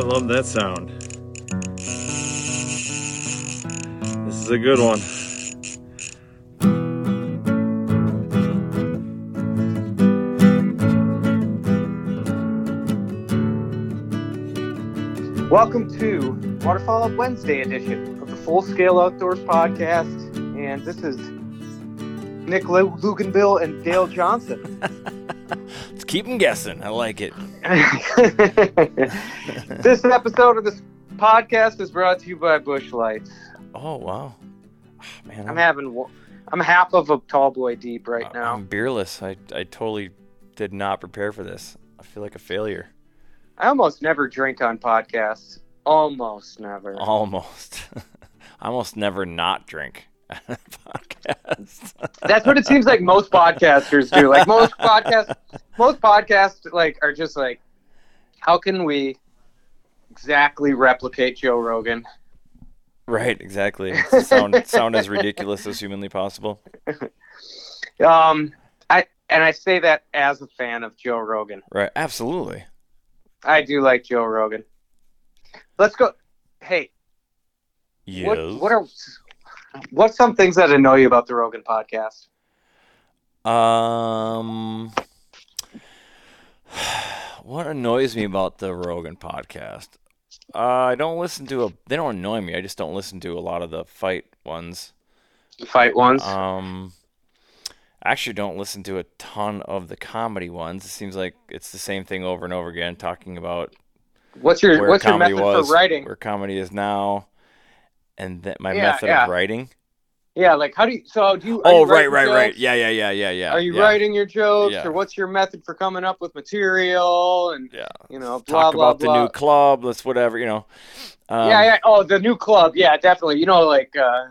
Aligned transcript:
I 0.00 0.02
love 0.02 0.28
that 0.28 0.46
sound. 0.46 0.88
This 4.26 4.34
is 4.34 4.48
a 4.48 4.56
good 4.56 4.78
one. 4.78 4.98
Welcome 15.50 15.94
to 15.98 16.30
Waterfowl 16.64 17.02
Up 17.02 17.12
Wednesday 17.18 17.60
edition 17.60 18.22
of 18.22 18.30
the 18.30 18.36
Full 18.36 18.62
Scale 18.62 18.98
Outdoors 18.98 19.40
podcast. 19.40 20.34
And 20.56 20.82
this 20.82 20.96
is 21.02 21.18
Nick 22.48 22.70
Lu- 22.70 22.88
Luganville 22.88 23.62
and 23.62 23.84
Dale 23.84 24.06
Johnson. 24.06 24.80
Let's 25.92 26.04
keep 26.06 26.24
them 26.24 26.38
guessing. 26.38 26.82
I 26.82 26.88
like 26.88 27.20
it. 27.20 27.34
this 29.82 30.04
episode 30.04 30.56
of 30.56 30.64
this 30.64 30.82
podcast 31.16 31.80
is 31.80 31.90
brought 31.90 32.18
to 32.20 32.26
you 32.28 32.36
by 32.36 32.58
Busch 32.58 32.92
Lights. 32.92 33.30
Oh 33.74 33.96
wow, 33.96 34.34
Ah, 35.00 35.04
man, 35.24 35.48
I'm 35.48 35.56
having, 35.56 36.04
I'm 36.48 36.60
half 36.60 36.94
of 36.94 37.10
a 37.10 37.18
tall 37.28 37.50
boy 37.50 37.76
deep 37.76 38.08
right 38.08 38.26
I- 38.26 38.32
now. 38.32 38.54
I'm 38.54 38.66
beerless. 38.66 39.22
I 39.22 39.36
I 39.54 39.64
totally 39.64 40.10
did 40.56 40.72
not 40.72 41.00
prepare 41.00 41.32
for 41.32 41.44
this. 41.44 41.76
I 41.98 42.02
feel 42.02 42.22
like 42.22 42.34
a 42.34 42.38
failure. 42.40 42.88
I 43.58 43.68
almost 43.68 44.00
never 44.00 44.26
drink 44.26 44.62
on 44.62 44.78
podcasts. 44.78 45.60
Almost 45.84 46.60
never. 46.60 46.94
Almost. 46.98 47.82
I 48.60 48.68
almost 48.68 48.96
never 48.96 49.24
not 49.26 49.66
drink 49.66 50.06
podcast. 50.48 51.94
That's 52.22 52.46
what 52.46 52.58
it 52.58 52.66
seems 52.66 52.86
like 52.86 53.00
most 53.00 53.30
podcasters 53.30 54.10
do. 54.12 54.28
Like 54.28 54.46
most 54.46 54.72
podcasts, 54.78 55.34
most 55.78 56.00
podcasts 56.00 56.72
like 56.72 56.98
are 57.02 57.12
just 57.12 57.36
like, 57.36 57.60
how 58.40 58.58
can 58.58 58.84
we 58.84 59.16
exactly 60.10 60.72
replicate 60.74 61.36
Joe 61.36 61.58
Rogan? 61.58 62.04
right, 63.06 63.40
exactly. 63.40 63.96
Sound 64.22 64.66
sound 64.66 64.94
as 64.96 65.08
ridiculous 65.08 65.66
as 65.66 65.80
humanly 65.80 66.08
possible. 66.08 66.60
Um, 68.04 68.52
I 68.88 69.06
and 69.28 69.42
I 69.44 69.50
say 69.50 69.78
that 69.80 70.04
as 70.14 70.40
a 70.42 70.46
fan 70.46 70.84
of 70.84 70.96
Joe 70.96 71.18
Rogan. 71.18 71.62
Right, 71.72 71.90
absolutely. 71.96 72.64
I 73.44 73.62
do 73.62 73.80
like 73.80 74.04
Joe 74.04 74.24
Rogan. 74.24 74.64
Let's 75.78 75.96
go. 75.96 76.12
Hey, 76.60 76.90
Yes. 78.06 78.26
what 78.26 78.60
what 78.60 78.72
are 78.72 78.84
what's 79.90 80.16
some 80.16 80.34
things 80.34 80.56
that 80.56 80.70
annoy 80.70 80.96
you 80.96 81.06
about 81.06 81.26
the 81.26 81.34
Rogan 81.34 81.62
podcast? 81.62 82.28
Um, 83.48 84.92
what 87.42 87.66
annoys 87.66 88.14
me 88.16 88.24
about 88.24 88.58
the 88.58 88.74
Rogan 88.74 89.16
podcast? 89.16 89.88
Uh, 90.54 90.58
I 90.58 90.94
don't 90.94 91.18
listen 91.18 91.46
to 91.46 91.64
a. 91.64 91.72
They 91.86 91.96
don't 91.96 92.16
annoy 92.16 92.40
me. 92.40 92.54
I 92.54 92.60
just 92.60 92.76
don't 92.76 92.94
listen 92.94 93.20
to 93.20 93.38
a 93.38 93.40
lot 93.40 93.62
of 93.62 93.70
the 93.70 93.84
fight 93.84 94.24
ones. 94.44 94.92
The 95.58 95.66
fight 95.66 95.94
ones. 95.94 96.22
Um, 96.22 96.92
I 98.02 98.12
actually 98.12 98.32
don't 98.32 98.56
listen 98.56 98.82
to 98.84 98.98
a 98.98 99.04
ton 99.18 99.62
of 99.62 99.88
the 99.88 99.96
comedy 99.96 100.50
ones. 100.50 100.84
It 100.84 100.88
seems 100.88 101.16
like 101.16 101.34
it's 101.48 101.70
the 101.70 101.78
same 101.78 102.04
thing 102.04 102.24
over 102.24 102.44
and 102.44 102.54
over 102.54 102.68
again, 102.68 102.96
talking 102.96 103.36
about 103.36 103.74
what's 104.40 104.62
your 104.62 104.88
what's 104.88 105.04
your 105.04 105.18
method 105.18 105.38
was, 105.38 105.68
for 105.68 105.74
writing? 105.74 106.04
where 106.04 106.16
comedy 106.16 106.58
is 106.58 106.72
now, 106.72 107.26
and 108.20 108.42
that 108.42 108.60
my 108.60 108.74
Yeah, 108.74 108.92
method 108.92 109.08
yeah. 109.08 109.24
of 109.24 109.30
writing. 109.30 109.70
Yeah, 110.36 110.54
like 110.54 110.74
how 110.76 110.86
do 110.86 110.92
you? 110.92 111.02
So 111.06 111.36
do 111.36 111.46
you? 111.48 111.62
Oh, 111.64 111.80
you 111.80 111.86
right, 111.86 112.10
right, 112.10 112.28
right. 112.28 112.56
Yeah, 112.56 112.74
yeah, 112.74 112.88
yeah, 112.88 113.10
yeah, 113.10 113.30
yeah. 113.30 113.52
Are 113.52 113.60
you 113.60 113.74
yeah, 113.74 113.80
writing 113.80 114.14
your 114.14 114.26
jokes, 114.26 114.76
or 114.84 114.92
what's 114.92 115.16
your 115.16 115.26
method 115.26 115.64
for 115.64 115.74
coming 115.74 116.04
up 116.04 116.20
with 116.20 116.34
material? 116.34 117.50
And 117.50 117.68
Yeah. 117.72 117.88
you 118.08 118.20
know, 118.20 118.38
blah 118.38 118.70
Talk 118.70 118.74
blah 118.74 118.92
about 118.92 118.98
blah. 119.00 119.12
the 119.14 119.22
new 119.22 119.28
club. 119.28 119.84
Let's 119.84 120.04
whatever 120.04 120.38
you 120.38 120.46
know. 120.46 120.66
Um, 121.28 121.48
yeah, 121.48 121.62
yeah. 121.64 121.78
Oh, 121.84 122.02
the 122.04 122.18
new 122.18 122.36
club. 122.36 122.76
Yeah, 122.76 122.96
definitely. 122.96 123.40
You 123.40 123.46
know, 123.46 123.66
like 123.66 123.96
uh, 123.96 124.26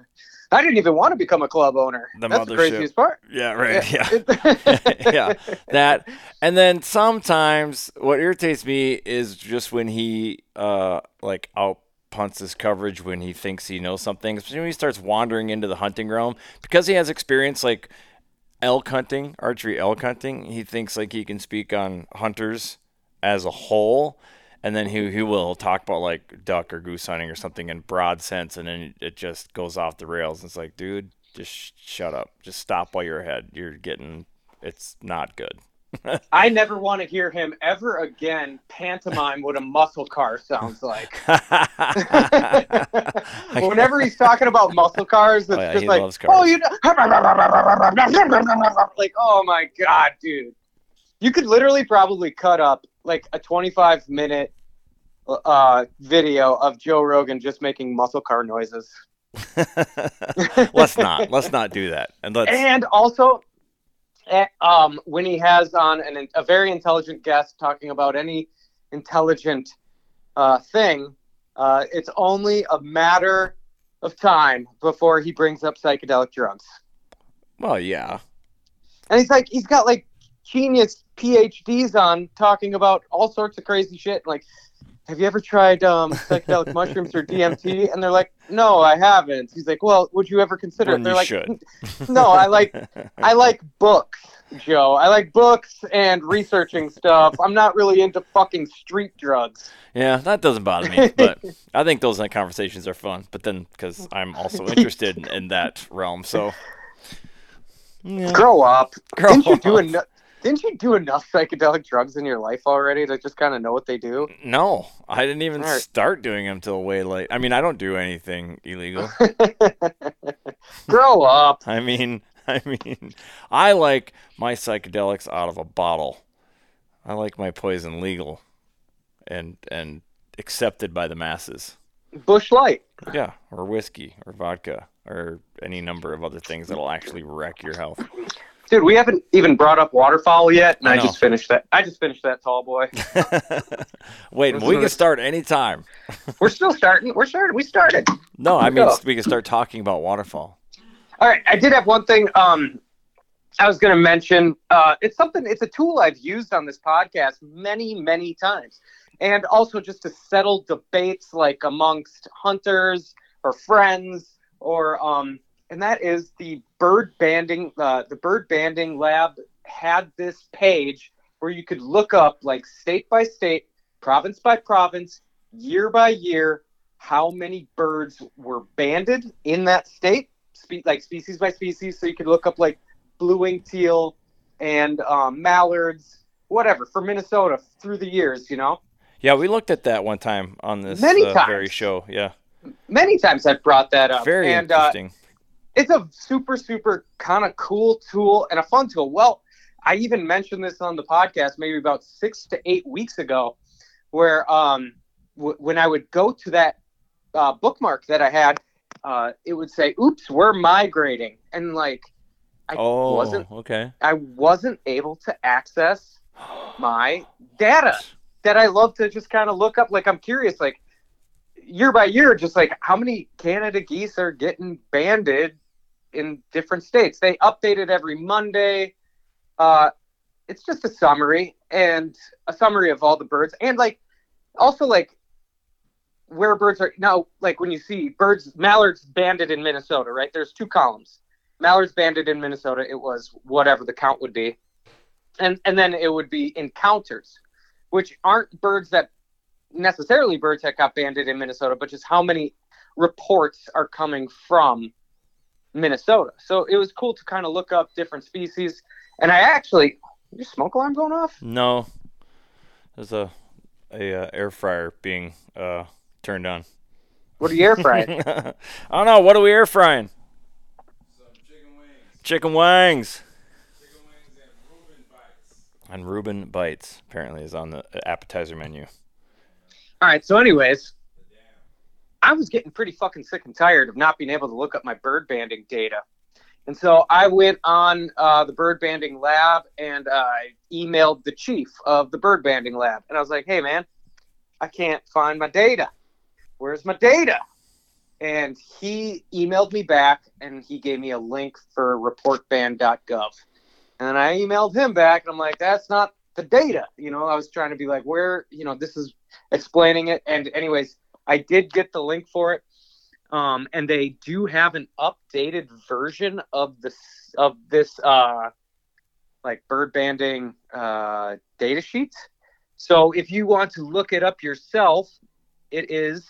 I 0.51 0.61
didn't 0.61 0.77
even 0.77 0.95
want 0.95 1.11
to 1.11 1.15
become 1.17 1.41
a 1.41 1.47
club 1.47 1.75
owner. 1.75 2.07
The 2.19 2.27
That's 2.27 2.47
the 2.47 2.55
craziest 2.55 2.95
part. 2.95 3.19
Yeah, 3.31 3.51
right. 3.53 3.91
Yeah. 3.91 4.09
Yeah. 4.45 4.93
yeah, 5.13 5.33
that. 5.71 6.07
And 6.41 6.55
then 6.55 6.81
sometimes 6.81 7.91
what 7.97 8.19
irritates 8.19 8.65
me 8.65 8.93
is 9.05 9.35
just 9.35 9.71
when 9.71 9.87
he 9.89 10.39
uh 10.55 11.01
like 11.21 11.49
out 11.55 11.79
punts 12.11 12.39
his 12.39 12.55
coverage 12.55 13.03
when 13.03 13.21
he 13.21 13.33
thinks 13.33 13.67
he 13.67 13.79
knows 13.79 14.01
something, 14.01 14.37
especially 14.37 14.59
when 14.59 14.67
he 14.67 14.73
starts 14.73 14.99
wandering 14.99 15.49
into 15.49 15.67
the 15.67 15.77
hunting 15.77 16.07
realm 16.07 16.35
because 16.61 16.87
he 16.87 16.93
has 16.93 17.09
experience 17.09 17.63
like 17.63 17.89
elk 18.61 18.89
hunting, 18.89 19.35
archery 19.39 19.79
elk 19.79 20.01
hunting. 20.01 20.45
He 20.45 20.63
thinks 20.63 20.97
like 20.97 21.13
he 21.13 21.25
can 21.25 21.39
speak 21.39 21.73
on 21.73 22.07
hunters 22.15 22.77
as 23.21 23.45
a 23.45 23.51
whole. 23.51 24.19
And 24.61 24.75
then 24.75 24.89
he 24.89 25.09
he 25.11 25.21
will 25.21 25.55
talk 25.55 25.83
about 25.83 25.99
like 25.99 26.43
duck 26.43 26.73
or 26.73 26.81
goose 26.81 27.05
hunting 27.05 27.29
or 27.29 27.35
something 27.35 27.69
in 27.69 27.79
broad 27.79 28.21
sense, 28.21 28.57
and 28.57 28.67
then 28.67 28.93
it 28.99 29.15
just 29.15 29.53
goes 29.53 29.77
off 29.77 29.97
the 29.97 30.05
rails. 30.05 30.43
It's 30.43 30.57
like, 30.57 30.75
dude, 30.75 31.11
just 31.33 31.49
sh- 31.49 31.71
shut 31.77 32.13
up. 32.13 32.31
Just 32.43 32.59
stop 32.59 32.93
while 32.93 33.05
you're 33.05 33.21
ahead. 33.21 33.51
You're 33.53 33.77
getting, 33.77 34.25
it's 34.61 34.97
not 35.01 35.37
good. 35.37 35.59
I 36.31 36.49
never 36.49 36.77
want 36.77 37.01
to 37.01 37.07
hear 37.07 37.31
him 37.31 37.53
ever 37.61 37.97
again 37.97 38.59
pantomime 38.67 39.41
what 39.41 39.57
a 39.57 39.61
muscle 39.61 40.05
car 40.05 40.37
sounds 40.37 40.83
like. 40.83 41.15
Whenever 43.53 43.99
he's 43.99 44.15
talking 44.15 44.47
about 44.47 44.75
muscle 44.75 45.05
cars, 45.05 45.49
it's 45.49 45.57
Oh, 45.57 45.61
yeah, 45.61 45.73
just 45.73 45.85
like, 45.87 45.99
cars. 45.99 46.17
oh, 46.27 46.43
you 46.45 46.59
know, 46.59 46.67
like, 48.97 49.13
oh 49.17 49.43
my 49.45 49.67
god, 49.79 50.11
dude, 50.21 50.53
you 51.19 51.31
could 51.31 51.45
literally 51.47 51.83
probably 51.83 52.29
cut 52.31 52.59
up 52.59 52.85
like 53.03 53.27
a 53.33 53.39
25 53.39 54.07
minute 54.09 54.53
uh, 55.27 55.85
video 55.99 56.55
of 56.55 56.77
Joe 56.77 57.01
Rogan 57.01 57.39
just 57.39 57.61
making 57.61 57.95
muscle 57.95 58.21
car 58.21 58.43
noises. 58.43 58.91
let's 60.73 60.97
not. 60.97 61.29
Let's 61.29 61.51
not 61.51 61.71
do 61.71 61.91
that. 61.91 62.11
And 62.23 62.35
let's. 62.35 62.51
And 62.51 62.85
also, 62.85 63.41
um, 64.61 64.99
when 65.05 65.25
he 65.25 65.37
has 65.37 65.73
on 65.73 66.01
an, 66.01 66.27
a 66.35 66.43
very 66.43 66.71
intelligent 66.71 67.23
guest 67.23 67.57
talking 67.59 67.89
about 67.89 68.15
any 68.15 68.47
intelligent 68.91 69.69
uh, 70.35 70.59
thing, 70.59 71.15
uh, 71.55 71.85
it's 71.91 72.09
only 72.15 72.65
a 72.71 72.81
matter 72.81 73.55
of 74.01 74.15
time 74.15 74.67
before 74.81 75.19
he 75.19 75.31
brings 75.31 75.63
up 75.63 75.77
psychedelic 75.77 76.31
drugs. 76.31 76.65
Well, 77.59 77.79
yeah. 77.79 78.19
And 79.09 79.19
he's 79.19 79.29
like, 79.29 79.47
he's 79.49 79.67
got 79.67 79.85
like 79.85 80.05
genius 80.43 81.03
PhDs 81.17 81.99
on 81.99 82.29
talking 82.37 82.75
about 82.75 83.03
all 83.11 83.31
sorts 83.31 83.57
of 83.57 83.65
crazy 83.65 83.97
shit. 83.97 84.25
Like, 84.25 84.45
have 85.09 85.19
you 85.19 85.25
ever 85.25 85.39
tried 85.39 85.83
um, 85.83 86.11
psychedelic 86.13 86.71
mushrooms 86.73 87.15
or 87.15 87.23
DMT? 87.23 87.91
And 87.91 88.01
they're 88.01 88.11
like, 88.11 88.31
no, 88.47 88.79
I 88.79 88.95
haven't. 88.95 89.49
He's 89.51 89.65
like, 89.65 89.81
well, 89.81 90.07
would 90.13 90.29
you 90.29 90.39
ever 90.39 90.55
consider 90.55 90.93
it? 90.95 91.03
They're 91.03 91.13
you 91.13 91.17
like, 91.17 91.27
should. 91.27 91.63
no, 92.09 92.27
I 92.27 92.45
like, 92.45 92.75
I 93.17 93.33
like 93.33 93.61
books, 93.79 94.19
Joe. 94.59 94.93
I 94.93 95.07
like 95.07 95.33
books 95.33 95.83
and 95.91 96.23
researching 96.23 96.91
stuff. 96.91 97.35
I'm 97.39 97.55
not 97.55 97.75
really 97.75 98.01
into 98.01 98.21
fucking 98.21 98.67
street 98.67 99.17
drugs. 99.17 99.71
Yeah, 99.95 100.17
that 100.17 100.41
doesn't 100.41 100.63
bother 100.63 100.89
me, 100.89 101.11
but 101.17 101.39
I 101.73 101.83
think 101.83 102.01
those 102.01 102.21
conversations 102.29 102.87
are 102.87 102.93
fun. 102.93 103.25
But 103.31 103.41
then, 103.41 103.65
because 103.71 104.07
I'm 104.11 104.35
also 104.35 104.67
interested 104.67 105.17
in, 105.17 105.27
in 105.27 105.47
that 105.47 105.87
realm, 105.89 106.23
so 106.23 106.53
yeah. 108.03 108.31
Grow 108.31 108.61
up. 108.61 108.93
Grow 109.15 109.41
didn't 109.41 109.65
you 109.65 109.91
do 109.91 109.97
up. 109.97 110.07
Didn't 110.41 110.63
you 110.63 110.77
do 110.77 110.93
enough 110.93 111.29
psychedelic 111.31 111.85
drugs 111.85 112.15
in 112.15 112.25
your 112.25 112.39
life 112.39 112.61
already 112.65 113.05
to 113.05 113.17
just 113.17 113.35
kind 113.35 113.53
of 113.53 113.61
know 113.61 113.73
what 113.73 113.85
they 113.85 113.97
do? 113.97 114.27
no, 114.43 114.87
I 115.07 115.25
didn't 115.25 115.41
even 115.41 115.61
Alright. 115.63 115.81
start 115.81 116.21
doing 116.21 116.45
them 116.45 116.61
till 116.61 116.81
way 116.83 117.03
late. 117.03 117.27
I 117.29 117.37
mean, 117.37 117.51
I 117.51 117.61
don't 117.61 117.77
do 117.77 117.95
anything 117.97 118.59
illegal. 118.63 119.09
Grow 120.87 121.21
up. 121.23 121.63
I 121.67 121.79
mean, 121.79 122.21
I 122.47 122.61
mean, 122.65 123.13
I 123.51 123.73
like 123.73 124.13
my 124.37 124.53
psychedelics 124.53 125.27
out 125.31 125.49
of 125.49 125.57
a 125.57 125.63
bottle. 125.65 126.21
I 127.05 127.13
like 127.13 127.37
my 127.37 127.51
poison 127.51 128.01
legal, 128.01 128.41
and 129.27 129.57
and 129.69 130.01
accepted 130.37 130.93
by 130.93 131.07
the 131.07 131.15
masses. 131.15 131.77
Busch 132.25 132.51
Light. 132.51 132.81
Yeah, 133.13 133.31
or 133.51 133.65
whiskey, 133.65 134.15
or 134.25 134.33
vodka, 134.33 134.87
or 135.07 135.39
any 135.61 135.81
number 135.81 136.13
of 136.13 136.23
other 136.23 136.39
things 136.39 136.67
that'll 136.67 136.89
actually 136.89 137.23
wreck 137.23 137.61
your 137.61 137.77
health. 137.77 138.03
Dude, 138.69 138.83
we 138.83 138.93
haven't 138.93 139.23
even 139.31 139.55
brought 139.55 139.79
up 139.79 139.93
waterfowl 139.93 140.51
yet, 140.51 140.77
and 140.79 140.87
I 140.87 140.93
I, 140.93 140.97
just 140.97 141.17
finished 141.17 141.49
that. 141.49 141.65
I 141.71 141.81
just 141.81 141.99
finished 141.99 142.21
that 142.21 142.43
tall 142.43 142.61
boy. 142.61 142.87
Wait, 144.31 144.61
we 144.61 144.77
can 144.77 144.89
start 144.89 145.19
anytime. 145.19 145.85
We're 146.39 146.49
still 146.49 146.73
starting. 146.73 147.11
We're 147.15 147.25
starting. 147.25 147.55
We 147.55 147.63
started. 147.63 148.07
No, 148.37 148.59
I 148.59 148.69
mean 148.69 148.85
go. 148.85 148.95
we 149.05 149.15
can 149.15 149.23
start 149.23 149.45
talking 149.45 149.81
about 149.81 150.03
waterfowl. 150.03 150.59
All 151.17 151.27
right, 151.27 151.41
I 151.47 151.55
did 151.55 151.73
have 151.73 151.87
one 151.87 152.05
thing. 152.05 152.27
Um, 152.35 152.79
I 153.59 153.67
was 153.67 153.79
going 153.79 153.95
to 153.95 154.01
mention. 154.01 154.55
Uh, 154.69 154.95
it's 155.01 155.17
something. 155.17 155.47
It's 155.47 155.63
a 155.63 155.67
tool 155.67 155.97
I've 155.97 156.19
used 156.19 156.53
on 156.53 156.67
this 156.67 156.77
podcast 156.77 157.37
many, 157.41 157.95
many 157.95 158.35
times, 158.35 158.81
and 159.19 159.45
also 159.45 159.81
just 159.81 160.03
to 160.03 160.11
settle 160.11 160.63
debates 160.67 161.33
like 161.33 161.63
amongst 161.63 162.27
hunters 162.35 163.15
or 163.43 163.51
friends, 163.51 164.37
or 164.59 165.03
um, 165.03 165.39
and 165.69 165.81
that 165.81 166.01
is 166.01 166.31
the 166.37 166.61
bird 166.79 167.13
banding. 167.17 167.71
Uh, 167.77 168.03
the 168.09 168.15
bird 168.15 168.47
banding 168.47 168.97
lab 168.97 169.35
had 169.63 170.11
this 170.17 170.47
page 170.51 171.11
where 171.39 171.51
you 171.51 171.63
could 171.63 171.81
look 171.81 172.13
up 172.13 172.39
like 172.43 172.65
state 172.65 173.07
by 173.09 173.23
state, 173.23 173.67
province 174.01 174.39
by 174.39 174.55
province, 174.55 175.21
year 175.53 175.89
by 175.89 176.09
year, 176.09 176.63
how 176.97 177.31
many 177.31 177.67
birds 177.75 178.21
were 178.35 178.61
banded 178.75 179.31
in 179.45 179.63
that 179.65 179.87
state 179.87 180.29
spe- 180.53 180.85
like 180.85 181.01
species 181.01 181.37
by 181.37 181.49
species, 181.51 181.97
so 181.99 182.05
you 182.07 182.15
could 182.15 182.27
look 182.27 182.45
up 182.45 182.59
like 182.59 182.77
blue-winged 183.19 183.65
teal 183.65 184.15
and 184.59 184.99
um, 185.01 185.41
mallards, 185.41 186.19
whatever, 186.49 186.85
for 186.85 187.01
Minnesota 187.01 187.59
through 187.81 187.97
the 187.97 188.09
years. 188.09 188.49
You 188.49 188.57
know, 188.57 188.81
Yeah, 189.21 189.35
we 189.35 189.47
looked 189.47 189.71
at 189.71 189.83
that 189.83 190.03
one 190.03 190.17
time 190.17 190.57
on 190.61 190.81
this 190.81 190.99
Many 191.01 191.23
uh, 191.23 191.33
times. 191.33 191.47
very 191.47 191.69
show. 191.69 192.03
Yeah, 192.09 192.31
many 192.89 193.17
times 193.17 193.45
I've 193.45 193.63
brought 193.63 193.91
that 193.91 194.11
up, 194.11 194.25
very 194.25 194.51
and 194.53 194.69
uh, 194.71 194.91
interesting. 194.93 195.13
It's 195.79 195.89
a 195.89 196.05
super, 196.11 196.57
super 196.57 197.05
kind 197.19 197.45
of 197.45 197.55
cool 197.55 198.01
tool 198.11 198.47
and 198.51 198.59
a 198.59 198.63
fun 198.63 198.89
tool. 198.89 199.11
Well, 199.11 199.41
I 199.85 199.95
even 199.95 200.27
mentioned 200.27 200.61
this 200.61 200.81
on 200.81 200.97
the 200.97 201.03
podcast 201.03 201.53
maybe 201.57 201.77
about 201.77 202.03
six 202.03 202.45
to 202.47 202.59
eight 202.65 202.85
weeks 202.85 203.17
ago, 203.17 203.55
where 204.11 204.49
um, 204.51 204.93
w- 205.37 205.55
when 205.57 205.77
I 205.77 205.87
would 205.87 206.11
go 206.11 206.33
to 206.33 206.51
that 206.51 206.79
uh, 207.33 207.53
bookmark 207.53 208.05
that 208.07 208.21
I 208.21 208.29
had, 208.29 208.59
uh, 209.05 209.31
it 209.45 209.53
would 209.53 209.71
say, 209.71 209.95
"Oops, 210.01 210.29
we're 210.29 210.51
migrating," 210.51 211.37
and 211.53 211.73
like 211.73 212.01
I 212.67 212.75
oh, 212.77 213.15
wasn't 213.15 213.49
okay. 213.49 213.93
I 214.01 214.13
wasn't 214.13 214.81
able 214.85 215.15
to 215.27 215.45
access 215.45 216.19
my 216.77 217.25
data 217.57 217.97
that 218.43 218.57
I 218.57 218.67
love 218.67 218.95
to 218.95 219.09
just 219.09 219.29
kind 219.29 219.49
of 219.49 219.57
look 219.57 219.77
up. 219.77 219.91
Like 219.91 220.07
I'm 220.07 220.19
curious, 220.19 220.59
like 220.59 220.81
year 221.63 221.93
by 221.93 222.05
year, 222.05 222.35
just 222.35 222.57
like 222.57 222.77
how 222.81 222.97
many 222.97 223.29
Canada 223.37 223.79
geese 223.79 224.19
are 224.19 224.31
getting 224.31 224.79
banded 224.91 225.58
in 226.13 226.41
different 226.51 226.83
states. 226.83 227.19
They 227.19 227.35
update 227.37 227.77
it 227.77 227.89
every 227.89 228.15
Monday. 228.15 228.95
Uh, 229.57 229.91
it's 230.47 230.63
just 230.65 230.85
a 230.85 230.89
summary 230.89 231.55
and 231.71 232.15
a 232.47 232.53
summary 232.53 232.89
of 232.89 233.03
all 233.03 233.17
the 233.17 233.25
birds, 233.25 233.53
and 233.61 233.77
like 233.77 233.99
also 234.57 234.85
like 234.85 235.15
where 236.27 236.55
birds 236.55 236.81
are 236.81 236.93
now. 236.97 237.27
Like 237.41 237.59
when 237.59 237.71
you 237.71 237.79
see 237.79 238.09
birds, 238.09 238.51
mallards 238.55 239.05
banded 239.05 239.51
in 239.51 239.61
Minnesota, 239.61 240.11
right? 240.11 240.31
There's 240.33 240.53
two 240.53 240.67
columns. 240.67 241.19
Mallards 241.59 241.91
banded 241.91 242.27
in 242.29 242.39
Minnesota. 242.39 242.85
It 242.89 242.99
was 242.99 243.31
whatever 243.43 243.85
the 243.85 243.93
count 243.93 244.21
would 244.21 244.33
be, 244.33 244.57
and 245.39 245.59
and 245.65 245.77
then 245.77 245.93
it 245.93 246.11
would 246.11 246.29
be 246.29 246.57
encounters, 246.57 247.37
which 247.89 248.17
aren't 248.23 248.59
birds 248.61 248.89
that 248.89 249.09
necessarily 249.71 250.37
birds 250.37 250.63
that 250.63 250.77
got 250.77 250.95
banded 250.95 251.27
in 251.27 251.37
Minnesota, 251.37 251.75
but 251.79 251.89
just 251.89 252.03
how 252.07 252.23
many 252.23 252.55
reports 252.97 253.69
are 253.75 253.87
coming 253.87 254.27
from 254.47 254.91
Minnesota. 255.73 256.31
So 256.37 256.65
it 256.65 256.77
was 256.77 256.91
cool 256.91 257.13
to 257.13 257.23
kind 257.25 257.45
of 257.45 257.53
look 257.53 257.71
up 257.71 257.93
different 257.95 258.23
species. 258.23 258.81
And 259.21 259.31
I 259.31 259.39
actually, 259.39 259.99
your 260.35 260.45
smoke 260.45 260.75
alarm 260.75 260.93
going 260.93 261.11
off? 261.11 261.41
No, 261.41 261.87
there's 262.95 263.11
a 263.11 263.31
a 263.91 264.13
uh, 264.13 264.29
air 264.33 264.51
fryer 264.51 264.93
being 265.01 265.33
uh, 265.55 265.85
turned 266.21 266.45
on. 266.45 266.65
What 267.39 267.51
are 267.51 267.55
you 267.55 267.63
air 267.63 267.75
frying? 267.75 268.21
I 268.27 268.53
don't 268.91 269.05
know. 269.05 269.19
What 269.21 269.35
are 269.35 269.41
we 269.41 269.51
air 269.51 269.65
frying? 269.65 270.09
Chicken 271.47 271.71
wings. 271.77 272.23
Chicken 272.23 272.53
wings. 272.53 273.21
Chicken 273.79 274.01
wings 274.05 274.39
and 275.89 276.09
Reuben 276.09 276.45
bites 276.45 277.01
apparently 277.07 277.43
is 277.43 277.55
on 277.55 277.71
the 277.71 277.83
appetizer 278.07 278.55
menu. 278.55 278.85
All 280.01 280.07
right. 280.07 280.23
So, 280.23 280.37
anyways, 280.37 280.93
I 282.21 282.33
was 282.33 282.49
getting 282.49 282.71
pretty 282.71 282.91
fucking 282.91 283.23
sick 283.23 283.43
and 283.45 283.55
tired 283.55 283.89
of 283.89 283.97
not 283.97 284.17
being 284.17 284.29
able 284.29 284.47
to 284.47 284.55
look 284.55 284.75
up 284.75 284.83
my 284.83 284.93
bird 284.95 285.27
banding 285.27 285.65
data. 285.69 286.01
And 286.67 286.77
so 286.77 287.05
I 287.09 287.27
went 287.27 287.59
on 287.63 288.11
uh, 288.17 288.43
the 288.43 288.53
bird 288.53 288.79
banding 288.79 289.19
lab 289.19 289.63
and 289.77 290.07
I 290.07 290.49
emailed 290.71 291.23
the 291.23 291.31
chief 291.31 291.67
of 291.85 292.11
the 292.11 292.17
bird 292.17 292.43
banding 292.43 292.75
lab. 292.75 293.03
And 293.09 293.17
I 293.17 293.21
was 293.21 293.29
like, 293.29 293.45
hey, 293.47 293.61
man, 293.61 293.85
I 294.61 294.67
can't 294.67 295.01
find 295.11 295.39
my 295.39 295.47
data. 295.47 295.89
Where's 296.57 296.85
my 296.85 296.93
data? 296.93 297.39
And 298.21 298.57
he 298.79 299.23
emailed 299.33 299.71
me 299.71 299.81
back 299.81 300.23
and 300.41 300.63
he 300.63 300.77
gave 300.77 300.99
me 300.99 301.11
a 301.11 301.17
link 301.17 301.57
for 301.73 301.97
reportband.gov. 301.97 303.31
And 303.99 304.17
I 304.17 304.37
emailed 304.37 304.75
him 304.75 304.93
back 304.93 305.23
and 305.25 305.33
I'm 305.33 305.39
like, 305.39 305.57
that's 305.57 305.89
not 305.89 306.13
the 306.35 306.43
data. 306.43 306.85
You 306.97 307.11
know, 307.11 307.25
I 307.25 307.35
was 307.35 307.49
trying 307.49 307.71
to 307.71 307.77
be 307.77 307.87
like, 307.87 308.03
where, 308.03 308.45
you 308.51 308.65
know, 308.65 308.75
this 308.75 308.95
is 308.95 309.13
explaining 309.51 310.09
it. 310.09 310.21
And, 310.25 310.49
anyways, 310.53 310.97
I 311.27 311.37
did 311.37 311.71
get 311.71 311.91
the 311.91 312.01
link 312.01 312.27
for 312.27 312.53
it. 312.53 312.63
Um, 313.31 313.67
and 313.73 313.87
they 313.87 314.09
do 314.25 314.47
have 314.47 314.73
an 314.73 314.87
updated 314.99 315.69
version 315.87 316.41
of 316.51 316.81
this 316.81 316.97
of 317.37 317.57
this 317.69 317.99
uh, 317.99 318.49
like 319.43 319.63
bird 319.67 319.93
banding 319.93 320.55
uh, 320.73 321.35
data 321.59 321.81
sheet. 321.81 322.13
So 322.77 323.11
if 323.11 323.29
you 323.29 323.45
want 323.45 323.71
to 323.73 323.83
look 323.83 324.13
it 324.13 324.23
up 324.23 324.41
yourself, 324.41 325.09
it 325.69 325.91
is 325.91 326.27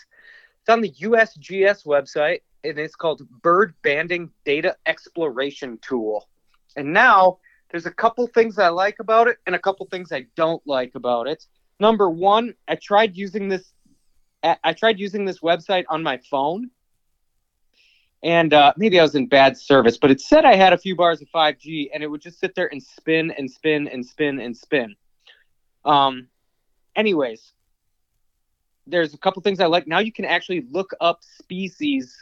it's 0.60 0.70
on 0.70 0.82
the 0.82 0.92
USGS 0.92 1.86
website 1.86 2.42
and 2.64 2.78
it's 2.78 2.96
called 2.96 3.22
Bird 3.42 3.74
Banding 3.82 4.30
Data 4.46 4.76
Exploration 4.86 5.80
Tool. 5.82 6.28
And 6.76 6.92
now 6.92 7.40
there's 7.72 7.86
a 7.86 7.92
couple 7.92 8.28
things 8.28 8.60
I 8.60 8.70
like 8.70 8.98
about 9.00 9.28
it 9.28 9.38
and 9.46 9.56
a 9.56 9.60
couple 9.60 9.86
things 9.88 10.12
I 10.12 10.26
don't 10.36 10.62
like 10.66 10.96
about 10.96 11.28
it. 11.28 11.46
Number 11.80 12.10
one, 12.10 12.54
I 12.68 12.76
tried 12.76 13.16
using 13.16 13.48
this. 13.48 13.74
I 14.44 14.74
tried 14.74 15.00
using 15.00 15.26
this 15.26 15.40
website 15.40 15.86
on 15.90 16.02
my 16.02 16.18
phone, 16.30 16.70
and 18.24 18.54
uh, 18.54 18.74
maybe 18.78 19.00
I 19.00 19.04
was 19.04 19.16
in 19.16 19.28
bad 19.28 19.58
service, 19.58 19.98
but 19.98 20.12
it 20.12 20.22
said 20.22 20.46
I 20.46 20.56
had 20.56 20.74
a 20.74 20.78
few 20.78 20.96
bars 20.96 21.22
of 21.22 21.28
5G, 21.34 21.90
and 21.94 22.04
it 22.04 22.08
would 22.08 22.22
just 22.22 22.40
sit 22.40 22.56
there 22.56 22.68
and 22.72 22.82
spin 22.82 23.32
and 23.32 23.50
spin 23.50 23.88
and 23.88 24.06
spin 24.06 24.40
and 24.40 24.56
spin. 24.56 24.96
Um, 25.86 26.28
anyways, 26.96 27.54
there's 28.88 29.14
a 29.14 29.18
couple 29.18 29.42
things 29.42 29.60
I 29.60 29.66
like. 29.68 29.88
Now 29.88 30.00
you 30.00 30.12
can 30.12 30.26
actually 30.26 30.66
look 30.72 30.92
up 31.02 31.20
species. 31.24 32.16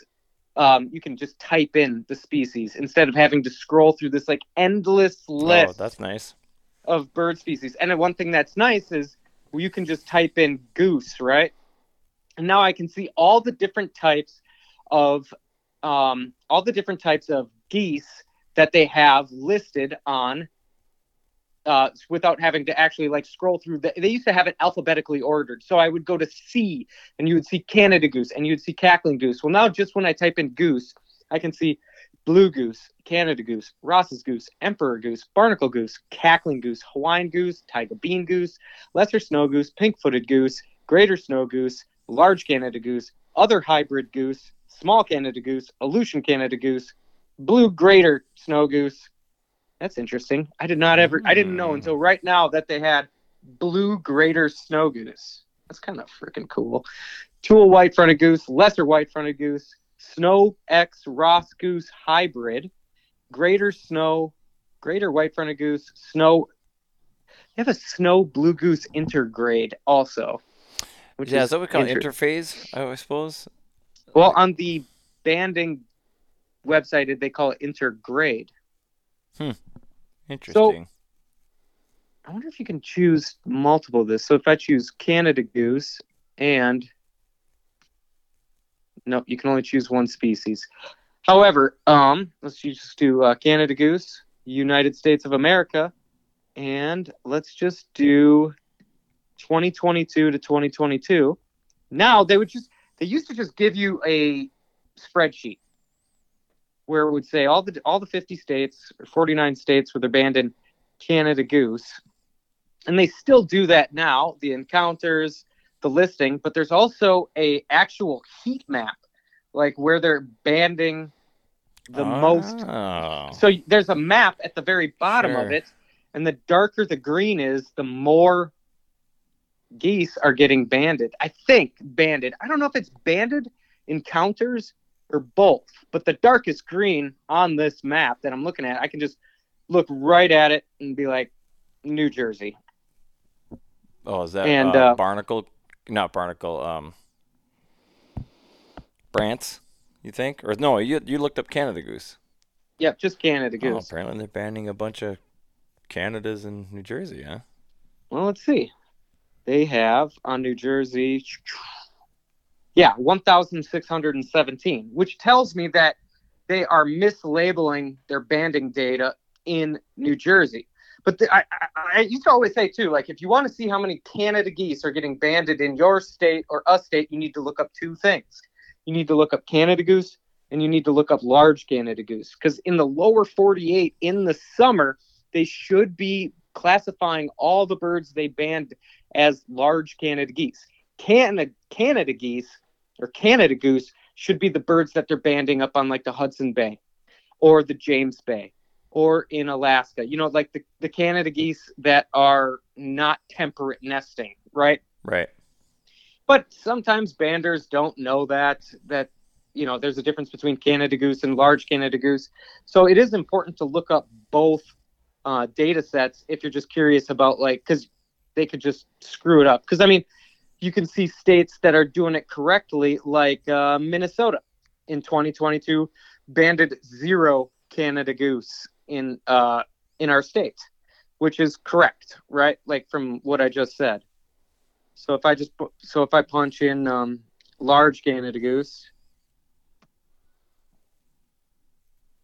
Um, 0.55 0.89
you 0.91 0.99
can 0.99 1.15
just 1.15 1.39
type 1.39 1.75
in 1.75 2.03
the 2.07 2.15
species 2.15 2.75
instead 2.75 3.09
of 3.09 3.15
having 3.15 3.43
to 3.43 3.49
scroll 3.49 3.91
through 3.91 4.09
this 4.09 4.27
like 4.27 4.39
endless 4.55 5.23
list 5.27 5.75
Oh, 5.79 5.83
that's 5.83 5.99
nice. 5.99 6.33
of 6.85 7.13
bird 7.13 7.37
species. 7.37 7.75
And 7.75 7.97
one 7.99 8.15
thing 8.15 8.31
that's 8.31 8.57
nice 8.57 8.91
is 8.91 9.17
you 9.53 9.69
can 9.69 9.85
just 9.85 10.07
type 10.07 10.37
in 10.37 10.59
goose, 10.73 11.19
right? 11.21 11.53
And 12.37 12.47
now 12.47 12.61
I 12.61 12.71
can 12.71 12.87
see 12.87 13.09
all 13.15 13.41
the 13.41 13.51
different 13.51 13.93
types 13.95 14.41
of 14.91 15.33
um, 15.83 16.33
all 16.49 16.61
the 16.61 16.71
different 16.71 17.01
types 17.01 17.29
of 17.29 17.49
geese 17.69 18.07
that 18.55 18.71
they 18.71 18.85
have 18.85 19.31
listed 19.31 19.95
on 20.05 20.47
uh, 21.67 21.89
without 22.09 22.39
having 22.39 22.65
to 22.65 22.79
actually 22.79 23.09
like 23.09 23.25
scroll 23.25 23.59
through 23.59 23.77
the 23.77 23.93
they 23.97 24.07
used 24.07 24.25
to 24.25 24.33
have 24.33 24.47
it 24.47 24.55
alphabetically 24.61 25.21
ordered. 25.21 25.61
So 25.63 25.77
i 25.77 25.89
would 25.89 26.05
go 26.05 26.17
to 26.17 26.25
c 26.25 26.87
and 27.19 27.27
you 27.27 27.35
would 27.35 27.45
see 27.45 27.59
canada 27.59 28.07
goose 28.07 28.31
and 28.31 28.47
you 28.47 28.53
would 28.53 28.61
see 28.61 28.73
cackling 28.73 29.17
goose. 29.17 29.43
Well 29.43 29.51
now 29.51 29.67
just 29.67 29.95
when 29.95 30.05
i 30.05 30.13
type 30.13 30.39
in 30.39 30.49
goose 30.49 30.93
i 31.29 31.37
can 31.37 31.51
see 31.51 31.77
blue 32.25 32.49
goose 32.49 32.89
canada 33.03 33.43
goose 33.43 33.73
ross's 33.81 34.23
goose 34.23 34.47
emperor 34.61 34.97
goose 34.97 35.25
barnacle 35.35 35.69
goose 35.69 35.99
cackling 36.09 36.61
goose 36.61 36.81
hawaiian 36.93 37.29
goose 37.29 37.63
taiga 37.71 37.95
bean 37.95 38.25
goose 38.25 38.57
lesser 38.93 39.19
snow 39.19 39.47
goose 39.47 39.69
pink-footed 39.71 40.27
goose 40.27 40.61
greater 40.87 41.17
snow 41.17 41.45
goose 41.45 41.85
large 42.07 42.45
canada 42.47 42.79
goose 42.79 43.11
other 43.35 43.61
hybrid 43.61 44.11
goose 44.11 44.51
small 44.67 45.03
canada 45.03 45.39
goose 45.41 45.69
aleutian 45.81 46.21
canada 46.21 46.55
goose 46.57 46.93
blue 47.39 47.69
greater 47.69 48.25
snow 48.35 48.67
goose 48.67 49.09
that's 49.79 49.99
interesting. 49.99 50.47
I 50.59 50.65
did 50.65 50.79
not 50.79 50.97
ever. 50.97 51.21
I 51.23 51.35
didn't 51.35 51.55
know 51.55 51.69
Hmm. 51.69 51.75
until 51.75 51.97
right 51.97 52.23
now 52.23 52.47
that 52.47 52.67
they 52.67 52.79
had 52.79 53.07
blue 53.43 53.99
greater 53.99 54.49
snow 54.49 54.89
goose. 54.89 55.43
That's 55.67 55.79
kind 55.79 55.99
of 55.99 56.07
freaking 56.09 56.49
cool. 56.49 56.83
Tule 57.43 57.69
white 57.69 57.93
fronted 57.93 58.17
goose, 58.17 58.49
lesser 58.49 58.85
white 58.87 59.11
fronted 59.11 59.37
goose, 59.37 59.75
snow 59.99 60.55
X 60.67 61.03
Ross 61.05 61.53
goose 61.53 61.89
hybrid, 61.89 62.71
greater 63.31 63.71
snow, 63.71 64.33
greater 64.81 65.11
white 65.11 65.35
fronted 65.35 65.59
goose, 65.59 65.91
snow. 65.93 66.47
They 67.55 67.61
have 67.61 67.67
a 67.67 67.75
snow 67.75 68.23
blue 68.23 68.55
goose 68.55 68.87
intergrade 68.95 69.73
also. 69.85 70.41
Which 71.17 71.31
yeah, 71.31 71.43
is 71.43 71.49
that 71.49 71.59
what 71.59 71.69
we 71.69 71.71
call 71.71 71.81
inter- 71.83 71.99
interphase? 71.99 72.67
I 72.73 72.95
suppose. 72.95 73.47
Well, 74.13 74.33
on 74.35 74.53
the 74.53 74.83
banding 75.23 75.81
website, 76.65 77.19
they 77.19 77.29
call 77.29 77.51
it 77.51 77.59
intergrade. 77.59 78.49
Hmm. 79.37 79.51
Interesting. 80.29 80.53
So, 80.53 80.85
I 82.27 82.31
wonder 82.31 82.47
if 82.47 82.59
you 82.59 82.65
can 82.65 82.81
choose 82.81 83.35
multiple 83.45 84.01
of 84.01 84.07
this. 84.07 84.25
So 84.25 84.35
if 84.35 84.47
I 84.47 84.55
choose 84.55 84.91
Canada 84.91 85.43
goose 85.43 85.99
and 86.37 86.87
no, 89.05 89.23
you 89.27 89.37
can 89.37 89.49
only 89.49 89.61
choose 89.61 89.89
one 89.89 90.07
species. 90.07 90.67
However, 91.21 91.77
um, 91.87 92.31
let's 92.41 92.57
just 92.57 92.97
do 92.97 93.23
uh, 93.23 93.35
Canada 93.35 93.73
goose, 93.73 94.21
United 94.43 94.95
States 94.95 95.23
of 95.23 95.31
America, 95.31 95.93
and 96.57 97.11
let's 97.23 97.55
just 97.55 97.87
do 97.93 98.53
2022 99.37 100.31
to 100.31 100.37
2022. 100.39 101.37
Now 101.91 102.23
they 102.23 102.37
would 102.37 102.49
just 102.49 102.69
they 102.97 103.05
used 103.05 103.27
to 103.27 103.35
just 103.35 103.55
give 103.55 103.75
you 103.75 104.01
a 104.05 104.49
spreadsheet 104.97 105.59
where 106.85 107.03
it 107.03 107.11
would 107.11 107.25
say 107.25 107.45
all 107.45 107.61
the 107.61 107.79
all 107.85 107.99
the 107.99 108.05
50 108.05 108.35
states 108.35 108.91
or 108.99 109.05
49 109.05 109.55
states 109.55 109.93
where 109.93 109.99
they're 109.99 110.09
banned 110.09 110.37
in 110.37 110.53
Canada 110.99 111.43
goose. 111.43 112.01
And 112.87 112.97
they 112.97 113.07
still 113.07 113.43
do 113.43 113.67
that 113.67 113.93
now, 113.93 114.37
the 114.39 114.53
encounters, 114.53 115.45
the 115.81 115.89
listing, 115.89 116.37
but 116.37 116.53
there's 116.53 116.71
also 116.71 117.29
a 117.37 117.65
actual 117.69 118.23
heat 118.43 118.63
map, 118.67 118.97
like 119.53 119.77
where 119.77 119.99
they're 119.99 120.21
banding 120.43 121.11
the 121.89 122.03
ah. 122.03 122.21
most. 122.21 122.65
Oh. 122.65 123.29
So 123.37 123.51
there's 123.67 123.89
a 123.89 123.95
map 123.95 124.39
at 124.43 124.55
the 124.55 124.61
very 124.61 124.93
bottom 124.99 125.35
of 125.35 125.51
it, 125.51 125.65
and 126.13 126.25
the 126.25 126.33
darker 126.47 126.85
the 126.85 126.95
green 126.95 127.39
is, 127.39 127.69
the 127.75 127.83
more 127.83 128.53
geese 129.77 130.17
are 130.17 130.33
getting 130.33 130.65
banded. 130.65 131.13
I 131.19 131.29
think 131.47 131.73
banded. 131.81 132.33
I 132.41 132.47
don't 132.47 132.59
know 132.59 132.65
if 132.65 132.75
it's 132.75 132.89
banded 133.03 133.49
encounters 133.87 134.73
or 135.09 135.19
both, 135.19 135.67
but 135.91 136.05
the 136.05 136.13
darkest 136.13 136.65
green 136.67 137.13
on 137.29 137.55
this 137.55 137.83
map 137.83 138.21
that 138.21 138.33
I'm 138.33 138.43
looking 138.43 138.65
at, 138.65 138.81
I 138.81 138.87
can 138.87 138.99
just 138.99 139.17
look 139.69 139.85
right 139.89 140.31
at 140.31 140.51
it 140.51 140.65
and 140.79 140.95
be 140.95 141.07
like, 141.07 141.31
New 141.83 142.09
Jersey. 142.09 142.57
Oh, 144.05 144.23
is 144.23 144.33
that 144.33 144.47
And, 144.47 144.75
uh, 144.75 144.79
uh, 144.91 144.95
barnacle? 144.95 145.47
Not 145.89 146.11
barnacle. 146.11 146.61
Um, 146.61 146.93
Brants, 149.13 149.61
you 150.03 150.11
think? 150.11 150.43
Or 150.43 150.53
no? 150.55 150.77
You 150.77 150.99
you 151.05 151.17
looked 151.17 151.39
up 151.39 151.49
Canada 151.49 151.81
goose. 151.81 152.17
Yep, 152.79 152.99
just 152.99 153.19
Canada 153.19 153.57
Oh, 153.63 153.75
goose. 153.75 153.89
apparently 153.89 154.17
they're 154.17 154.27
banning 154.27 154.67
a 154.67 154.73
bunch 154.73 155.01
of 155.01 155.17
Canadas 155.89 156.45
in 156.45 156.67
New 156.71 156.83
Jersey, 156.83 157.23
huh? 157.23 157.39
Well, 158.09 158.25
let's 158.25 158.45
see. 158.45 158.71
They 159.47 159.63
have 159.63 160.11
on 160.25 160.41
New 160.41 160.55
Jersey, 160.55 161.25
yeah, 162.75 162.93
1,617, 162.97 164.89
which 164.93 165.17
tells 165.17 165.55
me 165.55 165.69
that 165.69 165.95
they 166.49 166.65
are 166.65 166.85
mislabeling 166.85 167.95
their 168.09 168.19
banding 168.19 168.71
data 168.71 169.15
in 169.45 169.79
New 169.95 170.17
Jersey. 170.17 170.67
But 171.05 171.17
the, 171.17 171.33
I, 171.33 171.45
I, 171.49 171.67
I 171.95 171.99
used 172.01 172.25
to 172.25 172.29
always 172.29 172.53
say 172.53 172.67
too, 172.67 172.89
like 172.89 173.09
if 173.09 173.21
you 173.21 173.29
want 173.29 173.47
to 173.47 173.53
see 173.53 173.69
how 173.69 173.79
many 173.79 173.99
Canada 173.99 174.51
geese 174.51 174.83
are 174.83 174.91
getting 174.91 175.17
banded 175.17 175.61
in 175.61 175.77
your 175.77 176.01
state 176.01 176.45
or 176.49 176.61
a 176.67 176.77
state, 176.77 177.07
you 177.09 177.17
need 177.17 177.33
to 177.35 177.41
look 177.41 177.61
up 177.61 177.71
two 177.71 177.95
things. 177.95 178.41
You 178.85 178.93
need 178.93 179.07
to 179.07 179.15
look 179.15 179.33
up 179.33 179.45
Canada 179.45 179.81
goose 179.81 180.17
and 180.51 180.61
you 180.61 180.67
need 180.67 180.83
to 180.83 180.91
look 180.91 181.09
up 181.09 181.23
large 181.23 181.67
Canada 181.67 182.03
goose 182.03 182.35
because 182.35 182.59
in 182.59 182.75
the 182.75 182.85
lower 182.85 183.23
48 183.23 183.95
in 184.01 184.25
the 184.25 184.37
summer, 184.57 184.97
they 185.31 185.45
should 185.45 185.95
be 185.95 186.33
classifying 186.57 187.29
all 187.37 187.67
the 187.67 187.75
birds 187.75 188.11
they 188.11 188.27
banned 188.27 188.73
as 189.15 189.43
large 189.49 189.97
Canada 189.97 190.31
geese. 190.31 190.65
Canada 190.97 191.51
Canada 191.69 192.13
geese 192.13 192.49
or 192.99 193.07
Canada 193.07 193.55
goose 193.55 193.91
should 194.15 194.39
be 194.39 194.49
the 194.49 194.59
birds 194.59 194.93
that 194.93 195.07
they're 195.07 195.17
banding 195.17 195.61
up 195.61 195.71
on 195.75 195.89
like 195.89 196.03
the 196.03 196.11
Hudson 196.11 196.53
Bay 196.53 196.79
or 197.39 197.61
the 197.63 197.73
James 197.73 198.19
Bay 198.21 198.51
or 198.89 199.27
in 199.29 199.49
Alaska. 199.49 200.07
You 200.07 200.17
know, 200.17 200.27
like 200.27 200.51
the, 200.53 200.63
the 200.79 200.89
Canada 200.89 201.29
geese 201.29 201.71
that 201.77 202.07
are 202.13 202.59
not 202.75 203.19
temperate 203.29 203.79
nesting, 203.83 204.35
right? 204.53 204.81
Right. 205.03 205.29
But 206.25 206.47
sometimes 206.49 207.13
banders 207.13 207.69
don't 207.69 207.97
know 207.97 208.25
that 208.25 208.65
that 208.87 209.09
you 209.53 209.65
know 209.65 209.77
there's 209.77 209.97
a 209.97 210.03
difference 210.03 210.29
between 210.29 210.57
Canada 210.57 210.97
goose 210.97 211.23
and 211.23 211.35
large 211.35 211.67
Canada 211.67 211.97
goose. 211.97 212.29
So 212.65 212.87
it 212.87 212.97
is 212.97 213.13
important 213.13 213.57
to 213.57 213.65
look 213.65 213.91
up 213.91 214.07
both 214.31 214.63
uh, 215.25 215.47
data 215.55 215.81
sets 215.81 216.25
if 216.27 216.43
you're 216.43 216.51
just 216.51 216.69
curious 216.69 217.09
about 217.09 217.39
like 217.39 217.63
because 217.65 217.89
they 218.37 218.45
could 218.45 218.61
just 218.61 218.85
screw 219.01 219.41
it 219.41 219.47
up. 219.47 219.63
Because 219.63 219.81
I 219.81 219.87
mean, 219.87 220.05
you 220.61 220.71
can 220.71 220.85
see 220.85 221.07
states 221.07 221.59
that 221.63 221.75
are 221.75 221.83
doing 221.83 222.15
it 222.15 222.29
correctly, 222.29 222.99
like 223.03 223.45
uh, 223.49 223.77
Minnesota 223.79 224.39
in 224.87 225.01
2022 225.01 225.89
banded 226.29 226.75
zero 226.85 227.51
Canada 227.69 228.13
goose 228.13 228.67
in 228.87 229.19
uh, 229.27 229.63
in 229.99 230.09
our 230.09 230.21
state, 230.21 230.57
which 231.17 231.41
is 231.41 231.57
correct, 231.57 232.19
right? 232.29 232.59
Like 232.65 232.87
from 232.89 233.19
what 233.23 233.41
I 233.41 233.49
just 233.49 233.75
said. 233.75 234.03
So 234.93 235.13
if 235.15 235.25
I 235.25 235.35
just 235.35 235.51
so 235.79 236.03
if 236.03 236.13
I 236.13 236.21
punch 236.21 236.61
in 236.61 236.87
um, 236.87 237.19
large 237.59 238.03
Canada 238.03 238.39
goose, 238.39 238.89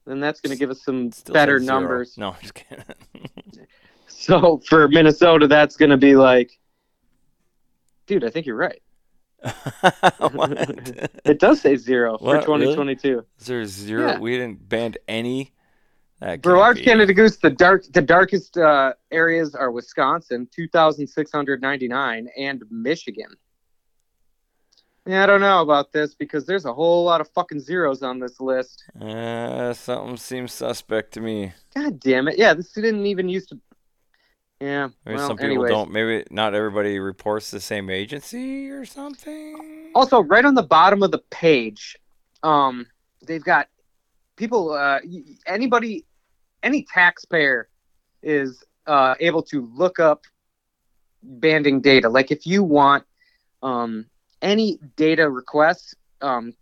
then 0.05 0.20
that's 0.20 0.41
going 0.41 0.51
to 0.51 0.60
give 0.60 0.70
us 0.70 0.84
some 0.84 1.12
Still 1.12 1.34
better 1.34 1.60
numbers. 1.60 2.17
No, 2.20 2.29
I'm 2.29 2.41
just 2.41 2.53
kidding. 2.53 2.86
So 4.24 4.62
for 4.70 4.88
Minnesota, 4.88 5.48
that's 5.48 5.75
going 5.75 5.89
to 5.89 5.98
be 5.98 6.15
like, 6.15 6.58
dude, 8.08 8.24
I 8.24 8.29
think 8.29 8.46
you're 8.46 8.55
right. 8.55 8.82
It 11.25 11.39
does 11.39 11.62
say 11.62 11.75
zero 11.75 12.17
for 12.17 12.25
What, 12.25 12.48
really? 12.48 12.65
2022. 12.65 13.25
Is 13.39 13.48
there 13.48 13.65
zero? 13.65 14.08
Yeah. 14.08 14.20
We 14.20 14.38
didn't 14.38 14.70
ban 14.70 14.96
any. 15.08 15.51
For 16.41 16.58
large 16.58 16.77
be. 16.77 16.84
Canada 16.84 17.13
goose, 17.13 17.38
the 17.38 17.50
dark 17.50 17.84
the 17.91 18.01
darkest 18.01 18.58
uh, 18.58 18.93
areas 19.12 19.55
are 19.55 19.72
Wisconsin, 19.72 20.48
2,699, 20.55 22.29
and 22.38 22.63
Michigan. 22.70 23.27
Yeah, 25.05 25.24
I 25.24 25.25
don't 25.25 25.41
know 25.41 25.62
about 25.62 25.91
this 25.91 26.15
because 26.15 26.46
there's 26.46 26.63
a 26.63 26.74
whole 26.74 27.03
lot 27.03 27.20
of 27.20 27.27
fucking 27.29 27.60
zeros 27.60 28.03
on 28.03 28.20
this 28.20 28.39
list. 28.39 28.86
Uh, 29.00 29.74
something 29.74 30.15
seems 30.15 30.53
suspect 30.53 31.13
to 31.15 31.22
me. 31.22 31.51
God 31.75 32.00
damn 32.00 32.29
it! 32.29 32.38
Yeah, 32.38 32.53
this 32.53 32.72
didn't 32.72 33.05
even 33.05 33.27
used 33.27 33.50
to. 33.50 33.60
Yeah. 34.60 34.89
Maybe 35.05 35.17
well, 35.17 35.27
some 35.27 35.38
people 35.38 35.51
anyways. 35.51 35.69
don't. 35.69 35.91
Maybe 35.91 36.24
not 36.29 36.53
everybody 36.53 37.00
reports 37.00 37.51
the 37.51 37.60
same 37.60 37.89
agency 37.89 38.69
or 38.69 38.86
something. 38.86 39.91
Also, 39.93 40.22
right 40.22 40.45
on 40.45 40.55
the 40.55 40.63
bottom 40.63 41.03
of 41.03 41.12
the 41.12 41.19
page, 41.29 41.98
um, 42.43 42.86
they've 43.25 43.43
got 43.43 43.67
people. 44.36 44.72
Uh, 44.72 45.00
anybody, 45.45 46.05
any 46.63 46.86
taxpayer 46.93 47.67
is 48.22 48.63
uh, 48.88 49.15
able 49.19 49.43
to 49.43 49.69
look 49.75 50.00
up 50.00 50.24
banding 51.24 51.81
data. 51.81 52.10
Like 52.10 52.31
if 52.31 52.45
you 52.45 52.63
want 52.63 53.03
um, 53.62 54.05
any 54.41 54.79
data 54.95 55.29
requests, 55.29 55.95
um, 56.22 56.53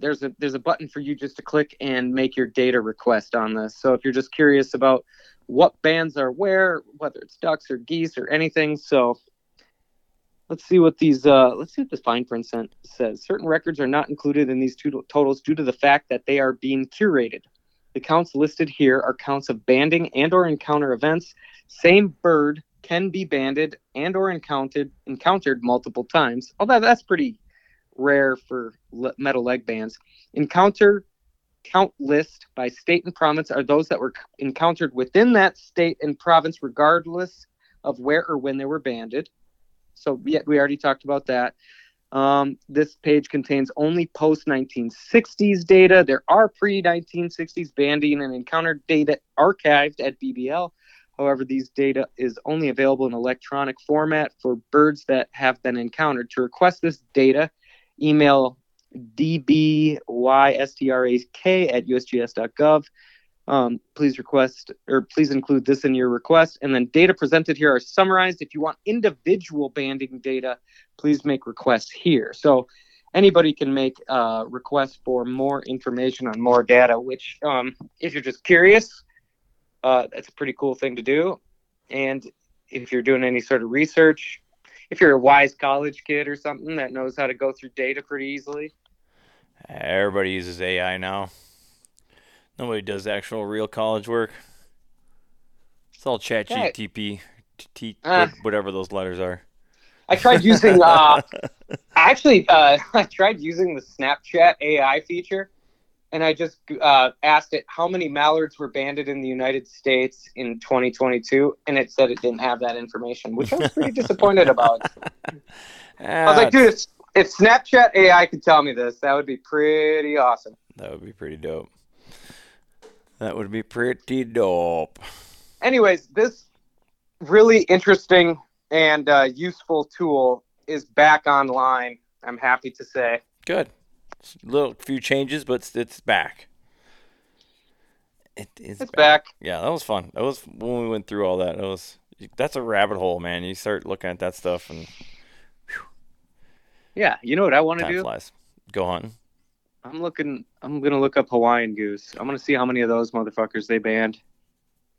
there's 0.00 0.22
a 0.22 0.32
there's 0.38 0.54
a 0.54 0.58
button 0.58 0.88
for 0.88 1.00
you 1.00 1.14
just 1.14 1.36
to 1.36 1.42
click 1.42 1.76
and 1.80 2.12
make 2.12 2.36
your 2.36 2.46
data 2.46 2.80
request 2.80 3.34
on 3.34 3.54
this. 3.54 3.76
So 3.76 3.94
if 3.94 4.04
you're 4.04 4.12
just 4.12 4.32
curious 4.32 4.74
about 4.74 5.04
what 5.46 5.80
bands 5.82 6.16
are 6.16 6.30
where, 6.30 6.82
whether 6.98 7.20
it's 7.20 7.36
ducks 7.36 7.70
or 7.70 7.76
geese 7.76 8.16
or 8.16 8.28
anything, 8.28 8.76
so 8.76 9.18
let's 10.48 10.64
see 10.64 10.78
what 10.78 10.98
these 10.98 11.26
uh, 11.26 11.54
let's 11.54 11.74
see 11.74 11.82
what 11.82 11.90
this 11.90 12.00
fine 12.00 12.24
print 12.24 12.46
says. 12.84 13.24
Certain 13.24 13.46
records 13.46 13.80
are 13.80 13.86
not 13.86 14.08
included 14.08 14.48
in 14.50 14.60
these 14.60 14.76
two 14.76 15.04
totals 15.08 15.40
due 15.40 15.54
to 15.54 15.62
the 15.62 15.72
fact 15.72 16.08
that 16.10 16.26
they 16.26 16.40
are 16.40 16.54
being 16.54 16.86
curated. 16.86 17.42
The 17.94 18.00
counts 18.00 18.34
listed 18.34 18.68
here 18.68 19.00
are 19.00 19.14
counts 19.14 19.48
of 19.48 19.66
banding 19.66 20.14
and 20.14 20.32
or 20.32 20.46
encounter 20.46 20.92
events. 20.92 21.34
Same 21.68 22.14
bird 22.22 22.62
can 22.82 23.10
be 23.10 23.24
banded 23.24 23.76
and 23.94 24.14
or 24.16 24.30
encountered 24.30 24.90
encountered 25.06 25.62
multiple 25.62 26.04
times. 26.04 26.52
Although 26.58 26.80
that's 26.80 27.02
pretty 27.02 27.38
rare 27.96 28.36
for 28.36 28.74
metal 29.18 29.42
leg 29.42 29.66
bands. 29.66 29.98
Encounter 30.34 31.04
count 31.64 31.92
list 31.98 32.46
by 32.54 32.68
state 32.68 33.04
and 33.04 33.14
province 33.14 33.50
are 33.50 33.62
those 33.62 33.88
that 33.88 34.00
were 34.00 34.12
encountered 34.38 34.94
within 34.94 35.32
that 35.34 35.58
state 35.58 35.98
and 36.00 36.18
province, 36.18 36.62
regardless 36.62 37.46
of 37.84 37.98
where 37.98 38.24
or 38.26 38.38
when 38.38 38.56
they 38.56 38.64
were 38.64 38.78
banded. 38.78 39.28
So 39.94 40.20
yeah, 40.24 40.40
we 40.46 40.58
already 40.58 40.76
talked 40.76 41.04
about 41.04 41.26
that. 41.26 41.54
Um, 42.12 42.58
this 42.68 42.96
page 42.96 43.28
contains 43.28 43.70
only 43.76 44.06
post 44.06 44.46
1960s 44.46 45.64
data. 45.64 46.02
There 46.04 46.24
are 46.28 46.48
pre 46.48 46.82
1960s 46.82 47.74
banding 47.74 48.20
and 48.22 48.34
encounter 48.34 48.80
data 48.88 49.20
archived 49.38 50.00
at 50.00 50.18
BBL. 50.20 50.70
However, 51.16 51.44
these 51.44 51.68
data 51.68 52.08
is 52.16 52.38
only 52.46 52.70
available 52.70 53.06
in 53.06 53.12
electronic 53.12 53.76
format 53.86 54.32
for 54.40 54.56
birds 54.72 55.04
that 55.06 55.28
have 55.32 55.62
been 55.62 55.76
encountered. 55.76 56.30
To 56.30 56.42
request 56.42 56.80
this 56.80 57.02
data, 57.12 57.50
email 58.00 58.56
dbystrak 59.14 59.98
at 61.72 61.86
usgs.gov. 61.86 62.84
Um, 63.48 63.80
please 63.96 64.18
request 64.18 64.70
or 64.86 65.02
please 65.02 65.30
include 65.30 65.64
this 65.64 65.84
in 65.84 65.94
your 65.94 66.08
request. 66.08 66.58
And 66.62 66.74
then 66.74 66.86
data 66.86 67.14
presented 67.14 67.56
here 67.56 67.74
are 67.74 67.80
summarized. 67.80 68.42
If 68.42 68.54
you 68.54 68.60
want 68.60 68.76
individual 68.86 69.70
banding 69.70 70.20
data, 70.20 70.58
please 70.98 71.24
make 71.24 71.46
requests 71.46 71.90
here. 71.90 72.32
So 72.32 72.68
anybody 73.12 73.52
can 73.52 73.74
make 73.74 73.96
uh, 74.08 74.44
requests 74.48 75.00
for 75.04 75.24
more 75.24 75.62
information 75.62 76.28
on 76.28 76.40
more 76.40 76.62
data, 76.62 77.00
which, 77.00 77.38
um, 77.44 77.74
if 77.98 78.12
you're 78.12 78.22
just 78.22 78.44
curious, 78.44 79.02
uh, 79.82 80.06
that's 80.12 80.28
a 80.28 80.32
pretty 80.32 80.54
cool 80.56 80.74
thing 80.74 80.94
to 80.96 81.02
do. 81.02 81.40
And 81.88 82.24
if 82.68 82.92
you're 82.92 83.02
doing 83.02 83.24
any 83.24 83.40
sort 83.40 83.62
of 83.62 83.70
research, 83.70 84.42
if 84.90 85.00
you're 85.00 85.12
a 85.12 85.18
wise 85.18 85.54
college 85.54 86.04
kid 86.04 86.28
or 86.28 86.36
something 86.36 86.76
that 86.76 86.92
knows 86.92 87.16
how 87.16 87.26
to 87.26 87.34
go 87.34 87.52
through 87.52 87.70
data 87.70 88.02
pretty 88.02 88.26
easily. 88.26 88.74
Everybody 89.68 90.32
uses 90.32 90.60
AI 90.60 90.98
now. 90.98 91.30
Nobody 92.58 92.82
does 92.82 93.06
actual 93.06 93.46
real 93.46 93.68
college 93.68 94.08
work. 94.08 94.32
It's 95.94 96.06
all 96.06 96.18
chat 96.18 96.48
GTP, 96.48 97.20
t- 97.74 97.96
uh, 98.04 98.26
whatever 98.42 98.72
those 98.72 98.90
letters 98.90 99.20
are. 99.20 99.42
I 100.08 100.16
tried 100.16 100.42
using, 100.42 100.82
uh, 100.82 101.20
actually, 101.96 102.48
uh, 102.48 102.78
I 102.94 103.04
tried 103.04 103.40
using 103.40 103.74
the 103.74 103.82
Snapchat 103.82 104.54
AI 104.60 105.00
feature 105.02 105.50
and 106.12 106.24
I 106.24 106.32
just 106.32 106.58
uh, 106.80 107.10
asked 107.22 107.54
it 107.54 107.64
how 107.68 107.86
many 107.86 108.08
mallards 108.08 108.58
were 108.58 108.68
banded 108.68 109.08
in 109.08 109.20
the 109.20 109.28
United 109.28 109.68
States 109.68 110.28
in 110.34 110.58
2022, 110.58 111.56
and 111.66 111.78
it 111.78 111.90
said 111.90 112.10
it 112.10 112.20
didn't 112.20 112.40
have 112.40 112.60
that 112.60 112.76
information, 112.76 113.36
which 113.36 113.52
I 113.52 113.56
was 113.56 113.72
pretty 113.72 113.92
disappointed 113.92 114.48
about. 114.48 114.82
I 116.00 116.24
was 116.26 116.36
like, 116.36 116.50
dude, 116.50 116.74
if, 116.74 116.86
if 117.14 117.32
Snapchat 117.32 117.94
AI 117.94 118.26
could 118.26 118.42
tell 118.42 118.62
me 118.62 118.72
this, 118.72 118.98
that 119.00 119.12
would 119.12 119.26
be 119.26 119.36
pretty 119.36 120.16
awesome. 120.16 120.56
That 120.76 120.90
would 120.90 121.04
be 121.04 121.12
pretty 121.12 121.36
dope. 121.36 121.70
That 123.18 123.36
would 123.36 123.50
be 123.50 123.62
pretty 123.62 124.24
dope. 124.24 124.98
Anyways, 125.62 126.08
this 126.08 126.46
really 127.20 127.62
interesting 127.62 128.40
and 128.70 129.08
uh, 129.08 129.28
useful 129.34 129.84
tool 129.84 130.42
is 130.66 130.84
back 130.84 131.26
online. 131.26 131.98
I'm 132.24 132.38
happy 132.38 132.70
to 132.70 132.84
say. 132.84 133.20
Good 133.44 133.68
little 134.42 134.74
few 134.74 135.00
changes, 135.00 135.44
but 135.44 135.54
it's, 135.54 135.76
it's 135.76 136.00
back. 136.00 136.48
It 138.36 138.48
is 138.60 138.80
it's 138.80 138.90
back. 138.90 139.24
back. 139.24 139.34
Yeah, 139.40 139.60
that 139.60 139.68
was 139.68 139.82
fun. 139.82 140.10
That 140.14 140.22
was 140.22 140.42
when 140.42 140.82
we 140.82 140.88
went 140.88 141.06
through 141.06 141.26
all 141.26 141.36
that. 141.38 141.56
That 141.56 141.66
was 141.66 141.98
that's 142.36 142.56
a 142.56 142.62
rabbit 142.62 142.98
hole, 142.98 143.20
man. 143.20 143.44
You 143.44 143.54
start 143.54 143.86
looking 143.86 144.10
at 144.10 144.18
that 144.20 144.34
stuff 144.34 144.70
and. 144.70 144.86
Whew. 145.68 145.82
Yeah, 146.94 147.16
you 147.22 147.36
know 147.36 147.42
what 147.42 147.54
I 147.54 147.60
want 147.60 147.80
to 147.80 147.88
do? 147.88 148.02
Flies. 148.02 148.32
Go 148.72 148.86
hunting. 148.86 149.14
I'm 149.84 150.02
looking. 150.02 150.44
I'm 150.62 150.80
gonna 150.80 151.00
look 151.00 151.16
up 151.16 151.30
Hawaiian 151.30 151.74
goose. 151.74 152.14
I'm 152.18 152.26
gonna 152.26 152.38
see 152.38 152.54
how 152.54 152.66
many 152.66 152.82
of 152.82 152.88
those 152.88 153.10
motherfuckers 153.12 153.66
they 153.66 153.78
banned. 153.78 154.20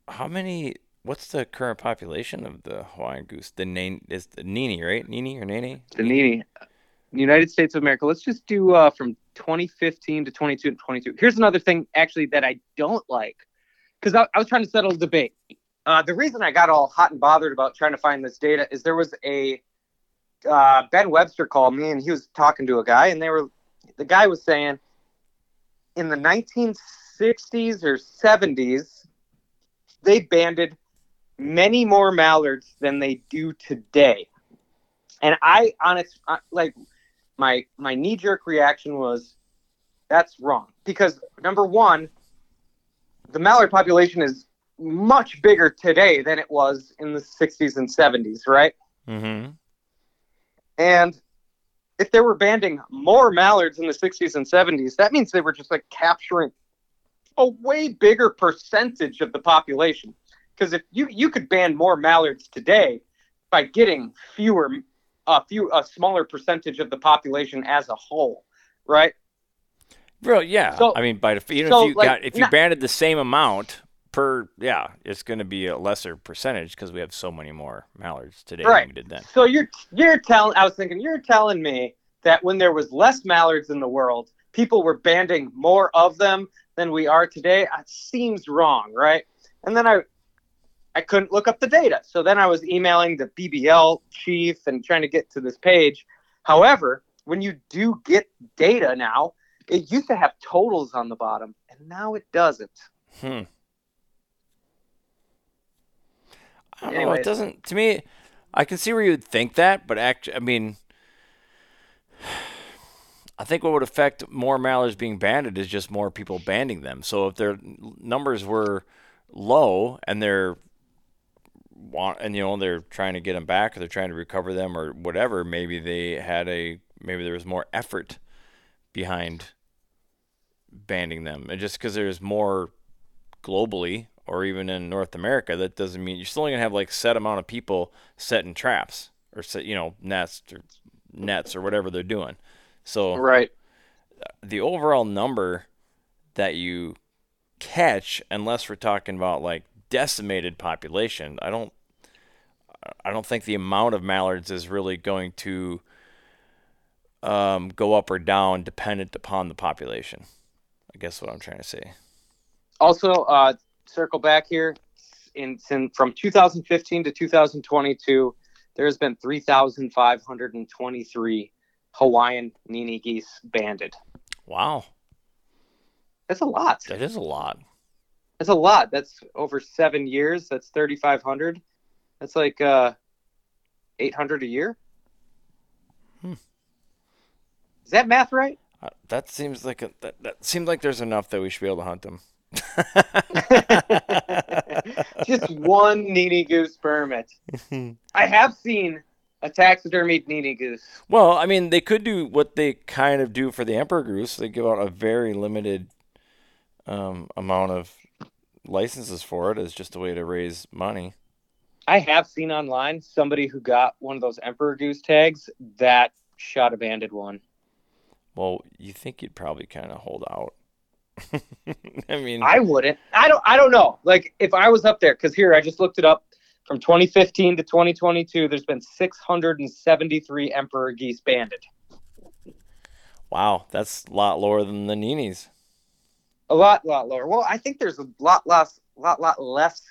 How 0.07 0.27
many? 0.27 0.75
What's 1.03 1.27
the 1.27 1.45
current 1.45 1.79
population 1.79 2.45
of 2.45 2.63
the 2.63 2.83
Hawaiian 2.83 3.25
goose? 3.25 3.51
The 3.51 3.65
name 3.65 4.01
is 4.09 4.27
the 4.27 4.43
Nini, 4.43 4.83
right? 4.83 5.07
Nini 5.07 5.39
or 5.39 5.45
Nene? 5.45 5.81
The 5.95 6.03
Nini. 6.03 6.43
United 7.19 7.51
States 7.51 7.75
of 7.75 7.83
America. 7.83 8.05
Let's 8.05 8.21
just 8.21 8.45
do 8.45 8.73
uh, 8.73 8.89
from 8.89 9.15
2015 9.35 10.25
to 10.25 10.31
22 10.31 10.67
and 10.69 10.79
22. 10.79 11.15
Here's 11.19 11.37
another 11.37 11.59
thing, 11.59 11.87
actually, 11.95 12.27
that 12.27 12.43
I 12.43 12.59
don't 12.77 13.03
like, 13.09 13.37
because 13.99 14.15
I, 14.15 14.27
I, 14.33 14.39
was 14.39 14.47
trying 14.47 14.63
to 14.63 14.69
settle 14.69 14.91
a 14.91 14.97
debate. 14.97 15.33
Uh, 15.85 16.01
the 16.01 16.13
reason 16.13 16.41
I 16.41 16.51
got 16.51 16.69
all 16.69 16.87
hot 16.87 17.11
and 17.11 17.19
bothered 17.19 17.51
about 17.51 17.75
trying 17.75 17.91
to 17.91 17.97
find 17.97 18.23
this 18.23 18.37
data 18.37 18.67
is 18.71 18.83
there 18.83 18.95
was 18.95 19.13
a 19.25 19.61
uh, 20.49 20.83
Ben 20.91 21.09
Webster 21.09 21.45
called 21.45 21.75
me 21.75 21.91
and 21.91 22.01
he 22.01 22.11
was 22.11 22.27
talking 22.35 22.65
to 22.67 22.79
a 22.79 22.83
guy, 22.83 23.07
and 23.07 23.21
they 23.21 23.29
were 23.29 23.49
the 23.97 24.05
guy 24.05 24.27
was 24.27 24.43
saying 24.43 24.79
in 25.95 26.09
the 26.09 26.15
1960s 26.15 27.83
or 27.83 27.97
70s 27.97 29.05
they 30.03 30.21
banded 30.21 30.77
many 31.37 31.85
more 31.85 32.11
mallards 32.11 32.75
than 32.79 32.99
they 32.99 33.21
do 33.29 33.53
today. 33.53 34.27
And 35.21 35.35
I, 35.41 35.73
honest, 35.83 36.19
like 36.51 36.73
my 37.41 37.65
my 37.77 37.95
knee 37.95 38.15
jerk 38.15 38.45
reaction 38.45 38.99
was 38.99 39.35
that's 40.09 40.39
wrong 40.39 40.67
because 40.85 41.19
number 41.41 41.65
one, 41.65 42.07
the 43.31 43.39
mallard 43.39 43.71
population 43.71 44.21
is 44.21 44.45
much 44.77 45.41
bigger 45.41 45.69
today 45.69 46.21
than 46.21 46.37
it 46.37 46.49
was 46.51 46.93
in 46.99 47.13
the 47.13 47.19
60s 47.19 47.77
and 47.77 47.89
70s, 47.89 48.47
right? 48.47 48.73
Mm-hmm. 49.07 49.51
And 50.77 51.19
if 51.97 52.11
they 52.11 52.19
were 52.19 52.35
banding 52.35 52.79
more 52.91 53.31
mallards 53.31 53.79
in 53.79 53.87
the 53.87 53.93
60s 53.93 54.35
and 54.35 54.45
70s, 54.45 54.95
that 54.97 55.11
means 55.11 55.31
they 55.31 55.41
were 55.41 55.53
just 55.53 55.71
like 55.71 55.85
capturing 55.89 56.51
a 57.37 57.47
way 57.47 57.89
bigger 57.89 58.29
percentage 58.29 59.21
of 59.21 59.31
the 59.33 59.39
population. 59.39 60.13
Because 60.53 60.73
if 60.73 60.83
you 60.91 61.07
you 61.09 61.31
could 61.31 61.49
ban 61.49 61.75
more 61.75 61.95
mallards 61.95 62.47
today 62.47 63.01
by 63.49 63.63
getting 63.63 64.13
fewer 64.35 64.69
a 65.27 65.43
few 65.45 65.71
a 65.73 65.83
smaller 65.83 66.23
percentage 66.23 66.79
of 66.79 66.89
the 66.89 66.97
population 66.97 67.63
as 67.65 67.89
a 67.89 67.95
whole, 67.95 68.45
right? 68.87 69.13
Bro, 70.21 70.41
yeah. 70.41 70.75
So, 70.75 70.93
I 70.95 71.01
mean, 71.01 71.17
by 71.17 71.39
even 71.49 71.71
so, 71.71 71.83
if 71.83 71.89
you 71.89 71.95
like, 71.95 72.07
got 72.07 72.23
if 72.23 72.35
you 72.35 72.41
not, 72.41 72.51
banded 72.51 72.79
the 72.79 72.87
same 72.87 73.17
amount 73.17 73.81
per, 74.11 74.49
yeah, 74.59 74.87
it's 75.03 75.23
going 75.23 75.39
to 75.39 75.45
be 75.45 75.67
a 75.67 75.77
lesser 75.77 76.15
percentage 76.15 76.75
because 76.75 76.91
we 76.91 76.99
have 76.99 77.13
so 77.13 77.31
many 77.31 77.51
more 77.51 77.87
mallards 77.97 78.43
today 78.43 78.63
right. 78.63 78.81
than 78.81 78.89
we 78.89 78.93
did 78.93 79.09
then. 79.09 79.23
So 79.33 79.45
you're 79.45 79.69
you're 79.93 80.19
telling 80.19 80.55
I 80.57 80.63
was 80.63 80.75
thinking 80.75 80.99
you're 80.99 81.21
telling 81.21 81.61
me 81.61 81.95
that 82.23 82.43
when 82.43 82.57
there 82.57 82.71
was 82.71 82.91
less 82.91 83.25
mallards 83.25 83.69
in 83.69 83.79
the 83.79 83.87
world, 83.87 84.29
people 84.51 84.83
were 84.83 84.97
banding 84.97 85.51
more 85.55 85.89
of 85.95 86.17
them 86.17 86.47
than 86.75 86.91
we 86.91 87.07
are 87.07 87.25
today. 87.25 87.63
It 87.63 87.89
seems 87.89 88.47
wrong, 88.47 88.93
right? 88.95 89.23
And 89.63 89.75
then 89.75 89.87
I 89.87 90.01
I 90.95 91.01
couldn't 91.01 91.31
look 91.31 91.47
up 91.47 91.59
the 91.59 91.67
data. 91.67 92.01
So 92.03 92.21
then 92.21 92.37
I 92.37 92.47
was 92.47 92.63
emailing 92.65 93.17
the 93.17 93.27
BBL 93.27 94.01
chief 94.09 94.67
and 94.67 94.83
trying 94.83 95.01
to 95.01 95.07
get 95.07 95.29
to 95.31 95.41
this 95.41 95.57
page. 95.57 96.05
However, 96.43 97.03
when 97.25 97.41
you 97.41 97.55
do 97.69 98.01
get 98.05 98.29
data 98.57 98.95
now, 98.95 99.33
it 99.67 99.91
used 99.91 100.07
to 100.07 100.15
have 100.15 100.33
totals 100.43 100.93
on 100.93 101.07
the 101.07 101.15
bottom, 101.15 101.55
and 101.69 101.87
now 101.87 102.15
it 102.15 102.25
doesn't. 102.33 102.71
Hmm. 103.21 103.41
I 106.81 106.85
don't 106.85 106.95
Anyways. 106.95 107.05
know. 107.05 107.13
It 107.13 107.23
doesn't. 107.23 107.63
To 107.65 107.75
me, 107.75 108.01
I 108.53 108.65
can 108.65 108.77
see 108.77 108.91
where 108.91 109.03
you 109.03 109.11
would 109.11 109.23
think 109.23 109.53
that, 109.53 109.87
but 109.87 109.97
actually, 109.97 110.35
I 110.35 110.39
mean, 110.39 110.77
I 113.37 113.43
think 113.43 113.63
what 113.63 113.73
would 113.73 113.83
affect 113.83 114.29
more 114.29 114.57
mallards 114.57 114.95
being 114.95 115.17
banded 115.17 115.57
is 115.57 115.67
just 115.67 115.89
more 115.89 116.11
people 116.11 116.39
banding 116.39 116.81
them. 116.81 117.01
So 117.03 117.27
if 117.27 117.35
their 117.35 117.57
numbers 117.99 118.43
were 118.43 118.83
low 119.31 119.99
and 120.03 120.21
they're 120.21 120.57
want 121.81 122.17
and 122.21 122.35
you 122.35 122.41
know 122.41 122.55
they're 122.57 122.81
trying 122.81 123.13
to 123.13 123.19
get 123.19 123.33
them 123.33 123.45
back 123.45 123.75
or 123.75 123.79
they're 123.79 123.87
trying 123.87 124.09
to 124.09 124.15
recover 124.15 124.53
them 124.53 124.77
or 124.77 124.93
whatever 124.93 125.43
maybe 125.43 125.79
they 125.79 126.13
had 126.13 126.47
a 126.47 126.79
maybe 127.01 127.23
there 127.23 127.33
was 127.33 127.45
more 127.45 127.65
effort 127.73 128.19
behind 128.93 129.49
banding 130.71 131.23
them 131.23 131.47
and 131.49 131.59
just 131.59 131.77
because 131.77 131.95
there's 131.95 132.21
more 132.21 132.69
globally 133.43 134.07
or 134.27 134.45
even 134.45 134.69
in 134.69 134.89
north 134.89 135.15
america 135.15 135.57
that 135.57 135.75
doesn't 135.75 136.03
mean 136.03 136.15
you're 136.15 136.25
still 136.25 136.43
going 136.43 136.53
to 136.53 136.59
have 136.59 136.71
like 136.73 136.91
set 136.91 137.17
amount 137.17 137.39
of 137.39 137.47
people 137.47 137.91
setting 138.15 138.53
traps 138.53 139.09
or 139.35 139.41
set 139.43 139.65
you 139.65 139.75
know 139.75 139.95
nets 140.01 140.43
or 140.53 140.59
nets 141.13 141.55
or 141.55 141.61
whatever 141.61 141.89
they're 141.89 142.03
doing. 142.03 142.35
So 142.83 143.15
Right. 143.15 143.51
the 144.41 144.61
overall 144.61 145.05
number 145.05 145.65
that 146.35 146.55
you 146.55 146.95
catch, 147.59 148.21
unless 148.31 148.69
we're 148.69 148.75
talking 148.75 149.15
about 149.15 149.41
like 149.41 149.63
decimated 149.91 150.57
population, 150.57 151.37
I 151.43 151.51
don't, 151.51 151.71
I 153.05 153.11
don't 153.11 153.25
think 153.25 153.43
the 153.43 153.53
amount 153.53 153.93
of 153.93 154.01
mallards 154.01 154.49
is 154.49 154.67
really 154.67 154.97
going 154.97 155.33
to 155.33 155.81
um, 157.21 157.69
go 157.69 157.93
up 157.93 158.09
or 158.09 158.17
down 158.17 158.63
dependent 158.63 159.15
upon 159.15 159.49
the 159.49 159.53
population. 159.53 160.23
I 160.95 160.97
guess 160.97 161.21
what 161.21 161.31
I'm 161.31 161.39
trying 161.39 161.59
to 161.59 161.63
say. 161.63 161.91
Also, 162.79 163.11
uh, 163.11 163.53
circle 163.85 164.17
back 164.17 164.47
here. 164.47 164.75
In, 165.35 165.59
in 165.69 165.91
from 165.91 166.13
2015 166.13 167.03
to 167.05 167.11
2022, 167.11 168.35
there's 168.75 168.97
been 168.97 169.15
3,523 169.17 171.51
Hawaiian 171.91 172.51
Nini 172.67 172.99
geese 172.99 173.39
banded. 173.43 173.93
Wow, 174.45 174.85
That's 176.27 176.41
a 176.41 176.45
lot. 176.45 176.83
that 176.89 177.01
is 177.01 177.15
a 177.15 177.21
lot. 177.21 177.59
That's 178.41 178.49
a 178.49 178.55
lot. 178.55 178.89
That's 178.89 179.19
over 179.35 179.59
seven 179.59 180.07
years. 180.07 180.49
That's 180.49 180.69
3,500. 180.69 181.61
That's 182.19 182.35
like 182.35 182.59
uh, 182.59 182.93
800 183.99 184.41
a 184.41 184.47
year. 184.47 184.77
Hmm. 186.21 186.33
Is 187.85 187.91
that 187.91 188.07
math 188.07 188.31
right? 188.31 188.57
Uh, 188.81 188.89
that 189.09 189.29
seems 189.29 189.63
like 189.63 189.83
a, 189.83 189.91
that, 189.99 190.15
that 190.21 190.43
seems 190.43 190.67
like 190.67 190.81
there's 190.81 191.01
enough 191.01 191.29
that 191.29 191.39
we 191.39 191.51
should 191.51 191.61
be 191.61 191.67
able 191.67 191.77
to 191.77 191.83
hunt 191.83 192.01
them. 192.01 192.19
Just 195.27 195.51
one 195.51 196.11
Nini 196.11 196.43
goose 196.43 196.77
permit. 196.77 197.31
I 198.15 198.25
have 198.25 198.55
seen 198.55 199.03
a 199.43 199.51
taxidermied 199.51 200.27
Nini 200.27 200.55
goose. 200.55 200.81
Well, 201.07 201.33
I 201.33 201.45
mean, 201.45 201.69
they 201.69 201.79
could 201.79 202.03
do 202.03 202.25
what 202.25 202.55
they 202.55 202.73
kind 202.73 203.21
of 203.21 203.33
do 203.33 203.51
for 203.51 203.63
the 203.63 203.75
emperor 203.75 204.01
goose. 204.01 204.35
They 204.35 204.49
give 204.49 204.65
out 204.65 204.79
a 204.79 204.89
very 204.89 205.35
limited 205.35 205.89
um, 206.87 207.29
amount 207.37 207.73
of 207.73 207.95
licenses 208.65 209.23
for 209.23 209.51
it 209.51 209.57
as 209.57 209.73
just 209.73 209.95
a 209.95 209.99
way 209.99 210.13
to 210.13 210.25
raise 210.25 210.67
money. 210.71 211.13
I 211.87 211.99
have 211.99 212.27
seen 212.27 212.51
online 212.51 213.01
somebody 213.01 213.47
who 213.47 213.59
got 213.59 213.95
one 213.99 214.15
of 214.15 214.21
those 214.21 214.39
emperor 214.43 214.75
goose 214.75 215.01
tags 215.01 215.49
that 215.77 216.11
shot 216.37 216.73
a 216.73 216.77
banded 216.77 217.11
one. 217.11 217.39
Well, 218.35 218.63
you 218.77 218.93
think 218.93 219.21
you'd 219.21 219.35
probably 219.35 219.65
kind 219.65 219.91
of 219.91 219.97
hold 219.97 220.23
out. 220.29 220.53
I 222.09 222.17
mean, 222.17 222.41
I 222.43 222.59
wouldn't. 222.59 222.97
I 223.13 223.27
don't. 223.27 223.41
I 223.45 223.57
don't 223.57 223.71
know. 223.71 223.99
Like 224.03 224.33
if 224.39 224.53
I 224.53 224.69
was 224.69 224.85
up 224.85 224.99
there, 224.99 225.13
because 225.13 225.33
here 225.33 225.53
I 225.53 225.61
just 225.61 225.79
looked 225.79 225.99
it 225.99 226.05
up. 226.05 226.23
From 226.65 226.79
2015 226.79 227.57
to 227.57 227.63
2022, 227.63 228.47
there's 228.47 228.63
been 228.63 228.79
673 228.79 230.53
emperor 230.53 230.91
geese 230.93 231.19
banded. 231.19 231.63
wow, 233.29 233.65
that's 233.71 234.05
a 234.09 234.13
lot 234.13 234.39
lower 234.39 234.63
than 234.63 234.87
the 234.87 234.93
Ninis. 234.93 235.49
A 236.51 236.55
lot, 236.55 236.85
lot 236.85 237.07
lower. 237.07 237.27
Well, 237.27 237.45
I 237.47 237.57
think 237.57 237.79
there's 237.79 237.97
a 237.99 238.07
lot 238.19 238.45
less, 238.45 238.79
lot, 238.97 239.21
lot 239.21 239.41
less 239.41 239.81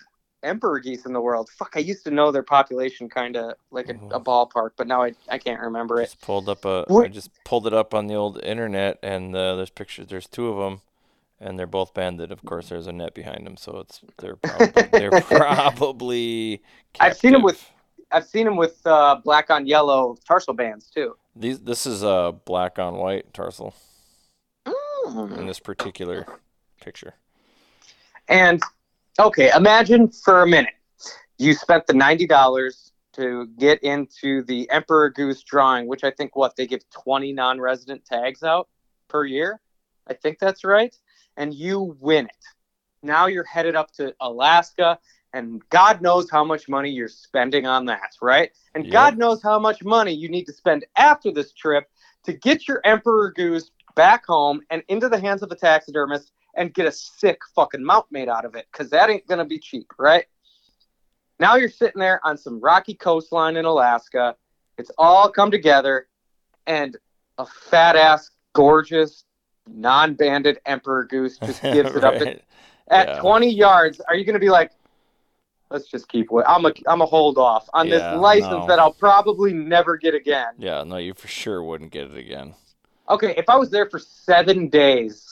emperor 0.42 0.78
geese 0.78 1.06
in 1.06 1.12
the 1.12 1.20
world. 1.20 1.48
Fuck, 1.50 1.72
I 1.76 1.80
used 1.80 2.04
to 2.04 2.10
know 2.10 2.30
their 2.30 2.42
population 2.42 3.08
kind 3.08 3.36
of 3.36 3.54
like 3.70 3.88
a, 3.88 3.94
a 4.10 4.20
ballpark, 4.20 4.70
but 4.76 4.86
now 4.86 5.02
I, 5.02 5.12
I 5.28 5.38
can't 5.38 5.60
remember 5.60 6.00
it. 6.00 6.04
Just 6.06 6.20
pulled 6.20 6.48
up 6.48 6.64
a. 6.64 6.84
I 6.88 6.92
What- 6.92 7.12
just 7.12 7.30
pulled 7.44 7.66
it 7.66 7.72
up 7.74 7.94
on 7.94 8.06
the 8.06 8.14
old 8.14 8.42
internet, 8.42 8.98
and 9.02 9.34
uh, 9.34 9.56
there's 9.56 9.70
pictures. 9.70 10.06
There's 10.08 10.26
two 10.26 10.48
of 10.48 10.56
them, 10.58 10.80
and 11.40 11.58
they're 11.58 11.66
both 11.66 11.94
banded. 11.94 12.30
Of 12.32 12.44
course, 12.44 12.68
there's 12.68 12.86
a 12.86 12.92
net 12.92 13.14
behind 13.14 13.46
them, 13.46 13.56
so 13.56 13.78
it's 13.80 14.00
they're 14.18 14.36
probably 14.36 14.82
they're 14.92 15.20
probably. 15.22 16.62
I've 17.00 17.16
seen 17.16 17.34
'em 17.34 17.42
with- 17.42 17.70
I've 18.12 18.26
seen 18.26 18.44
them 18.44 18.56
with 18.56 18.84
uh, 18.86 19.16
black 19.24 19.50
on 19.50 19.66
yellow 19.66 20.16
tarsal 20.26 20.52
bands 20.54 20.90
too. 20.94 21.16
these. 21.36 21.60
This 21.60 21.86
is 21.86 22.02
a 22.02 22.34
black 22.44 22.78
on 22.78 22.96
white 22.96 23.32
tarsal 23.32 23.74
in 24.66 24.72
Mm. 25.14 25.46
this 25.46 25.58
particular 25.58 26.26
picture. 26.80 27.14
And 28.28 28.62
okay, 29.18 29.50
imagine 29.56 30.08
for 30.08 30.42
a 30.42 30.46
minute 30.46 30.74
you 31.38 31.54
spent 31.54 31.86
the 31.86 31.94
ninety 31.94 32.26
dollars 32.26 32.92
to 33.14 33.48
get 33.58 33.82
into 33.82 34.42
the 34.44 34.70
Emperor 34.70 35.10
Goose 35.10 35.42
drawing, 35.42 35.86
which 35.88 36.04
I 36.04 36.10
think 36.10 36.36
what 36.36 36.56
they 36.56 36.66
give 36.66 36.88
twenty 36.90 37.32
non-resident 37.32 38.04
tags 38.04 38.42
out 38.42 38.68
per 39.08 39.24
year. 39.24 39.60
I 40.08 40.14
think 40.14 40.38
that's 40.38 40.64
right, 40.64 40.96
and 41.36 41.52
you 41.52 41.96
win 42.00 42.26
it. 42.26 42.44
Now 43.02 43.26
you're 43.26 43.44
headed 43.44 43.74
up 43.76 43.92
to 43.92 44.14
Alaska, 44.20 44.98
and 45.32 45.62
God 45.70 46.02
knows 46.02 46.30
how 46.30 46.44
much 46.44 46.68
money 46.68 46.90
you're 46.90 47.08
spending 47.08 47.66
on 47.66 47.86
that, 47.86 48.10
right? 48.20 48.50
And 48.74 48.84
Yep. 48.84 48.92
God 48.92 49.18
knows 49.18 49.42
how 49.42 49.58
much 49.58 49.82
money 49.82 50.12
you 50.12 50.28
need 50.28 50.44
to 50.44 50.52
spend 50.52 50.84
after 50.96 51.32
this 51.32 51.52
trip 51.52 51.88
to 52.24 52.32
get 52.32 52.68
your 52.68 52.80
Emperor 52.84 53.32
Goose 53.32 53.70
back 53.94 54.26
home 54.26 54.60
and 54.70 54.82
into 54.88 55.08
the 55.08 55.20
hands 55.20 55.42
of 55.42 55.50
a 55.50 55.56
taxidermist 55.56 56.32
and 56.54 56.74
get 56.74 56.86
a 56.86 56.92
sick 56.92 57.40
fucking 57.54 57.84
mount 57.84 58.06
made 58.10 58.28
out 58.28 58.44
of 58.44 58.54
it 58.54 58.66
because 58.72 58.90
that 58.90 59.10
ain't 59.10 59.26
gonna 59.26 59.44
be 59.44 59.58
cheap, 59.58 59.92
right? 59.98 60.24
Now 61.38 61.56
you're 61.56 61.70
sitting 61.70 62.00
there 62.00 62.20
on 62.26 62.36
some 62.36 62.60
rocky 62.60 62.94
coastline 62.94 63.56
in 63.56 63.64
Alaska. 63.64 64.36
It's 64.78 64.90
all 64.98 65.30
come 65.30 65.50
together, 65.50 66.08
and 66.66 66.96
a 67.38 67.46
fat 67.46 67.96
ass, 67.96 68.30
gorgeous, 68.52 69.24
non-banded 69.68 70.58
emperor 70.66 71.04
goose 71.04 71.38
just 71.38 71.62
gives 71.72 71.94
it 71.94 72.04
up 72.04 72.14
at, 72.14 72.42
at 72.88 73.08
Yeah. 73.08 73.20
20 73.20 73.48
yards. 73.50 74.00
Are 74.00 74.14
you 74.16 74.24
gonna 74.24 74.38
be 74.38 74.50
like, 74.50 74.72
let's 75.70 75.86
just 75.86 76.08
keep? 76.08 76.30
wa- 76.30 76.44
I'm 76.46 76.66
a 76.66 76.72
I'm 76.86 77.00
a 77.00 77.06
hold 77.06 77.38
off 77.38 77.68
on 77.72 77.86
Yeah, 77.88 77.98
this 77.98 78.20
license 78.20 78.50
no. 78.50 78.66
that 78.66 78.78
I'll 78.78 78.92
probably 78.92 79.52
never 79.52 79.96
get 79.96 80.14
again. 80.14 80.54
Yeah, 80.58 80.82
no, 80.84 80.96
you 80.96 81.14
for 81.14 81.28
sure 81.28 81.62
wouldn't 81.62 81.90
get 81.92 82.10
it 82.10 82.16
again. 82.16 82.54
Okay, 83.08 83.34
if 83.36 83.48
I 83.48 83.56
was 83.56 83.70
there 83.70 83.88
for 83.88 83.98
seven 83.98 84.68
days 84.68 85.29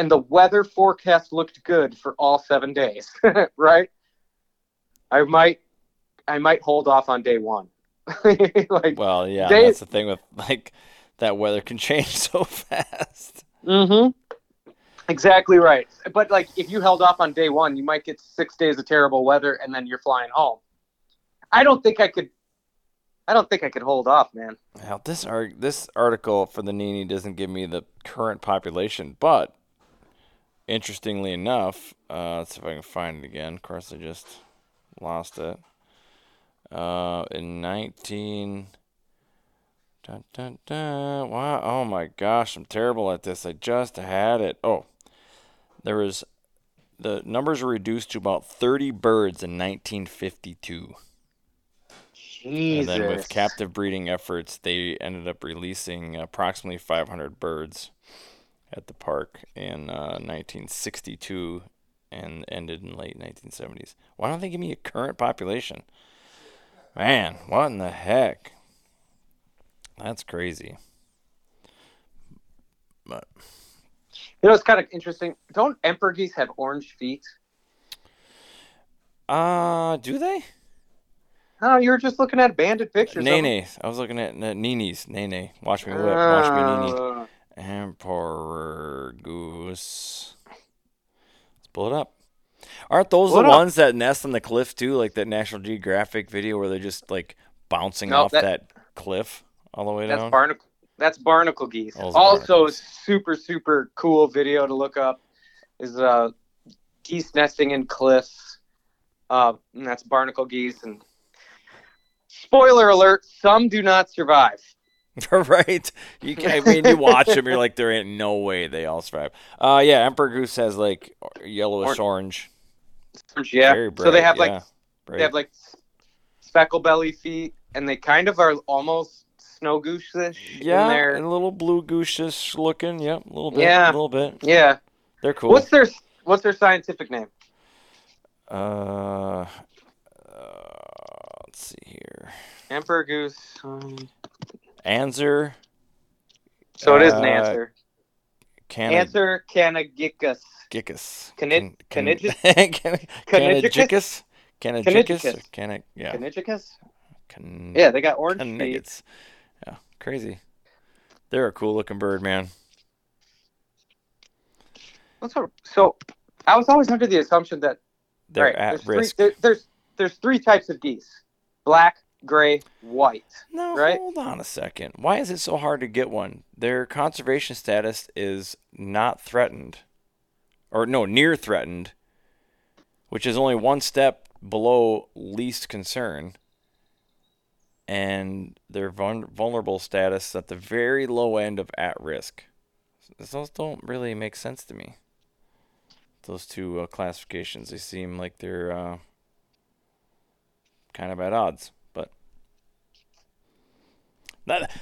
and 0.00 0.10
the 0.10 0.16
weather 0.18 0.64
forecast 0.64 1.30
looked 1.30 1.62
good 1.62 1.94
for 1.96 2.14
all 2.18 2.38
seven 2.38 2.72
days, 2.72 3.10
right? 3.58 3.90
I 5.10 5.24
might 5.24 5.60
I 6.26 6.38
might 6.38 6.62
hold 6.62 6.88
off 6.88 7.10
on 7.10 7.22
day 7.22 7.36
one. 7.36 7.68
like 8.24 8.98
Well, 8.98 9.28
yeah, 9.28 9.48
They- 9.48 9.66
that's 9.66 9.80
the 9.80 9.86
thing 9.86 10.06
with 10.06 10.20
like 10.36 10.72
that 11.18 11.36
weather 11.36 11.60
can 11.60 11.76
change 11.88 12.16
so 12.16 12.44
fast. 12.44 13.44
mm-hmm. 13.64 14.10
Exactly 15.10 15.58
right. 15.58 15.86
But 16.14 16.30
like 16.30 16.48
if 16.56 16.70
you 16.70 16.80
held 16.80 17.02
off 17.02 17.16
on 17.20 17.34
day 17.34 17.50
one, 17.50 17.76
you 17.76 17.84
might 17.84 18.04
get 18.04 18.20
six 18.20 18.56
days 18.56 18.78
of 18.78 18.86
terrible 18.86 19.22
weather 19.24 19.52
and 19.62 19.74
then 19.74 19.86
you're 19.86 19.98
flying 19.98 20.30
home. 20.32 20.60
I 21.52 21.62
don't 21.62 21.82
think 21.82 22.00
I 22.00 22.08
could 22.08 22.30
I 23.28 23.34
don't 23.34 23.50
think 23.50 23.62
I 23.64 23.68
could 23.68 23.82
hold 23.82 24.08
off, 24.08 24.32
man. 24.32 24.56
Now, 24.82 25.00
this 25.04 25.26
ar- 25.26 25.52
this 25.54 25.90
article 25.94 26.46
for 26.46 26.62
the 26.62 26.72
Nini 26.72 27.04
doesn't 27.04 27.34
give 27.34 27.50
me 27.50 27.66
the 27.66 27.82
current 28.02 28.40
population, 28.40 29.16
but 29.20 29.54
interestingly 30.70 31.32
enough, 31.32 31.92
uh, 32.08 32.38
let's 32.38 32.54
see 32.54 32.60
if 32.60 32.66
I 32.66 32.74
can 32.74 32.82
find 32.82 33.24
it 33.24 33.26
again. 33.26 33.54
Of 33.54 33.62
course, 33.62 33.92
I 33.92 33.96
just 33.96 34.26
lost 35.00 35.38
it. 35.38 35.58
Uh, 36.70 37.24
in 37.32 37.60
19. 37.60 38.68
Dun, 40.04 40.24
dun, 40.32 40.58
dun. 40.64 41.28
Wow. 41.28 41.60
Oh 41.62 41.84
my 41.84 42.10
gosh, 42.16 42.56
I'm 42.56 42.64
terrible 42.64 43.10
at 43.10 43.24
this. 43.24 43.44
I 43.44 43.52
just 43.52 43.96
had 43.96 44.40
it. 44.40 44.58
Oh, 44.62 44.86
there 45.82 45.96
was. 45.96 46.24
The 46.98 47.22
numbers 47.24 47.62
were 47.62 47.70
reduced 47.70 48.12
to 48.12 48.18
about 48.18 48.46
30 48.46 48.90
birds 48.90 49.42
in 49.42 49.52
1952. 49.52 50.94
Jesus. 52.12 52.78
And 52.78 52.88
then 52.88 53.08
with 53.08 53.28
captive 53.28 53.72
breeding 53.72 54.08
efforts, 54.08 54.58
they 54.58 54.96
ended 55.00 55.26
up 55.26 55.42
releasing 55.42 56.16
approximately 56.16 56.78
500 56.78 57.40
birds 57.40 57.90
at 58.72 58.86
the 58.86 58.94
park 58.94 59.40
in 59.54 59.90
uh, 59.90 60.18
1962 60.18 61.62
and 62.12 62.44
ended 62.48 62.82
in 62.82 62.96
late 62.96 63.18
1970s. 63.18 63.94
Why 64.16 64.30
don't 64.30 64.40
they 64.40 64.48
give 64.48 64.60
me 64.60 64.72
a 64.72 64.76
current 64.76 65.18
population? 65.18 65.82
Man, 66.96 67.36
what 67.48 67.66
in 67.66 67.78
the 67.78 67.90
heck? 67.90 68.52
That's 69.98 70.22
crazy. 70.22 70.76
But 73.06 73.26
You 74.42 74.48
know, 74.48 74.54
it's 74.54 74.62
kind 74.62 74.80
of 74.80 74.86
interesting. 74.92 75.34
Don't 75.52 75.76
emperor 75.84 76.12
geese 76.12 76.34
have 76.34 76.50
orange 76.56 76.96
feet? 76.98 77.24
uh, 79.28 79.96
do 79.98 80.18
they? 80.18 80.44
Oh, 81.62 81.76
you 81.76 81.90
were 81.90 81.98
just 81.98 82.18
looking 82.18 82.40
at 82.40 82.56
banded 82.56 82.92
pictures. 82.92 83.22
Nene. 83.22 83.66
I 83.82 83.86
was 83.86 83.98
looking 83.98 84.18
at 84.18 84.34
uh, 84.34 84.54
Nini's. 84.54 85.06
Nene. 85.08 85.50
Watch 85.62 85.86
me 85.86 85.92
whip. 85.92 86.04
Watch 86.04 86.52
me 86.54 86.62
Nini. 86.62 87.26
Emperor 87.56 89.14
Goose. 89.22 90.34
Let's 90.48 91.68
pull 91.72 91.86
it 91.88 91.92
up. 91.92 92.14
Aren't 92.90 93.10
those 93.10 93.32
the 93.32 93.40
it 93.40 93.46
up. 93.46 93.50
ones 93.50 93.74
that 93.76 93.94
nest 93.94 94.24
on 94.24 94.32
the 94.32 94.40
cliff 94.40 94.74
too? 94.74 94.94
Like 94.94 95.14
that 95.14 95.28
National 95.28 95.60
Geographic 95.60 96.30
video 96.30 96.58
where 96.58 96.68
they're 96.68 96.78
just 96.78 97.10
like 97.10 97.36
bouncing 97.68 98.10
No, 98.10 98.24
off 98.24 98.32
that- 98.32 98.42
that, 98.42 98.72
cliff 98.94 99.44
all 99.72 99.86
the 99.86 99.92
way 99.92 100.06
That's 100.06 100.20
down? 100.22 100.30
barnacle. 100.30 100.66
That's 100.98 101.16
barnacle 101.16 101.66
geese. 101.66 101.94
Those 101.94 102.14
also, 102.14 102.46
barnacles. 102.64 102.82
super 103.04 103.34
super 103.34 103.90
cool 103.94 104.26
video 104.26 104.66
to 104.66 104.74
look 104.74 104.96
up 104.98 105.22
is 105.78 105.98
uh, 105.98 106.30
geese 107.04 107.34
nesting 107.34 107.70
in 107.70 107.86
cliffs. 107.86 108.58
Uh, 109.30 109.54
and 109.74 109.86
that's 109.86 110.02
barnacle 110.02 110.44
geese. 110.44 110.82
And 110.82 111.00
spoiler 112.26 112.90
alert: 112.90 113.24
some 113.24 113.68
do 113.68 113.80
not 113.80 114.10
survive. 114.10 114.60
right? 115.30 115.90
You 116.22 116.36
can, 116.36 116.50
I 116.50 116.60
mean, 116.60 116.84
you 116.84 116.96
watch 116.96 117.26
them, 117.26 117.46
you're 117.46 117.56
like, 117.56 117.76
there 117.76 117.90
ain't 117.90 118.08
no 118.08 118.36
way 118.38 118.66
they 118.66 118.86
all 118.86 119.02
survive. 119.02 119.32
Uh, 119.58 119.82
yeah, 119.84 120.04
Emperor 120.04 120.28
Goose 120.28 120.56
has 120.56 120.76
like 120.76 121.16
yellowish 121.44 121.98
orange. 121.98 122.50
Yeah. 123.52 123.72
Very 123.72 123.90
so 123.96 124.04
they 124.04 124.10
bright, 124.10 124.22
have 124.22 124.38
like 124.38 124.50
yeah, 124.50 124.60
they 125.08 125.22
have 125.22 125.32
like 125.32 125.50
speckle 126.40 126.80
belly 126.80 127.12
feet, 127.12 127.54
and 127.74 127.88
they 127.88 127.96
kind 127.96 128.28
of 128.28 128.38
are 128.38 128.54
almost 128.66 129.24
snow 129.38 129.78
goose-ish 129.78 130.58
yeah, 130.60 130.90
and 130.90 131.24
a 131.24 131.28
little 131.28 131.52
blue 131.52 131.82
goose-ish 131.82 132.56
looking. 132.56 132.98
Yep, 132.98 133.26
a 133.26 133.28
little 133.28 133.50
bit. 133.50 133.60
Yeah. 133.60 133.86
a 133.86 133.92
little 133.92 134.08
bit. 134.08 134.38
yeah. 134.42 134.78
They're 135.22 135.34
cool. 135.34 135.50
What's 135.50 135.68
their 135.68 135.86
what's 136.24 136.42
their 136.42 136.52
scientific 136.52 137.10
name? 137.10 137.26
uh, 138.50 139.44
uh, 139.44 139.46
let's 141.46 141.66
see 141.66 141.76
here. 141.84 142.32
Emperor 142.70 143.04
goose. 143.04 143.38
um, 143.64 144.08
Anser. 144.84 145.52
so 146.76 146.96
it 146.96 147.02
is 147.02 147.12
an 147.12 147.24
Uh, 147.24 147.26
Anser. 147.26 147.68
Can 148.68 148.92
Anser 148.92 149.40
Canagicus. 149.52 150.40
Gickus. 150.70 151.32
Canid-. 151.36 151.76
Canidicus? 151.90 152.34
Canidicus. 153.26 154.22
Canidicus. 154.60 155.42
Canidicus. 155.52 155.82
Yeah. 155.96 156.12
Canagicus? 156.16 156.68
Can- 157.28 157.74
Yeah, 157.74 157.90
they 157.90 158.00
got 158.00 158.18
orange 158.18 158.40
feet. 158.58 159.02
Yeah, 159.66 159.76
crazy. 159.98 160.38
They're 161.30 161.46
a 161.46 161.52
cool 161.52 161.74
looking 161.74 161.98
bird, 161.98 162.22
man. 162.22 162.48
What's 165.18 165.34
so 165.64 165.96
I 166.46 166.56
was 166.56 166.68
always 166.68 166.88
under 166.90 167.06
the 167.06 167.18
assumption 167.18 167.60
that 167.60 167.78
They're 168.28 168.46
right, 168.46 168.54
at 168.54 168.70
there's 168.70 168.86
risk. 168.86 169.16
Three, 169.16 169.26
there, 169.26 169.34
there's 169.40 169.66
there's 169.96 170.14
three 170.14 170.38
types 170.38 170.68
of 170.70 170.80
geese: 170.80 171.22
black, 171.64 171.96
gray, 172.24 172.62
white. 172.80 173.24
no, 173.52 173.74
right? 173.76 173.98
hold 173.98 174.18
on 174.18 174.40
a 174.40 174.44
second. 174.44 174.94
Why 174.96 175.18
is 175.18 175.30
it 175.30 175.38
so 175.38 175.56
hard 175.56 175.80
to 175.80 175.86
get 175.86 176.10
one? 176.10 176.44
Their 176.56 176.86
conservation 176.86 177.56
status 177.56 178.08
is 178.14 178.56
not 178.72 179.20
threatened, 179.20 179.78
or 180.70 180.86
no, 180.86 181.04
near 181.04 181.36
threatened, 181.36 181.92
which 183.08 183.26
is 183.26 183.36
only 183.36 183.54
one 183.54 183.80
step 183.80 184.28
below 184.46 185.08
least 185.14 185.68
concern. 185.68 186.34
And 187.88 188.58
their 188.70 188.90
vul- 188.90 189.24
vulnerable 189.32 189.80
status 189.80 190.36
at 190.36 190.46
the 190.46 190.54
very 190.54 191.08
low 191.08 191.38
end 191.38 191.58
of 191.58 191.70
at 191.76 192.00
risk. 192.00 192.44
Those 193.18 193.50
don't 193.50 193.82
really 193.82 194.14
make 194.14 194.36
sense 194.36 194.64
to 194.66 194.74
me. 194.74 194.94
Those 196.22 196.46
two 196.46 196.80
uh, 196.80 196.86
classifications, 196.86 197.70
they 197.70 197.78
seem 197.78 198.16
like 198.16 198.38
they're 198.38 198.70
uh, 198.70 198.98
kind 200.92 201.10
of 201.10 201.18
at 201.18 201.32
odds. 201.32 201.72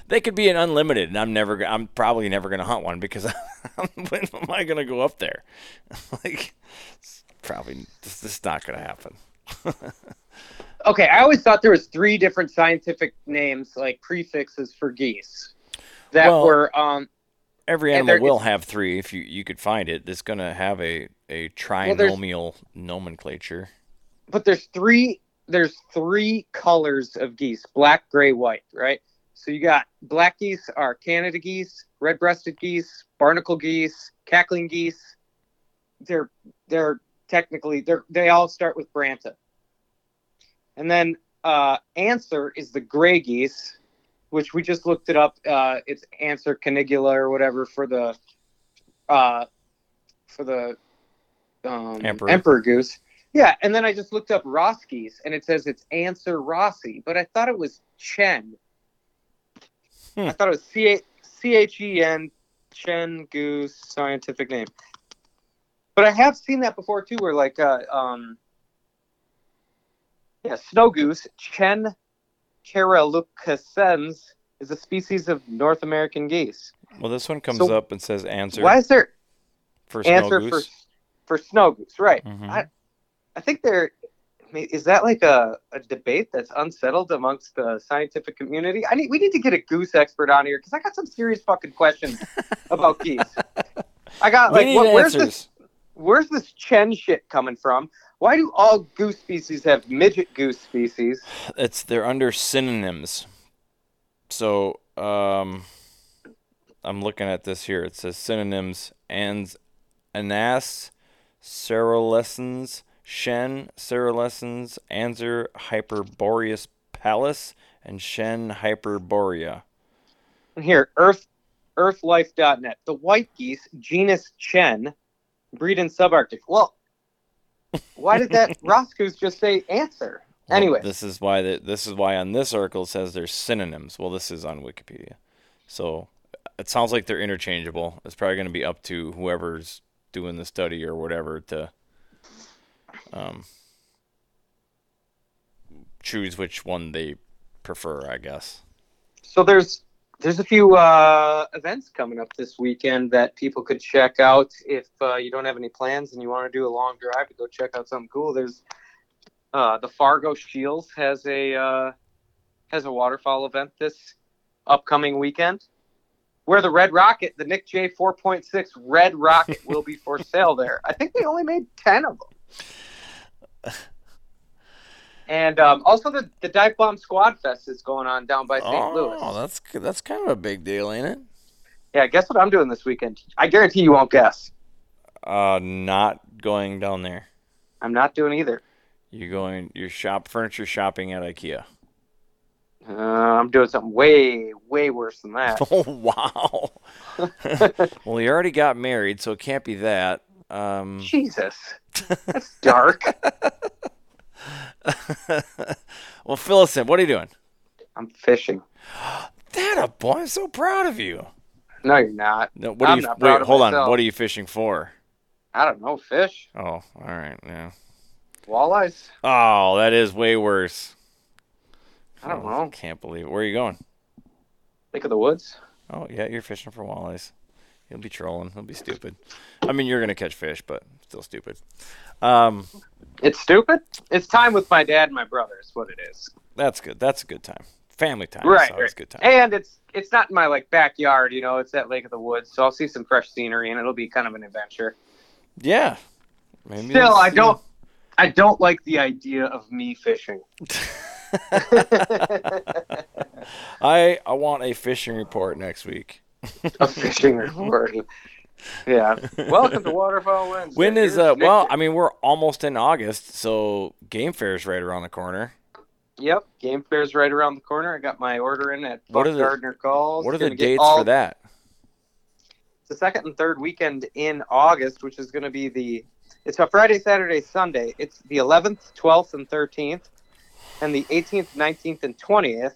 They 0.08 0.20
could 0.20 0.34
be 0.34 0.48
an 0.48 0.56
unlimited, 0.56 1.08
and 1.08 1.18
I'm 1.18 1.32
never, 1.32 1.64
I'm 1.64 1.88
probably 1.88 2.28
never 2.28 2.48
going 2.48 2.60
to 2.60 2.64
hunt 2.64 2.84
one 2.84 3.00
because 3.00 3.24
when 3.94 4.22
am 4.32 4.50
I 4.50 4.64
going 4.64 4.78
to 4.78 4.84
go 4.84 5.00
up 5.00 5.18
there? 5.18 5.42
like, 6.24 6.54
it's 6.94 7.24
probably 7.42 7.86
this, 8.02 8.20
this 8.20 8.36
is 8.36 8.44
not 8.44 8.64
going 8.64 8.78
to 8.78 8.84
happen. 8.84 9.16
Okay, 10.86 11.08
I 11.08 11.20
always 11.20 11.42
thought 11.42 11.60
there 11.60 11.72
was 11.72 11.86
three 11.86 12.16
different 12.18 12.50
scientific 12.50 13.14
names, 13.26 13.72
like 13.76 14.00
prefixes 14.00 14.74
for 14.74 14.90
geese, 14.90 15.54
that 16.12 16.28
Well- 16.28 16.44
were 16.44 16.78
um. 16.78 17.08
Every 17.66 17.92
animal 17.92 18.18
will 18.20 18.38
have 18.38 18.64
three 18.64 18.98
if 18.98 19.12
you 19.12 19.20
you 19.20 19.44
could 19.44 19.60
find 19.60 19.90
it. 19.90 20.08
It's 20.08 20.22
going 20.22 20.38
to 20.38 20.54
have 20.54 20.80
a 20.80 21.08
a 21.28 21.50
trinomial 21.50 22.54
nomenclature. 22.74 23.68
But 24.30 24.46
there's 24.46 24.68
three. 24.72 25.20
There's 25.48 25.76
three 25.92 26.46
colors 26.52 27.14
of 27.16 27.36
geese: 27.36 27.66
black, 27.74 28.08
gray, 28.10 28.32
white. 28.32 28.62
Right. 28.72 29.02
So 29.38 29.53
you 29.53 29.61
got 29.61 29.87
black 30.03 30.37
geese 30.40 30.68
are 30.77 30.96
Canada 30.96 31.38
geese, 31.38 31.85
red-breasted 32.01 32.59
geese, 32.59 33.05
barnacle 33.20 33.57
geese, 33.57 34.11
cackling 34.27 34.66
geese. 34.66 35.01
They're 36.01 36.29
they're 36.66 37.01
technically 37.29 37.83
they're 37.83 38.05
they 38.11 38.31
all 38.31 38.48
start 38.48 38.77
with 38.77 38.92
Branta. 38.92 39.35
And 40.77 40.90
then 40.90 41.16
uh, 41.44 41.79
Anser 41.96 42.51
is 42.57 42.72
the 42.72 42.81
gray 42.81 43.20
geese, 43.20 43.79
which 44.31 44.55
we 44.55 44.61
just 44.61 44.87
looked 44.87 45.09
it 45.09 45.16
up. 45.16 45.38
Uh, 45.46 45.77
it's 45.87 46.05
Anser 46.20 46.57
canigula 46.57 47.14
or 47.14 47.31
whatever 47.31 47.64
for 47.64 47.87
the 47.87 48.16
uh, 49.09 49.44
for 50.27 50.42
the 50.42 50.77
um, 51.64 52.05
Emperor. 52.05 52.29
emperor. 52.29 52.61
goose. 52.61 52.98
Yeah, 53.33 53.55
and 53.62 53.72
then 53.72 53.85
I 53.85 53.92
just 53.92 54.12
looked 54.12 54.33
up 54.33 54.42
Ross 54.44 54.85
geese, 54.85 55.20
and 55.24 55.33
it 55.33 55.44
says 55.44 55.68
it's 55.68 55.87
Anser 55.92 56.44
rossii, 56.44 57.05
but 57.05 57.16
I 57.16 57.24
thought 57.33 57.48
it 57.48 57.59
was 57.59 57.83
Chen. 57.98 58.57
Hmm. 60.18 60.26
I 60.28 60.33
thought 60.33 60.48
it 60.48 60.50
was 60.50 60.64
C 60.64 60.88
A 60.94 61.00
C 61.22 61.54
H 61.54 61.81
E 61.81 62.02
N 62.02 62.28
Chen 62.74 63.26
goose 63.31 63.76
scientific 63.87 64.50
name. 64.50 64.66
But 65.94 66.07
I 66.07 66.11
have 66.11 66.37
seen 66.37 66.59
that 66.61 66.74
before 66.74 67.02
too, 67.02 67.16
where 67.20 67.35
like 67.35 67.61
uh, 67.61 67.83
um, 67.92 68.37
yeah, 70.42 70.57
snow 70.57 70.90
goose 70.90 71.28
Chen 71.37 71.94
caerulescens 72.66 74.24
is 74.59 74.70
a 74.72 74.76
species 74.76 75.28
of 75.28 75.46
North 75.48 75.85
American 75.85 76.26
geese. 76.26 76.72
Well, 76.98 77.12
this 77.12 77.28
one 77.28 77.40
comes 77.40 77.59
So- 77.59 77.72
up 77.72 77.92
and 77.92 78.02
says 78.02 78.24
Anser 78.24 78.62
Why 78.62 78.78
is 78.78 78.88
there 78.88 79.11
for 79.88 80.02
snow 80.02 80.22
Anser 80.22 80.40
goose. 80.50 80.66
for 80.66 80.72
for 81.26 81.38
snow 81.38 81.70
goose? 81.72 82.00
Right. 82.00 82.24
Mhm. 82.24 82.48
I 82.50 82.66
I 83.37 83.40
think 83.40 83.62
mean, 83.62 83.90
is 84.54 84.84
that 84.84 85.04
like 85.04 85.22
a, 85.22 85.58
a 85.72 85.80
debate 85.80 86.30
that's 86.32 86.50
unsettled 86.56 87.12
amongst 87.12 87.54
the 87.56 87.78
scientific 87.78 88.37
community? 88.37 88.84
I 88.87 88.94
need 88.94 89.11
we 89.11 89.18
need 89.18 89.32
to 89.32 89.38
get 89.38 89.52
a 89.52 89.58
goose 89.58 89.94
expert 89.94 90.30
on 90.30 90.46
here 90.46 90.58
because 90.58 90.72
I 90.72 90.80
got 90.80 90.94
some 90.94 91.06
serious 91.06 91.42
fucking 91.42 91.72
questions 91.72 92.22
about 92.70 92.98
geese. 93.00 93.20
I 94.22 94.30
got 94.30 94.52
like 94.52 94.74
what, 94.74 94.92
where's 94.92 95.14
answers. 95.14 95.48
this 95.48 95.48
where's 95.94 96.28
this 96.28 96.52
Chen 96.52 96.94
shit 96.94 97.28
coming 97.28 97.56
from? 97.56 97.90
Why 98.18 98.37
do 98.37 98.50
all 98.54 98.80
goose 98.80 99.18
species 99.18 99.64
have 99.64 99.88
midget 99.90 100.32
goose 100.34 100.61
species? 100.61 101.20
It's 101.56 101.82
they're 101.82 102.06
under 102.06 102.32
synonyms. 102.32 103.26
So 104.30 104.80
um, 104.96 105.64
I'm 106.84 107.02
looking 107.02 107.26
at 107.26 107.44
this 107.44 107.64
here. 107.64 107.84
It 107.84 107.96
says 107.96 108.16
synonyms 108.16 108.92
and 109.08 109.54
anas, 110.14 110.90
caerulescens, 111.42 112.82
Chen, 113.08 113.70
caerulescens, 113.74 114.78
Anser, 114.90 115.46
hyperboreus 115.56 116.68
palus, 116.92 117.54
and 117.82 118.00
Chen 118.00 118.50
hyperborea. 118.50 119.62
Here, 120.60 120.90
Earth 120.98 121.26
earthlife.net. 121.78 122.76
The 122.84 122.92
white 122.92 123.30
geese, 123.34 123.66
genus 123.78 124.32
Chen, 124.36 124.92
breed 125.54 125.78
in 125.78 125.88
subarctic. 125.88 126.40
Well, 126.46 126.74
why 127.94 128.18
did 128.18 128.30
that 128.32 128.58
Ross 128.62 128.92
goose 128.92 129.16
just 129.16 129.38
say 129.38 129.64
answer? 129.70 130.20
Well, 130.48 130.56
Anyway. 130.58 130.80
this 130.82 131.02
is 131.02 131.18
why 131.18 131.40
the, 131.40 131.60
this 131.64 131.86
is 131.86 131.94
why 131.94 132.16
on 132.16 132.32
this 132.32 132.52
article 132.52 132.82
it 132.82 132.88
says 132.88 133.14
there's 133.14 133.32
synonyms. 133.32 133.98
Well, 133.98 134.10
this 134.10 134.30
is 134.30 134.44
on 134.44 134.60
Wikipedia, 134.60 135.14
so 135.66 136.08
it 136.58 136.68
sounds 136.68 136.92
like 136.92 137.06
they're 137.06 137.20
interchangeable. 137.20 138.02
It's 138.04 138.14
probably 138.14 138.36
going 138.36 138.48
to 138.48 138.52
be 138.52 138.64
up 138.66 138.82
to 138.84 139.12
whoever's 139.12 139.80
doing 140.12 140.36
the 140.36 140.44
study 140.44 140.84
or 140.84 140.94
whatever 140.94 141.40
to 141.40 141.70
um, 143.12 143.44
choose 146.02 146.38
which 146.38 146.64
one 146.64 146.92
they 146.92 147.16
prefer. 147.62 148.10
I 148.10 148.18
guess. 148.18 148.62
So 149.22 149.42
there's 149.42 149.82
there's 150.20 150.40
a 150.40 150.44
few 150.44 150.74
uh, 150.74 151.46
events 151.54 151.90
coming 151.90 152.18
up 152.18 152.34
this 152.36 152.58
weekend 152.58 153.10
that 153.12 153.36
people 153.36 153.62
could 153.62 153.80
check 153.80 154.18
out 154.18 154.52
if 154.66 154.88
uh, 155.00 155.16
you 155.16 155.30
don't 155.30 155.44
have 155.44 155.56
any 155.56 155.68
plans 155.68 156.12
and 156.12 156.20
you 156.20 156.28
want 156.28 156.50
to 156.50 156.58
do 156.58 156.66
a 156.66 156.68
long 156.68 156.96
drive 157.00 157.28
to 157.28 157.34
go 157.34 157.46
check 157.46 157.76
out 157.76 157.88
something 157.88 158.08
cool. 158.08 158.32
There's 158.32 158.62
uh, 159.54 159.78
the 159.78 159.88
Fargo 159.88 160.34
Shields 160.34 160.88
has 160.96 161.24
a 161.26 161.54
uh, 161.54 161.92
has 162.68 162.84
a 162.84 162.92
waterfowl 162.92 163.46
event 163.46 163.70
this 163.78 164.14
upcoming 164.66 165.18
weekend. 165.18 165.64
Where 166.46 166.62
the 166.62 166.70
Red 166.70 166.94
Rocket, 166.94 167.34
the 167.36 167.44
Nick 167.44 167.66
J 167.66 167.90
4.6 167.90 168.68
Red 168.78 169.14
Rocket, 169.14 169.58
will 169.66 169.82
be 169.82 169.96
for 169.96 170.18
sale 170.18 170.56
there. 170.56 170.80
I 170.82 170.94
think 170.94 171.12
they 171.12 171.24
only 171.24 171.44
made 171.44 171.66
ten 171.76 172.06
of 172.06 172.18
them. 172.18 172.66
And 175.28 175.61
um, 175.61 175.83
also 175.85 176.11
the 176.11 176.31
the 176.40 176.48
Dive 176.48 176.76
Bomb 176.78 176.96
Squad 176.96 177.38
Fest 177.38 177.68
is 177.68 177.83
going 177.83 178.07
on 178.07 178.24
down 178.24 178.46
by 178.46 178.61
St. 178.61 178.94
Louis. 178.94 179.18
Oh, 179.20 179.38
that's 179.38 179.61
that's 179.74 180.00
kind 180.00 180.22
of 180.22 180.28
a 180.28 180.37
big 180.37 180.64
deal, 180.64 180.90
ain't 180.90 181.07
it? 181.07 181.18
Yeah, 181.94 182.07
guess 182.07 182.31
what 182.31 182.40
I'm 182.40 182.48
doing 182.48 182.68
this 182.68 182.87
weekend? 182.87 183.20
I 183.37 183.46
guarantee 183.46 183.83
you 183.83 183.92
won't 183.92 184.11
guess. 184.11 184.50
Uh, 185.22 185.61
not 185.62 186.20
going 186.40 186.81
down 186.81 187.02
there. 187.02 187.26
I'm 187.83 187.92
not 187.92 188.14
doing 188.14 188.38
either. 188.38 188.62
You're 189.11 189.31
going. 189.31 189.70
You're 189.74 189.90
shop 189.90 190.28
furniture 190.28 190.64
shopping 190.64 191.12
at 191.12 191.22
IKEA. 191.22 191.64
Uh, 192.88 192.92
I'm 192.92 193.50
doing 193.50 193.68
something 193.68 193.92
way, 193.92 194.52
way 194.66 194.88
worse 194.88 195.20
than 195.20 195.33
that. 195.33 195.59
Oh 195.70 195.83
wow. 195.87 196.70
well, 198.07 198.20
you 198.20 198.31
already 198.31 198.50
got 198.50 198.78
married, 198.78 199.20
so 199.20 199.33
it 199.33 199.38
can't 199.38 199.64
be 199.64 199.74
that. 199.76 200.22
Um, 200.50 201.00
Jesus, 201.00 201.56
that's 202.26 202.56
dark. 202.61 203.02
well, 206.24 206.37
fill 206.37 206.61
us 206.61 206.76
in. 206.76 206.87
What 206.87 206.98
are 206.98 207.02
you 207.02 207.08
doing? 207.08 207.28
I'm 207.96 208.08
fishing. 208.08 208.62
that 209.52 209.78
a 209.78 209.88
boy. 209.88 210.20
I'm 210.20 210.26
so 210.26 210.48
proud 210.48 210.87
of 210.87 210.98
you. 210.98 211.26
No, 211.84 211.96
you're 211.96 212.11
not. 212.11 212.50
No, 212.56 212.72
what 212.72 212.88
are 212.88 212.92
I'm 212.92 212.98
you? 212.98 213.02
not 213.02 213.20
proud 213.20 213.40
Wait, 213.40 213.46
hold 213.46 213.62
on. 213.62 213.90
What 213.90 213.98
are 213.98 214.02
you 214.02 214.12
fishing 214.12 214.46
for? 214.46 214.92
I 215.54 215.64
don't 215.64 215.80
know. 215.80 215.96
Fish, 215.96 216.48
Oh, 216.54 216.62
all 216.62 216.82
right. 216.96 217.38
Yeah. 217.44 217.70
walleyes. 218.46 219.08
Oh, 219.24 219.76
that 219.78 219.92
is 219.92 220.12
way 220.12 220.37
worse. 220.37 220.94
I 222.22 222.28
don't 222.28 222.44
Oh, 222.44 222.64
know. 222.64 222.68
Can't 222.70 223.00
believe 223.00 223.26
it. 223.26 223.30
Where 223.30 223.42
are 223.42 223.44
you 223.44 223.54
going? 223.54 223.78
Think 224.92 225.04
of 225.04 225.11
the 225.11 225.18
woods. 225.18 225.56
Oh, 225.90 226.06
yeah, 226.11 226.26
you're 226.28 226.42
fishing 226.42 226.72
for 226.72 226.84
walleyes. 226.84 227.32
You'll 227.90 228.01
be 228.01 228.09
trolling. 228.09 228.51
He'll 228.51 228.62
be 228.62 228.74
stupid. 228.74 229.16
I 229.62 229.72
mean, 229.72 229.87
you're 229.87 230.01
gonna 230.01 230.14
catch 230.14 230.35
fish, 230.35 230.61
but 230.62 230.83
still 231.03 231.22
stupid. 231.22 231.57
Um, 232.20 232.66
It's 233.22 233.40
stupid. 233.40 233.81
It's 234.11 234.27
time 234.27 234.53
with 234.53 234.68
my 234.70 234.85
dad 234.85 235.09
and 235.09 235.14
my 235.14 235.24
brother. 235.24 235.55
Is 235.62 235.70
what 235.74 235.88
it 235.90 235.98
is. 236.11 236.29
that's 236.57 236.81
good. 236.81 237.01
That's 237.01 237.22
a 237.22 237.27
good 237.27 237.42
time. 237.42 237.64
Family 237.90 238.27
time. 238.27 238.46
Right, 238.46 238.70
It's 238.70 238.79
right. 238.79 238.94
good 238.96 239.11
time. 239.11 239.20
And 239.24 239.55
it's 239.55 239.79
it's 239.94 240.12
not 240.12 240.29
in 240.31 240.35
my 240.35 240.46
like 240.46 240.68
backyard. 240.70 241.33
You 241.33 241.40
know, 241.40 241.59
it's 241.59 241.74
at 241.74 241.88
Lake 241.88 242.05
of 242.05 242.11
the 242.11 242.18
Woods, 242.18 242.51
so 242.53 242.62
I'll 242.62 242.70
see 242.70 242.87
some 242.88 243.05
fresh 243.05 243.31
scenery, 243.31 243.70
and 243.70 243.81
it'll 243.81 243.92
be 243.94 244.09
kind 244.09 244.27
of 244.27 244.35
an 244.35 244.42
adventure. 244.44 244.96
Yeah. 245.61 245.96
Maybe 246.68 246.90
Still, 246.90 247.14
I 247.14 247.31
don't. 247.31 247.61
I 248.18 248.29
don't 248.29 248.61
like 248.61 248.83
the 248.85 248.98
idea 248.98 249.46
of 249.46 249.70
me 249.72 249.94
fishing. 249.94 250.40
I 253.81 254.18
I 254.27 254.33
want 254.33 254.62
a 254.62 254.72
fishing 254.72 255.14
report 255.14 255.59
next 255.59 255.85
week. 255.87 256.22
a 256.81 256.87
fishing 256.87 257.37
report. 257.38 257.94
Yeah. 258.87 259.16
Welcome 259.48 259.85
to 259.85 259.90
Waterfowl 259.92 260.51
Wednesday. 260.51 260.79
When 260.79 260.96
is 260.96 261.14
Here's 261.14 261.27
uh? 261.29 261.35
Well, 261.38 261.66
I 261.70 261.77
mean, 261.77 261.94
we're 261.94 262.12
almost 262.14 262.64
in 262.64 262.77
August, 262.77 263.35
so 263.35 263.94
Game 264.11 264.33
Fair's 264.33 264.66
right 264.66 264.83
around 264.83 265.03
the 265.03 265.09
corner. 265.09 265.55
Yep, 266.20 266.48
game 266.59 266.83
fair's 266.83 267.14
right 267.14 267.31
around 267.31 267.55
the 267.55 267.61
corner. 267.61 267.94
I 267.94 267.98
got 268.01 268.18
my 268.18 268.40
order 268.40 268.72
in 268.72 268.85
at 268.85 269.03
What 269.07 269.22
Buck 269.24 269.27
are 269.29 269.33
the- 269.37 269.38
Gardner 269.38 269.72
Calls. 269.74 270.24
What 270.24 270.35
are 270.35 270.38
the 270.38 270.51
dates 270.51 270.81
all- 270.83 270.98
for 270.98 271.05
that? 271.05 271.38
The 272.88 272.96
second 272.96 273.27
and 273.27 273.37
third 273.37 273.61
weekend 273.61 274.07
in 274.16 274.42
August, 274.51 275.05
which 275.05 275.18
is 275.20 275.31
going 275.31 275.42
to 275.44 275.51
be 275.51 275.68
the. 275.68 276.05
It's 276.44 276.59
a 276.59 276.66
Friday, 276.66 276.98
Saturday, 276.98 277.40
Sunday. 277.40 277.94
It's 277.98 278.18
the 278.29 278.38
11th, 278.38 278.94
12th, 278.96 279.35
and 279.35 279.48
13th, 279.48 280.09
and 280.81 280.92
the 280.94 281.05
18th, 281.05 281.48
19th, 281.55 282.03
and 282.03 282.18
20th. 282.18 282.74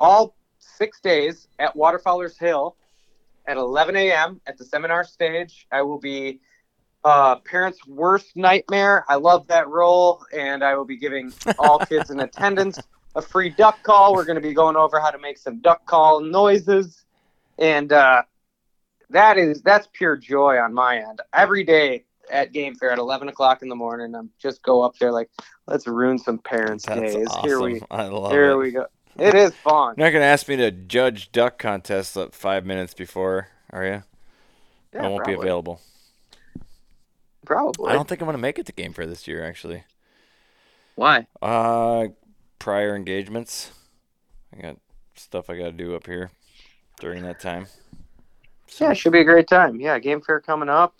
All 0.00 0.34
six 0.58 0.98
days 1.00 1.46
at 1.60 1.76
Waterfowlers 1.76 2.38
Hill 2.38 2.74
at 3.46 3.56
11 3.56 3.96
a.m. 3.96 4.40
at 4.46 4.58
the 4.58 4.64
seminar 4.64 5.04
stage. 5.04 5.66
I 5.72 5.82
will 5.82 5.98
be 5.98 6.40
uh, 7.04 7.36
parents' 7.36 7.86
worst 7.86 8.36
nightmare. 8.36 9.04
I 9.08 9.16
love 9.16 9.46
that 9.48 9.68
role, 9.68 10.24
and 10.36 10.62
I 10.62 10.74
will 10.74 10.84
be 10.84 10.96
giving 10.96 11.32
all 11.58 11.78
kids 11.86 12.10
in 12.10 12.20
attendance 12.20 12.78
a 13.14 13.22
free 13.22 13.50
duck 13.50 13.82
call. 13.82 14.14
We're 14.14 14.24
going 14.24 14.40
to 14.40 14.46
be 14.46 14.54
going 14.54 14.76
over 14.76 15.00
how 15.00 15.10
to 15.10 15.18
make 15.18 15.38
some 15.38 15.60
duck 15.60 15.86
call 15.86 16.20
noises, 16.20 17.04
and 17.58 17.92
uh, 17.92 18.22
that 19.10 19.38
is 19.38 19.62
that's 19.62 19.88
pure 19.92 20.16
joy 20.16 20.58
on 20.58 20.72
my 20.72 20.98
end. 20.98 21.20
Every 21.34 21.64
day 21.64 22.04
at 22.30 22.52
Game 22.52 22.74
Fair 22.76 22.92
at 22.92 22.98
11 22.98 23.28
o'clock 23.28 23.62
in 23.62 23.68
the 23.68 23.74
morning, 23.74 24.14
I'm 24.14 24.30
just 24.40 24.62
go 24.62 24.82
up 24.82 24.96
there 24.98 25.10
like, 25.10 25.30
let's 25.66 25.86
ruin 25.86 26.18
some 26.18 26.38
parents' 26.38 26.86
That's 26.86 27.00
days. 27.00 27.26
awesome. 27.28 27.48
Here 27.48 27.60
we 27.60 27.82
I 27.90 28.04
love 28.06 28.30
here 28.30 28.52
it. 28.52 28.56
we 28.56 28.70
go. 28.70 28.86
It 29.18 29.34
is 29.34 29.54
fun. 29.54 29.94
You're 29.96 30.06
not 30.06 30.12
gonna 30.12 30.24
ask 30.24 30.48
me 30.48 30.56
to 30.56 30.70
judge 30.70 31.32
duck 31.32 31.58
contests 31.58 32.16
like 32.16 32.32
five 32.32 32.64
minutes 32.64 32.94
before, 32.94 33.48
are 33.70 33.84
you? 33.84 34.02
Yeah, 34.94 35.04
I 35.04 35.08
won't 35.08 35.24
be 35.24 35.34
available. 35.34 35.80
Probably. 37.44 37.90
I 37.90 37.94
don't 37.94 38.08
think 38.08 38.20
I'm 38.20 38.26
gonna 38.26 38.38
make 38.38 38.58
it 38.58 38.66
to 38.66 38.72
Game 38.72 38.92
Fair 38.92 39.06
this 39.06 39.26
year. 39.26 39.44
Actually, 39.44 39.84
Why? 40.94 41.26
uh, 41.42 42.08
prior 42.58 42.94
engagements. 42.94 43.72
I 44.56 44.62
got 44.62 44.76
stuff 45.14 45.50
I 45.50 45.56
gotta 45.56 45.72
do 45.72 45.94
up 45.94 46.06
here 46.06 46.30
during 47.00 47.22
that 47.24 47.40
time. 47.40 47.66
So, 48.66 48.84
Yeah, 48.84 48.92
it 48.92 48.96
should 48.96 49.12
be 49.12 49.20
a 49.20 49.24
great 49.24 49.48
time. 49.48 49.80
Yeah, 49.80 49.98
Game 49.98 50.20
Fair 50.20 50.40
coming 50.40 50.68
up. 50.68 50.94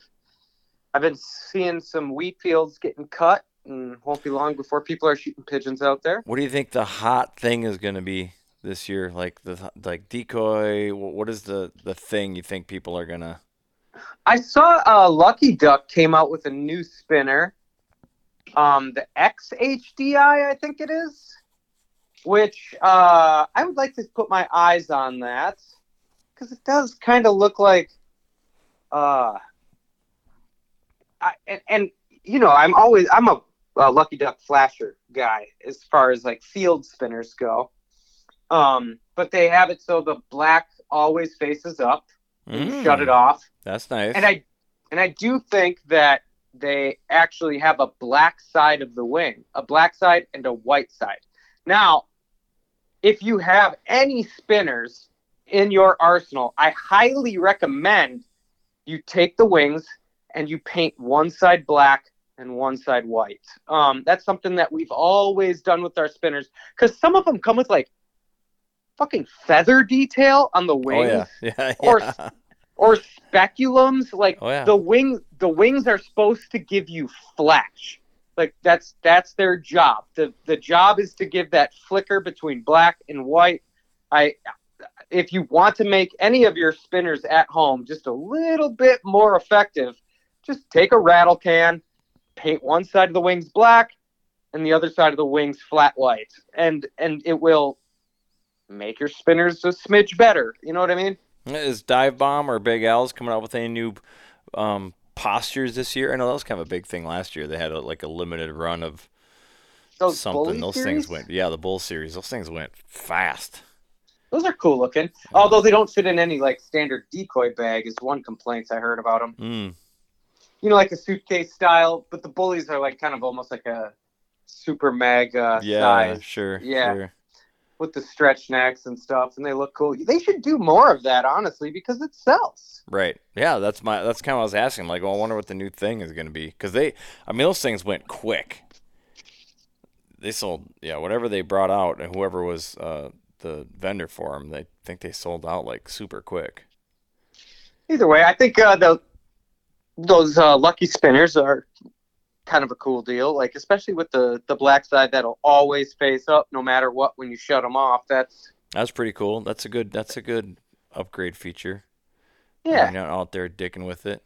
I've 0.92 1.02
been 1.02 1.16
seeing 1.16 1.80
some 1.80 2.14
wheat 2.14 2.36
fields 2.40 2.78
getting 2.78 3.06
cut, 3.06 3.44
and 3.70 3.96
won't 4.04 4.22
be 4.22 4.30
long 4.30 4.54
before 4.54 4.80
people 4.80 5.08
are 5.08 5.16
shooting 5.16 5.44
pigeons 5.44 5.80
out 5.80 6.02
there. 6.02 6.22
What 6.26 6.36
do 6.36 6.42
you 6.42 6.50
think 6.50 6.72
the 6.72 6.84
hot 6.84 7.38
thing 7.38 7.62
is 7.62 7.78
gonna 7.78 8.02
be 8.02 8.32
this 8.62 8.88
year? 8.88 9.10
Like 9.10 9.42
the 9.42 9.70
like 9.82 10.08
decoy. 10.08 10.94
What 10.94 11.28
is 11.30 11.42
the 11.42 11.72
the 11.84 11.94
thing 11.94 12.36
you 12.36 12.42
think 12.42 12.66
people 12.66 12.96
are 12.98 13.06
gonna? 13.06 13.40
I 14.26 14.40
saw 14.40 14.82
uh, 14.86 15.10
Lucky 15.10 15.56
Duck 15.56 15.88
came 15.88 16.14
out 16.14 16.30
with 16.30 16.46
a 16.46 16.50
new 16.50 16.84
spinner, 16.84 17.54
um, 18.56 18.92
the 18.94 19.06
XHDI, 19.16 20.50
I 20.50 20.54
think 20.54 20.80
it 20.80 20.90
is, 20.90 21.34
which 22.24 22.74
uh, 22.80 23.46
I 23.54 23.64
would 23.64 23.76
like 23.76 23.94
to 23.94 24.04
put 24.14 24.30
my 24.30 24.48
eyes 24.52 24.90
on 24.90 25.20
that 25.20 25.58
because 26.34 26.52
it 26.52 26.62
does 26.64 26.94
kind 26.94 27.26
of 27.26 27.34
look 27.34 27.58
like, 27.58 27.90
uh, 28.92 29.38
I, 31.20 31.32
and, 31.46 31.60
and 31.68 31.90
you 32.24 32.38
know, 32.38 32.50
I'm 32.50 32.74
always 32.74 33.08
I'm 33.12 33.28
a, 33.28 33.42
a 33.86 33.92
Lucky 33.92 34.16
Duck 34.16 34.40
flasher 34.40 34.96
guy 35.12 35.48
as 35.66 35.84
far 35.84 36.10
as 36.10 36.24
like 36.24 36.42
field 36.42 36.84
spinners 36.84 37.34
go, 37.34 37.70
um, 38.50 38.98
but 39.14 39.30
they 39.30 39.48
have 39.48 39.70
it 39.70 39.82
so 39.82 40.00
the 40.00 40.16
black 40.30 40.68
always 40.90 41.36
faces 41.36 41.80
up. 41.80 42.06
You 42.46 42.82
shut 42.82 42.98
Mm, 42.98 43.02
it 43.02 43.08
off. 43.08 43.42
That's 43.64 43.90
nice. 43.90 44.14
And 44.16 44.24
I 44.26 44.44
and 44.90 44.98
I 44.98 45.08
do 45.08 45.40
think 45.50 45.78
that 45.86 46.22
they 46.52 46.98
actually 47.08 47.58
have 47.58 47.78
a 47.78 47.88
black 48.00 48.40
side 48.40 48.82
of 48.82 48.94
the 48.94 49.04
wing, 49.04 49.44
a 49.54 49.62
black 49.62 49.94
side 49.94 50.26
and 50.34 50.44
a 50.46 50.52
white 50.52 50.90
side. 50.90 51.20
Now, 51.64 52.06
if 53.02 53.22
you 53.22 53.38
have 53.38 53.76
any 53.86 54.24
spinners 54.24 55.08
in 55.46 55.70
your 55.70 55.96
arsenal, 56.00 56.54
I 56.58 56.70
highly 56.70 57.38
recommend 57.38 58.24
you 58.84 59.00
take 59.06 59.36
the 59.36 59.46
wings 59.46 59.86
and 60.34 60.48
you 60.50 60.58
paint 60.58 60.94
one 60.98 61.30
side 61.30 61.66
black 61.66 62.09
and 62.40 62.56
one 62.56 62.76
side 62.76 63.04
white. 63.06 63.46
Um, 63.68 64.02
that's 64.06 64.24
something 64.24 64.56
that 64.56 64.72
we've 64.72 64.90
always 64.90 65.60
done 65.62 65.82
with 65.82 65.96
our 65.98 66.08
spinners 66.08 66.48
because 66.74 66.98
some 66.98 67.14
of 67.14 67.24
them 67.24 67.38
come 67.38 67.56
with 67.56 67.68
like 67.70 67.88
fucking 68.96 69.26
feather 69.46 69.82
detail 69.84 70.50
on 70.54 70.66
the 70.66 70.74
oh 70.74 70.82
wings 70.84 71.28
yeah, 71.40 71.52
yeah, 71.58 71.74
Or- 71.78 72.00
yeah. 72.00 72.30
or 72.76 72.96
speculums. 72.96 74.12
Like 74.12 74.38
Oh 74.40 74.64
the 74.64 74.76
wing, 74.76 75.20
the 75.38 75.48
wings 75.48 75.86
are 75.86 75.98
supposed 75.98 76.50
to 76.52 76.58
give 76.58 76.88
you 76.88 77.08
flash. 77.36 78.00
Like 78.36 78.54
that's 78.62 78.94
that's 79.02 79.34
their 79.34 79.56
job. 79.56 80.04
the 80.14 80.32
The 80.46 80.56
job 80.56 80.98
is 80.98 81.14
to 81.14 81.26
give 81.26 81.50
that 81.50 81.74
flicker 81.74 82.20
between 82.20 82.62
black 82.62 82.96
and 83.08 83.24
white. 83.26 83.62
I, 84.10 84.34
if 85.10 85.32
you 85.32 85.46
want 85.50 85.76
to 85.76 85.84
make 85.84 86.10
any 86.18 86.44
of 86.44 86.56
your 86.56 86.72
spinners 86.72 87.24
at 87.24 87.46
home 87.50 87.84
just 87.84 88.06
a 88.06 88.12
little 88.12 88.70
bit 88.70 89.00
more 89.04 89.36
effective, 89.36 89.94
just 90.42 90.68
take 90.70 90.92
a 90.92 90.98
rattle 90.98 91.36
can, 91.36 91.82
paint 92.40 92.62
one 92.62 92.84
side 92.84 93.08
of 93.08 93.14
the 93.14 93.20
wings 93.20 93.48
black, 93.48 93.90
and 94.52 94.64
the 94.64 94.72
other 94.72 94.90
side 94.90 95.12
of 95.12 95.16
the 95.16 95.24
wings 95.24 95.60
flat 95.68 95.92
white, 95.96 96.32
and 96.54 96.86
and 96.98 97.22
it 97.24 97.40
will 97.40 97.78
make 98.68 99.00
your 99.00 99.08
spinners 99.08 99.64
a 99.64 99.68
smidge 99.68 100.16
better. 100.16 100.54
You 100.62 100.72
know 100.72 100.80
what 100.80 100.90
I 100.90 100.94
mean? 100.94 101.16
Is 101.46 101.82
Dive 101.82 102.18
Bomb 102.18 102.50
or 102.50 102.58
Big 102.58 102.84
Al's 102.84 103.12
coming 103.12 103.32
out 103.32 103.42
with 103.42 103.54
any 103.54 103.68
new 103.68 103.94
um, 104.54 104.94
postures 105.14 105.74
this 105.74 105.96
year? 105.96 106.12
I 106.12 106.16
know 106.16 106.26
that 106.26 106.34
was 106.34 106.44
kind 106.44 106.60
of 106.60 106.66
a 106.66 106.70
big 106.70 106.86
thing 106.86 107.04
last 107.04 107.34
year. 107.34 107.46
They 107.46 107.56
had 107.56 107.72
a, 107.72 107.80
like 107.80 108.02
a 108.02 108.08
limited 108.08 108.52
run 108.52 108.82
of 108.82 109.08
Those 109.98 110.20
something. 110.20 110.60
Those 110.60 110.74
series? 110.74 110.84
things 110.84 111.08
went, 111.08 111.30
yeah, 111.30 111.48
the 111.48 111.58
Bull 111.58 111.78
series. 111.78 112.14
Those 112.14 112.28
things 112.28 112.50
went 112.50 112.72
fast. 112.86 113.62
Those 114.30 114.44
are 114.44 114.52
cool 114.52 114.78
looking. 114.78 115.10
Although 115.32 115.60
they 115.60 115.70
don't 115.70 115.90
fit 115.90 116.06
in 116.06 116.18
any 116.18 116.38
like 116.38 116.60
standard 116.60 117.04
decoy 117.10 117.52
bag 117.54 117.86
is 117.86 117.96
one 118.00 118.22
complaint 118.22 118.68
I 118.70 118.76
heard 118.76 118.98
about 118.98 119.20
them. 119.20 119.34
Mm. 119.34 119.74
You 120.62 120.68
know, 120.68 120.76
like 120.76 120.92
a 120.92 120.96
suitcase 120.96 121.52
style, 121.52 122.06
but 122.10 122.22
the 122.22 122.28
bullies 122.28 122.68
are 122.68 122.78
like 122.78 123.00
kind 123.00 123.14
of 123.14 123.22
almost 123.22 123.50
like 123.50 123.66
a 123.66 123.92
super 124.46 124.92
mag 124.92 125.34
uh, 125.36 125.60
Yeah, 125.62 125.80
size 125.80 126.24
sure. 126.24 126.60
Yeah. 126.62 126.94
sure. 126.94 127.14
with 127.78 127.92
the 127.94 128.02
stretch 128.02 128.50
necks 128.50 128.86
and 128.86 128.98
stuff, 128.98 129.36
and 129.36 129.46
they 129.46 129.54
look 129.54 129.72
cool. 129.74 129.96
They 129.98 130.18
should 130.18 130.42
do 130.42 130.58
more 130.58 130.92
of 130.92 131.02
that, 131.04 131.24
honestly, 131.24 131.70
because 131.70 132.02
it 132.02 132.14
sells. 132.14 132.82
Right. 132.90 133.16
Yeah, 133.34 133.58
that's 133.58 133.82
my. 133.82 134.02
That's 134.02 134.20
kind 134.20 134.34
of 134.34 134.38
what 134.38 134.42
I 134.42 134.44
was 134.44 134.54
asking. 134.54 134.86
Like, 134.86 135.02
well, 135.02 135.14
I 135.14 135.16
wonder 135.16 135.36
what 135.36 135.46
the 135.46 135.54
new 135.54 135.70
thing 135.70 136.00
is 136.00 136.12
going 136.12 136.26
to 136.26 136.32
be 136.32 136.46
because 136.46 136.72
they. 136.72 136.92
I 137.26 137.32
mean, 137.32 137.38
those 137.38 137.62
things 137.62 137.84
went 137.84 138.06
quick. 138.08 138.62
They 140.18 140.32
sold, 140.32 140.66
yeah, 140.82 140.98
whatever 140.98 141.30
they 141.30 141.40
brought 141.40 141.70
out, 141.70 141.98
and 141.98 142.14
whoever 142.14 142.42
was 142.44 142.76
uh, 142.76 143.08
the 143.38 143.66
vendor 143.78 144.06
for 144.06 144.32
them, 144.38 144.50
they 144.50 144.66
think 144.84 145.00
they 145.00 145.12
sold 145.12 145.46
out 145.46 145.64
like 145.64 145.88
super 145.88 146.20
quick. 146.20 146.64
Either 147.88 148.06
way, 148.06 148.22
I 148.22 148.34
think 148.34 148.58
uh, 148.58 148.76
the 148.76 149.00
those 150.06 150.38
uh, 150.38 150.56
lucky 150.56 150.86
spinners 150.86 151.36
are 151.36 151.66
kind 152.46 152.64
of 152.64 152.70
a 152.70 152.74
cool 152.76 153.02
deal. 153.02 153.34
Like 153.34 153.54
especially 153.54 153.94
with 153.94 154.10
the 154.10 154.42
the 154.46 154.56
black 154.56 154.84
side 154.84 155.12
that'll 155.12 155.38
always 155.42 155.94
face 155.94 156.28
up 156.28 156.48
no 156.52 156.62
matter 156.62 156.90
what 156.90 157.12
when 157.16 157.30
you 157.30 157.36
shut 157.36 157.62
them 157.62 157.76
off. 157.76 158.02
That's 158.08 158.52
That's 158.72 158.90
pretty 158.90 159.12
cool. 159.12 159.40
That's 159.40 159.64
a 159.64 159.68
good. 159.68 159.92
That's 159.92 160.16
a 160.16 160.22
good 160.22 160.58
upgrade 160.94 161.36
feature. 161.36 161.84
yeah. 162.64 162.84
You're 162.84 163.02
not 163.02 163.10
out 163.10 163.32
there 163.32 163.48
dicking 163.48 163.86
with 163.86 164.06
it. 164.06 164.22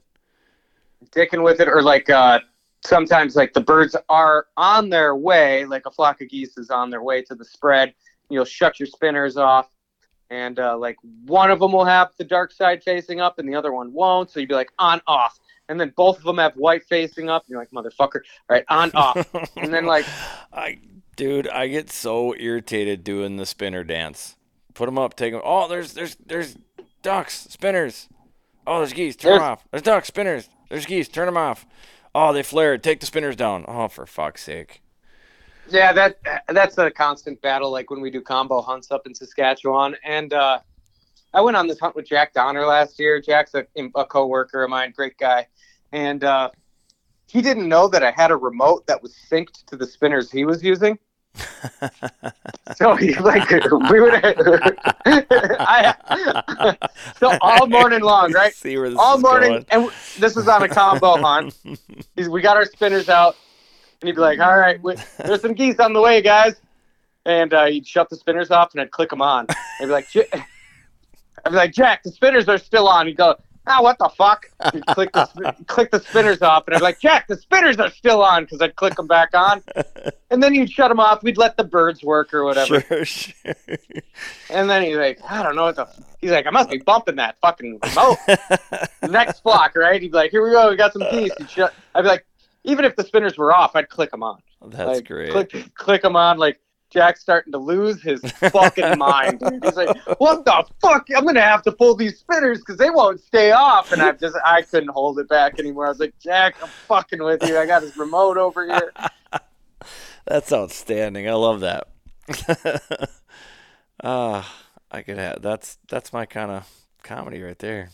dicking 1.13 1.43
with 1.45 1.61
it, 1.61 1.69
or 1.69 1.83
like 1.83 2.09
uh, 2.09 2.41
sometimes 2.85 3.37
like 3.37 3.53
the 3.53 3.61
birds 3.61 3.95
are 4.09 4.47
on 4.57 4.89
their 4.89 5.15
way, 5.17 5.65
like 5.67 5.87
a 5.87 5.91
flock 5.91 6.21
of 6.23 6.29
geese 6.29 6.57
is 6.57 6.71
on 6.71 6.91
their 6.91 7.03
way 7.03 7.23
to 7.23 7.35
the 7.35 7.45
spread. 7.45 7.95
You'll 8.31 8.47
shut 8.47 8.81
your 8.81 8.87
spinners 8.87 9.37
off, 9.37 9.69
and 10.31 10.59
uh, 10.59 10.77
like 10.79 10.97
one 11.27 11.51
of 11.51 11.61
them 11.61 11.73
will 11.73 11.85
have 11.85 12.13
the 12.17 12.25
dark 12.25 12.53
side 12.53 12.83
facing 12.83 13.21
up 13.21 13.39
and 13.39 13.47
the 13.49 13.55
other 13.55 13.73
one 13.73 13.93
won't. 13.93 14.31
So 14.31 14.41
you'd 14.41 14.49
be 14.49 14.55
like 14.55 14.73
on 14.79 15.03
off, 15.07 15.39
and 15.69 15.81
then 15.81 15.93
both 15.97 16.19
of 16.19 16.25
them 16.25 16.39
have 16.39 16.55
white 16.55 16.85
facing 16.85 17.29
up. 17.31 17.45
And 17.45 17.51
you're 17.51 17.61
like 17.61 17.71
motherfucker, 17.71 18.21
all 18.49 18.57
right, 18.57 18.65
on 18.69 18.91
off, 18.95 19.33
and 19.57 19.73
then 19.73 19.87
like 19.87 20.07
I, 20.53 20.79
dude, 21.17 21.49
I 21.49 21.69
get 21.69 21.91
so 21.91 22.35
irritated 22.37 23.05
doing 23.05 23.37
the 23.37 23.47
spinner 23.47 23.85
dance. 23.85 24.37
Put 24.75 24.87
them 24.87 24.99
up, 24.99 25.15
take 25.15 25.33
them. 25.33 25.43
Oh, 25.45 25.69
there's 25.69 25.93
there's 25.95 26.17
there's 26.25 26.57
ducks, 27.03 27.47
spinners. 27.51 28.09
Oh, 28.67 28.79
there's 28.79 28.93
geese. 28.93 29.15
Turn 29.17 29.35
them 29.35 29.43
off. 29.43 29.65
There's 29.71 29.83
ducks, 29.83 30.09
spinners. 30.09 30.49
There's 30.71 30.87
geese. 30.87 31.09
Turn 31.09 31.27
them 31.27 31.37
off. 31.37 31.67
Oh, 32.15 32.33
they 32.33 32.43
flared. 32.43 32.83
Take 32.83 33.01
the 33.01 33.07
spinners 33.07 33.37
down. 33.37 33.65
Oh, 33.69 33.89
for 33.89 34.07
fuck's 34.07 34.43
sake. 34.43 34.81
yeah, 35.69 35.93
that 35.93 36.19
that's 36.49 36.79
a 36.79 36.91
constant 36.91 37.41
battle. 37.43 37.71
Like 37.71 37.91
when 37.91 38.01
we 38.01 38.11
do 38.11 38.21
combo 38.21 38.61
hunts 38.63 38.91
up 38.91 39.07
in 39.07 39.15
Saskatchewan, 39.15 39.97
and 40.05 40.33
uh, 40.33 40.61
I 41.35 41.41
went 41.41 41.57
on 41.57 41.67
this 41.67 41.81
hunt 41.81 41.97
with 41.97 42.07
Jack 42.07 42.33
Donner 42.33 42.65
last 42.65 42.99
year. 42.99 43.21
Jack's 43.21 43.55
a, 43.55 43.67
a 43.95 44.05
coworker 44.05 44.63
of 44.63 44.71
mine, 44.71 44.93
great 44.95 45.19
guy, 45.19 45.47
and 45.93 46.23
uh, 46.25 46.51
he 47.27 47.43
didn't 47.43 47.69
know 47.69 47.89
that 47.89 48.03
I 48.03 48.11
had 48.13 48.31
a 48.31 48.37
remote 48.37 48.87
that 48.87 49.03
was 49.03 49.15
synced 49.31 49.65
to 49.67 49.77
the 49.77 49.87
spinners 49.87 50.31
he 50.31 50.45
was 50.45 50.63
using. 50.63 50.99
So 52.77 52.97
he 52.97 53.15
like 53.17 53.49
we 53.91 54.01
would 54.01 54.15
I 55.07 56.77
so 57.19 57.37
all 57.43 57.67
morning 57.67 58.01
long, 58.01 58.33
right? 58.33 58.55
See 58.55 58.77
where 58.79 58.89
this 58.89 58.99
All 58.99 59.17
is 59.17 59.23
morning, 59.23 59.51
going. 59.51 59.67
and 59.71 59.91
this 60.19 60.35
was 60.35 60.49
on 60.49 60.63
a 60.63 60.69
combo 60.69 61.17
hunt. 61.19 61.55
We 62.17 62.41
got 62.41 62.57
our 62.57 62.65
spinners 62.65 63.09
out, 63.11 63.37
and 64.01 64.09
he'd 64.09 64.15
be 64.15 64.21
like, 64.23 64.41
"All 64.41 64.57
right, 64.57 64.83
wait, 64.83 65.05
there's 65.19 65.43
some 65.43 65.53
geese 65.55 65.79
on 65.79 65.93
the 65.93 66.01
way, 66.01 66.23
guys." 66.23 66.55
And 67.27 67.53
uh, 67.53 67.67
he'd 67.67 67.87
shut 67.87 68.09
the 68.11 68.17
spinners 68.17 68.51
off, 68.51 68.73
and 68.73 68.81
I'd 68.81 68.91
click 68.91 69.11
them 69.11 69.21
on. 69.23 69.47
I'd 69.81 69.87
be 69.87 69.93
like, 69.93 70.13
"Ja- 70.15 70.23
"I'd 71.45 71.51
be 71.51 71.57
like, 71.57 71.73
Jack, 71.73 72.03
the 72.03 72.11
spinners 72.11 72.49
are 72.49 72.59
still 72.59 72.89
on." 72.89 73.07
He'd 73.07 73.17
go, 73.17 73.37
"Ah, 73.67 73.83
what 73.83 73.99
the 73.99 74.09
fuck?" 74.09 74.51
He'd 74.73 74.87
click 74.87 75.13
the 75.13 75.55
click 75.67 75.91
the 75.91 76.01
spinners 76.01 76.43
off, 76.43 76.65
and 76.67 76.75
I'd 76.75 76.79
be 76.79 76.85
like, 76.85 77.01
"Jack, 77.01 77.27
the 77.29 77.37
spinners 77.37 77.79
are 77.79 77.91
still 77.91 78.23
on," 78.23 78.45
because 78.45 78.61
I'd 78.61 78.77
click 78.77 78.95
them 78.95 79.07
back 79.07 79.31
on, 79.35 79.63
and 80.31 80.43
then 80.43 80.55
he'd 80.55 80.71
shut 80.71 80.89
them 80.89 81.01
off. 81.01 81.23
We'd 81.23 81.39
let 81.39 81.57
the 81.57 81.65
birds 81.65 82.03
work 82.03 82.33
or 82.35 82.45
whatever. 82.45 82.81
Sure, 82.81 83.05
sure. 83.05 83.55
And 84.51 84.69
then 84.69 84.83
he's 84.83 84.97
like, 84.97 85.19
I 85.29 85.43
don't 85.43 85.57
know 85.57 85.65
what 85.65 85.77
the. 85.77 85.89
He's 86.21 86.31
like, 86.31 86.47
I 86.47 86.51
must 86.51 86.71
be 86.71 86.79
bumping 86.79 87.17
that 87.17 87.37
fucking 87.41 87.81
remote. 87.83 88.19
Next 89.09 89.43
block, 89.43 89.77
right? 89.77 90.01
He'd 90.01 90.13
be 90.13 90.17
like, 90.17 90.31
Here 90.31 90.43
we 90.43 90.51
go, 90.51 90.71
we 90.71 90.77
got 90.77 90.93
some. 90.93 91.03
He'd 91.03 91.33
shut. 91.49 91.75
I'd 91.95 92.03
be 92.03 92.09
like, 92.09 92.27
even 92.65 92.85
if 92.85 92.97
the 92.97 93.05
spinners 93.05 93.37
were 93.37 93.55
off, 93.55 93.77
I'd 93.77 93.89
click 93.89 94.11
them 94.11 94.23
on. 94.23 94.41
That's 94.67 94.99
like, 94.99 95.07
great. 95.07 95.31
Click, 95.31 95.75
click 95.75 96.03
them 96.03 96.17
on. 96.17 96.39
Like 96.39 96.59
Jack's 96.95 97.21
starting 97.21 97.53
to 97.53 97.59
lose 97.59 98.01
his 98.01 98.21
fucking 98.23 98.97
mind. 98.99 99.43
He's 99.63 99.75
like, 99.77 99.95
What 100.19 100.45
the 100.45 100.65
fuck? 100.81 101.09
I'm 101.15 101.25
gonna 101.27 101.41
have 101.41 101.63
to 101.65 101.73
pull 101.73 101.97
these 101.97 102.21
spinners 102.21 102.61
because 102.61 102.77
they 102.77 102.89
won't 102.89 103.21
stay 103.21 103.51
off. 103.51 103.93
And 103.93 104.01
I 104.01 104.13
just, 104.13 104.37
I 104.45 104.63
couldn't 104.63 104.91
hold 104.91 105.19
it 105.19 105.29
back 105.29 105.59
anymore. 105.59 105.87
I 105.87 105.89
was 105.89 105.99
like, 105.99 106.15
Jack, 106.21 106.55
I'm 106.63 106.69
fucking 106.69 107.23
with 107.23 107.43
you. 107.49 107.59
I 107.59 107.67
got 107.67 107.83
his 107.83 107.97
remote 107.97 108.39
over 108.39 108.65
here. 108.65 108.93
That's 110.27 110.53
outstanding. 110.53 111.29
I 111.29 111.33
love 111.35 111.61
that. 111.61 111.89
Ah, 114.03 114.53
I 114.91 115.03
could 115.03 115.19
have. 115.19 115.41
That's 115.41 115.79
that's 115.89 116.13
my 116.13 116.27
kind 116.27 116.51
of 116.51 116.69
comedy 117.05 117.41
right 117.41 117.59
there. 117.59 117.91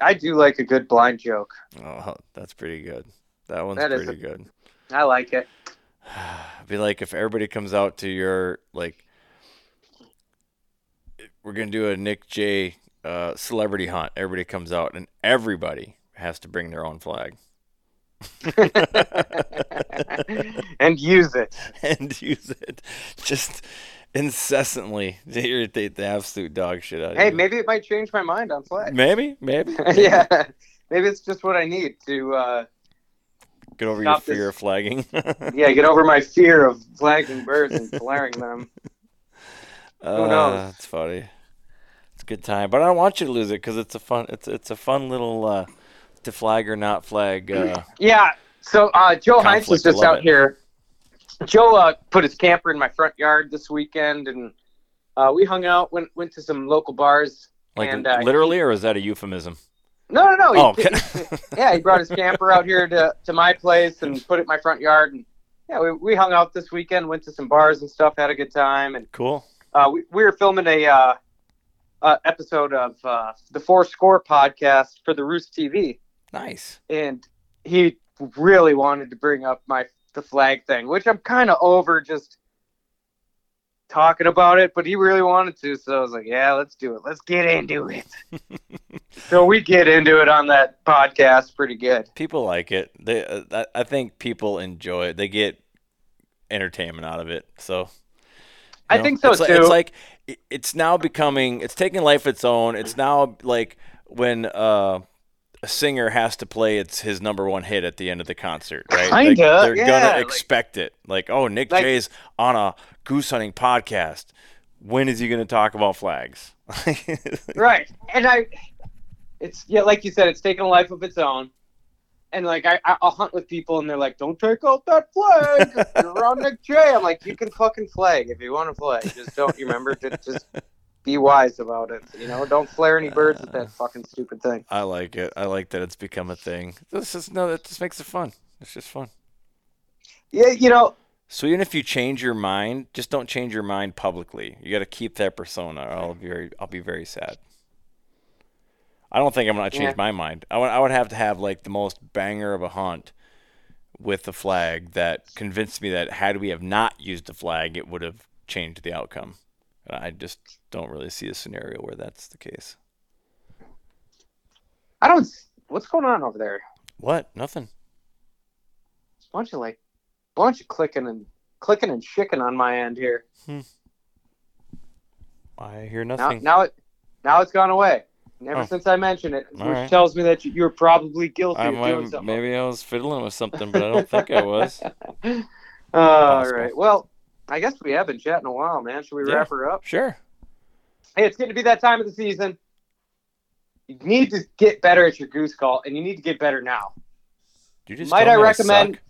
I 0.00 0.12
do 0.12 0.34
like 0.34 0.58
a 0.58 0.64
good 0.64 0.88
blind 0.88 1.20
joke. 1.20 1.54
Oh, 1.82 2.16
that's 2.34 2.52
pretty 2.52 2.82
good. 2.82 3.04
That 3.46 3.64
one's 3.64 3.78
That 3.78 3.90
pretty 3.90 4.16
good. 4.20 4.44
I 4.92 5.04
like 5.04 5.32
it. 5.32 5.48
Be 6.66 6.76
like 6.78 7.00
if 7.02 7.14
everybody 7.14 7.46
comes 7.48 7.72
out 7.74 7.98
to 7.98 8.08
your 8.08 8.58
like, 8.72 9.04
we're 11.42 11.52
gonna 11.52 11.70
do 11.70 11.88
a 11.88 11.96
Nick 11.96 12.26
J 12.26 12.76
uh, 13.04 13.34
celebrity 13.36 13.86
hunt. 13.86 14.12
Everybody 14.16 14.44
comes 14.44 14.72
out, 14.72 14.94
and 14.94 15.06
everybody 15.24 15.96
has 16.14 16.38
to 16.40 16.48
bring 16.48 16.70
their 16.70 16.84
own 16.84 16.98
flag 16.98 17.36
and 20.80 20.98
use 20.98 21.34
it. 21.34 21.54
and 21.82 22.20
use 22.20 22.50
it 22.50 22.82
just 23.22 23.64
incessantly 24.14 25.18
to 25.30 25.46
irritate 25.46 25.94
the 25.94 26.04
absolute 26.04 26.54
dog 26.54 26.82
shit 26.82 27.02
out 27.02 27.12
of 27.12 27.16
Hey, 27.18 27.30
you. 27.30 27.36
maybe 27.36 27.56
it 27.58 27.66
might 27.66 27.84
change 27.84 28.12
my 28.12 28.22
mind 28.22 28.50
on 28.50 28.62
flag. 28.64 28.94
maybe, 28.94 29.36
maybe, 29.40 29.76
yeah, 29.94 30.26
maybe 30.90 31.06
it's 31.08 31.20
just 31.20 31.44
what 31.44 31.56
I 31.56 31.66
need 31.66 31.96
to, 32.06 32.34
uh, 32.34 32.64
get 33.78 33.88
over 33.88 34.02
your 34.02 34.14
this. 34.16 34.24
fear 34.24 34.48
of 34.48 34.56
flagging. 34.56 35.04
yeah, 35.54 35.72
get 35.72 35.84
over 35.84 36.04
my 36.04 36.20
fear 36.20 36.66
of 36.66 36.82
flagging 36.96 37.44
birds 37.44 37.74
and 37.74 37.90
flaring 37.90 38.32
them. 38.32 38.70
Uh, 40.02 40.16
knows? 40.16 40.72
That's 40.72 40.86
funny. 40.86 41.24
It's 42.14 42.22
a 42.22 42.26
good 42.26 42.44
time, 42.44 42.70
but 42.70 42.82
I 42.82 42.86
don't 42.86 42.96
want 42.96 43.20
you 43.20 43.26
to 43.26 43.32
lose 43.32 43.50
it 43.50 43.54
because 43.54 43.76
it's 43.76 43.94
a 43.94 43.98
fun. 43.98 44.26
It's 44.28 44.48
it's 44.48 44.70
a 44.70 44.76
fun 44.76 45.08
little 45.08 45.46
uh, 45.46 45.66
to 46.24 46.32
flag 46.32 46.68
or 46.68 46.76
not 46.76 47.04
flag. 47.04 47.50
Uh, 47.50 47.82
Yeah. 47.98 48.32
So 48.60 48.88
uh, 48.88 49.14
Joe 49.14 49.40
Heinz 49.40 49.68
was 49.68 49.82
just 49.82 50.02
out 50.02 50.18
it. 50.18 50.24
here. 50.24 50.58
Joe 51.44 51.76
uh, 51.76 51.94
put 52.10 52.24
his 52.24 52.34
camper 52.34 52.70
in 52.70 52.78
my 52.78 52.88
front 52.88 53.14
yard 53.16 53.50
this 53.50 53.70
weekend, 53.70 54.28
and 54.28 54.52
uh, 55.16 55.32
we 55.34 55.44
hung 55.44 55.64
out. 55.64 55.92
went 55.92 56.08
went 56.14 56.32
to 56.32 56.42
some 56.42 56.66
local 56.66 56.92
bars. 56.94 57.48
like 57.76 57.92
and 57.92 58.06
uh, 58.06 58.18
literally, 58.22 58.60
or 58.60 58.70
is 58.70 58.82
that 58.82 58.96
a 58.96 59.00
euphemism? 59.00 59.56
No, 60.10 60.24
no, 60.26 60.36
no. 60.36 60.52
He, 60.52 60.60
Oh, 60.60 60.68
okay. 60.70 60.88
he- 60.94 61.36
yeah, 61.56 61.74
he 61.74 61.80
brought 61.80 62.00
his 62.00 62.08
camper 62.08 62.50
out 62.50 62.64
here 62.64 62.86
to, 62.88 63.14
to 63.24 63.32
my 63.32 63.52
place 63.52 64.02
and 64.02 64.26
put 64.26 64.38
it 64.38 64.42
in 64.42 64.46
my 64.48 64.58
front 64.58 64.80
yard. 64.80 65.12
And 65.14 65.24
yeah, 65.68 65.80
we, 65.80 65.92
we 65.92 66.14
hung 66.14 66.32
out 66.32 66.52
this 66.54 66.72
weekend, 66.72 67.08
went 67.08 67.22
to 67.24 67.32
some 67.32 67.46
bars 67.48 67.82
and 67.82 67.90
stuff, 67.90 68.14
had 68.16 68.30
a 68.30 68.34
good 68.34 68.52
time. 68.52 68.94
And 68.94 69.10
Cool. 69.12 69.44
uh, 69.74 69.90
we, 69.92 70.04
we 70.10 70.22
were 70.24 70.32
filming 70.32 70.66
a 70.66 70.86
uh, 70.86 71.14
uh, 72.00 72.16
episode 72.24 72.72
of 72.72 72.96
uh, 73.04 73.32
the 73.50 73.60
Four 73.60 73.84
Score 73.84 74.22
podcast 74.22 75.00
for 75.04 75.12
the 75.14 75.24
Roost 75.24 75.54
TV, 75.54 75.98
Nice. 76.32 76.80
and 76.88 77.26
he 77.64 77.98
really 78.36 78.72
wanted 78.74 79.10
to 79.10 79.16
bring 79.16 79.44
up 79.44 79.62
my 79.66 79.84
the 80.14 80.22
flag 80.22 80.64
thing, 80.66 80.88
which 80.88 81.06
I'm 81.06 81.18
kind 81.18 81.50
of 81.50 81.58
over 81.60 82.00
just 82.00 82.38
talking 83.88 84.26
about 84.26 84.58
it, 84.58 84.72
but 84.74 84.84
he 84.86 84.96
really 84.96 85.22
wanted 85.22 85.58
to, 85.60 85.76
so 85.76 85.98
I 85.98 86.00
was 86.00 86.10
like, 86.12 86.26
yeah, 86.26 86.52
let's 86.52 86.74
do 86.74 86.94
it. 86.96 87.02
Let's 87.04 87.20
get 87.20 87.46
into 87.46 87.88
it. 87.88 88.06
so 89.28 89.44
we 89.44 89.60
get 89.60 89.88
into 89.88 90.20
it 90.20 90.28
on 90.28 90.46
that 90.48 90.84
podcast 90.84 91.54
pretty 91.54 91.74
good. 91.76 92.08
People 92.14 92.44
like 92.44 92.72
it. 92.72 92.90
They, 92.98 93.24
uh, 93.24 93.64
I- 93.74 93.84
think 93.84 94.18
people 94.18 94.58
enjoy 94.58 95.08
it. 95.08 95.16
They 95.16 95.28
get 95.28 95.62
entertainment 96.50 97.04
out 97.06 97.20
of 97.20 97.28
it. 97.30 97.46
So. 97.58 97.88
I 98.90 98.96
know, 98.96 99.02
think 99.02 99.20
so, 99.20 99.30
it's 99.32 99.40
like, 99.40 99.48
too. 99.48 99.56
It's 99.56 99.68
like 99.68 99.92
it's 100.50 100.74
now 100.74 100.96
becoming. 100.96 101.60
It's 101.60 101.74
taking 101.74 102.02
life 102.02 102.26
its 102.26 102.42
own. 102.42 102.74
It's 102.74 102.96
now 102.96 103.36
like 103.42 103.76
when 104.06 104.46
uh, 104.46 105.00
a 105.62 105.68
singer 105.68 106.08
has 106.08 106.36
to 106.36 106.46
play 106.46 106.78
its 106.78 107.00
his 107.00 107.20
number 107.20 107.46
one 107.48 107.64
hit 107.64 107.84
at 107.84 107.98
the 107.98 108.08
end 108.10 108.22
of 108.22 108.26
the 108.26 108.34
concert, 108.34 108.86
right? 108.90 109.10
Kinda, 109.10 109.60
they're 109.62 109.76
yeah, 109.76 109.86
gonna 109.86 110.16
like- 110.16 110.24
expect 110.24 110.78
it. 110.78 110.94
Like, 111.06 111.28
oh, 111.28 111.48
Nick 111.48 111.70
Like- 111.70 111.82
Jay's 111.82 112.08
on 112.38 112.56
a 112.56 112.74
goose 113.04 113.28
hunting 113.30 113.52
podcast. 113.52 114.26
When 114.80 115.08
is 115.08 115.18
he 115.18 115.28
going 115.28 115.40
to 115.40 115.44
talk 115.46 115.74
about 115.74 115.96
flags? 115.96 116.52
right 117.56 117.90
and 118.12 118.26
i 118.26 118.46
it's 119.40 119.64
yeah 119.68 119.82
like 119.82 120.04
you 120.04 120.10
said 120.10 120.28
it's 120.28 120.40
taken 120.40 120.64
a 120.64 120.68
life 120.68 120.90
of 120.90 121.02
its 121.02 121.18
own 121.18 121.50
and 122.32 122.44
like 122.44 122.66
I, 122.66 122.80
I- 122.84 122.96
I'll 123.02 123.10
hunt 123.10 123.32
with 123.32 123.48
people 123.48 123.78
and 123.78 123.88
they're 123.88 123.96
like, 123.96 124.18
"Don't 124.18 124.38
take 124.38 124.62
out 124.64 124.84
that 124.86 125.12
flag. 125.14 125.70
You're 126.02 126.24
on 126.24 126.40
Nick 126.40 126.62
J." 126.62 126.76
I'm 126.76 127.02
like, 127.02 127.24
"You 127.24 127.34
can 127.34 127.50
fucking 127.50 127.88
flag 127.88 128.28
if 128.28 128.40
you 128.40 128.52
want 128.52 128.68
to 128.68 128.74
flag. 128.74 129.10
Just 129.14 129.34
don't 129.34 129.56
you 129.58 129.66
remember 129.66 129.94
to 129.94 130.10
just 130.18 130.46
be 131.04 131.16
wise 131.16 131.58
about 131.58 131.90
it. 131.90 132.02
You 132.18 132.28
know, 132.28 132.44
don't 132.44 132.68
flare 132.68 132.98
any 132.98 133.08
birds 133.08 133.40
with 133.40 133.52
that 133.52 133.70
fucking 133.70 134.04
stupid 134.04 134.42
thing." 134.42 134.66
I 134.68 134.82
like 134.82 135.16
it. 135.16 135.32
I 135.36 135.46
like 135.46 135.70
that 135.70 135.80
it's 135.80 135.96
become 135.96 136.28
a 136.28 136.36
thing. 136.36 136.74
This 136.90 137.14
is 137.14 137.30
no, 137.32 137.48
that 137.48 137.64
just 137.64 137.80
makes 137.80 137.98
it 137.98 138.04
fun. 138.04 138.32
It's 138.60 138.74
just 138.74 138.88
fun. 138.88 139.08
Yeah, 140.30 140.48
you 140.50 140.68
know, 140.68 140.96
So 141.28 141.46
even 141.46 141.62
if 141.62 141.74
you 141.74 141.82
change 141.82 142.22
your 142.22 142.34
mind, 142.34 142.88
just 142.92 143.08
don't 143.08 143.28
change 143.28 143.54
your 143.54 143.62
mind 143.62 143.96
publicly. 143.96 144.58
You 144.62 144.70
got 144.70 144.80
to 144.80 144.86
keep 144.86 145.14
that 145.16 145.34
persona. 145.36 145.80
Or 145.82 145.92
I'll 145.92 146.14
be 146.14 146.28
very, 146.28 146.50
I'll 146.58 146.66
be 146.66 146.80
very 146.80 147.06
sad. 147.06 147.38
I 149.10 149.18
don't 149.18 149.34
think 149.34 149.48
I'm 149.48 149.56
gonna 149.56 149.70
change 149.70 149.90
Yeah. 149.90 149.94
my 149.96 150.12
mind. 150.12 150.44
I 150.50 150.58
would, 150.58 150.66
I 150.68 150.78
would 150.78 150.90
have 150.90 151.08
to 151.08 151.16
have 151.16 151.38
like 151.38 151.62
the 151.62 151.70
most 151.70 152.12
banger 152.12 152.52
of 152.54 152.62
a 152.62 152.68
hunt 152.70 153.12
with 153.98 154.24
the 154.24 154.32
flag 154.32 154.92
that 154.92 155.34
convinced 155.34 155.80
me 155.82 155.90
that 155.90 156.12
had 156.12 156.36
we 156.36 156.50
have 156.50 156.62
not 156.62 157.00
used 157.00 157.26
the 157.26 157.34
flag, 157.34 157.76
it 157.76 157.88
would 157.88 158.02
have 158.02 158.26
changed 158.46 158.82
the 158.82 158.92
outcome. 158.92 159.34
And 159.86 159.96
I 160.04 160.10
just 160.10 160.38
don't 160.70 160.90
really 160.90 161.10
see 161.10 161.28
a 161.28 161.34
scenario 161.34 161.80
where 161.80 161.96
that's 161.96 162.28
the 162.28 162.38
case. 162.38 162.76
I 165.00 165.08
don't. 165.08 165.26
What's 165.68 165.86
going 165.86 166.04
on 166.04 166.22
over 166.22 166.38
there? 166.38 166.60
What? 166.98 167.30
Nothing. 167.34 167.64
A 169.24 169.26
bunch 169.32 169.52
of 169.52 169.60
like, 169.60 169.78
bunch 170.34 170.60
of 170.60 170.68
clicking 170.68 171.06
and 171.06 171.26
clicking 171.60 171.90
and 171.90 172.02
shicking 172.02 172.42
on 172.42 172.56
my 172.56 172.78
end 172.80 172.96
here. 172.96 173.24
Hmm. 173.46 173.60
I 175.56 175.86
hear 175.86 176.04
Now, 176.04 176.16
nothing. 176.16 176.42
now 176.42 176.60
it, 176.62 176.74
now 177.24 177.40
it's 177.40 177.52
gone 177.52 177.70
away. 177.70 178.04
Ever 178.46 178.60
Oh. 178.60 178.66
since 178.66 178.86
I 178.86 178.96
mentioned 178.96 179.34
it, 179.34 179.46
which 179.50 179.60
right. 179.62 179.88
tells 179.90 180.14
me 180.14 180.22
that 180.22 180.44
you- 180.44 180.52
you're 180.52 180.70
probably 180.70 181.28
guilty 181.28 181.60
I 181.60 181.68
of 181.68 181.74
doing 181.74 182.08
something. 182.08 182.26
maybe 182.26 182.54
I 182.54 182.64
was 182.64 182.82
fiddling 182.82 183.24
with 183.24 183.34
something, 183.34 183.72
but 183.72 183.82
I 183.82 183.90
don't 183.90 184.08
think 184.08 184.30
I 184.30 184.42
was. 184.42 184.80
All 185.24 185.42
Possible. 185.92 186.58
right. 186.58 186.76
Well, 186.76 187.08
I 187.48 187.60
guess 187.60 187.74
we 187.82 187.92
have 187.92 188.06
been 188.06 188.18
chatting 188.18 188.46
a 188.46 188.52
while, 188.52 188.80
man. 188.82 189.02
Should 189.02 189.16
we 189.16 189.28
Yeah. 189.28 189.36
wrap 189.36 189.50
her 189.50 189.70
up? 189.70 189.84
Sure. 189.84 190.16
hey, 191.16 191.24
it's 191.26 191.36
getting 191.36 191.48
to 191.50 191.54
be 191.54 191.62
that 191.62 191.80
time 191.80 191.98
of 192.00 192.06
the 192.06 192.12
season. 192.12 192.56
You 193.88 193.96
need 194.02 194.30
to 194.30 194.44
get 194.56 194.80
better 194.82 195.04
at 195.06 195.18
your 195.18 195.26
goose 195.28 195.54
call, 195.56 195.82
and 195.84 195.96
you 195.96 196.02
need 196.04 196.14
to 196.16 196.22
get 196.22 196.38
better 196.38 196.62
now. 196.62 196.92
You 197.88 197.96
just 197.96 198.10
Might 198.12 198.28
I 198.28 198.34
recommend? 198.36 199.00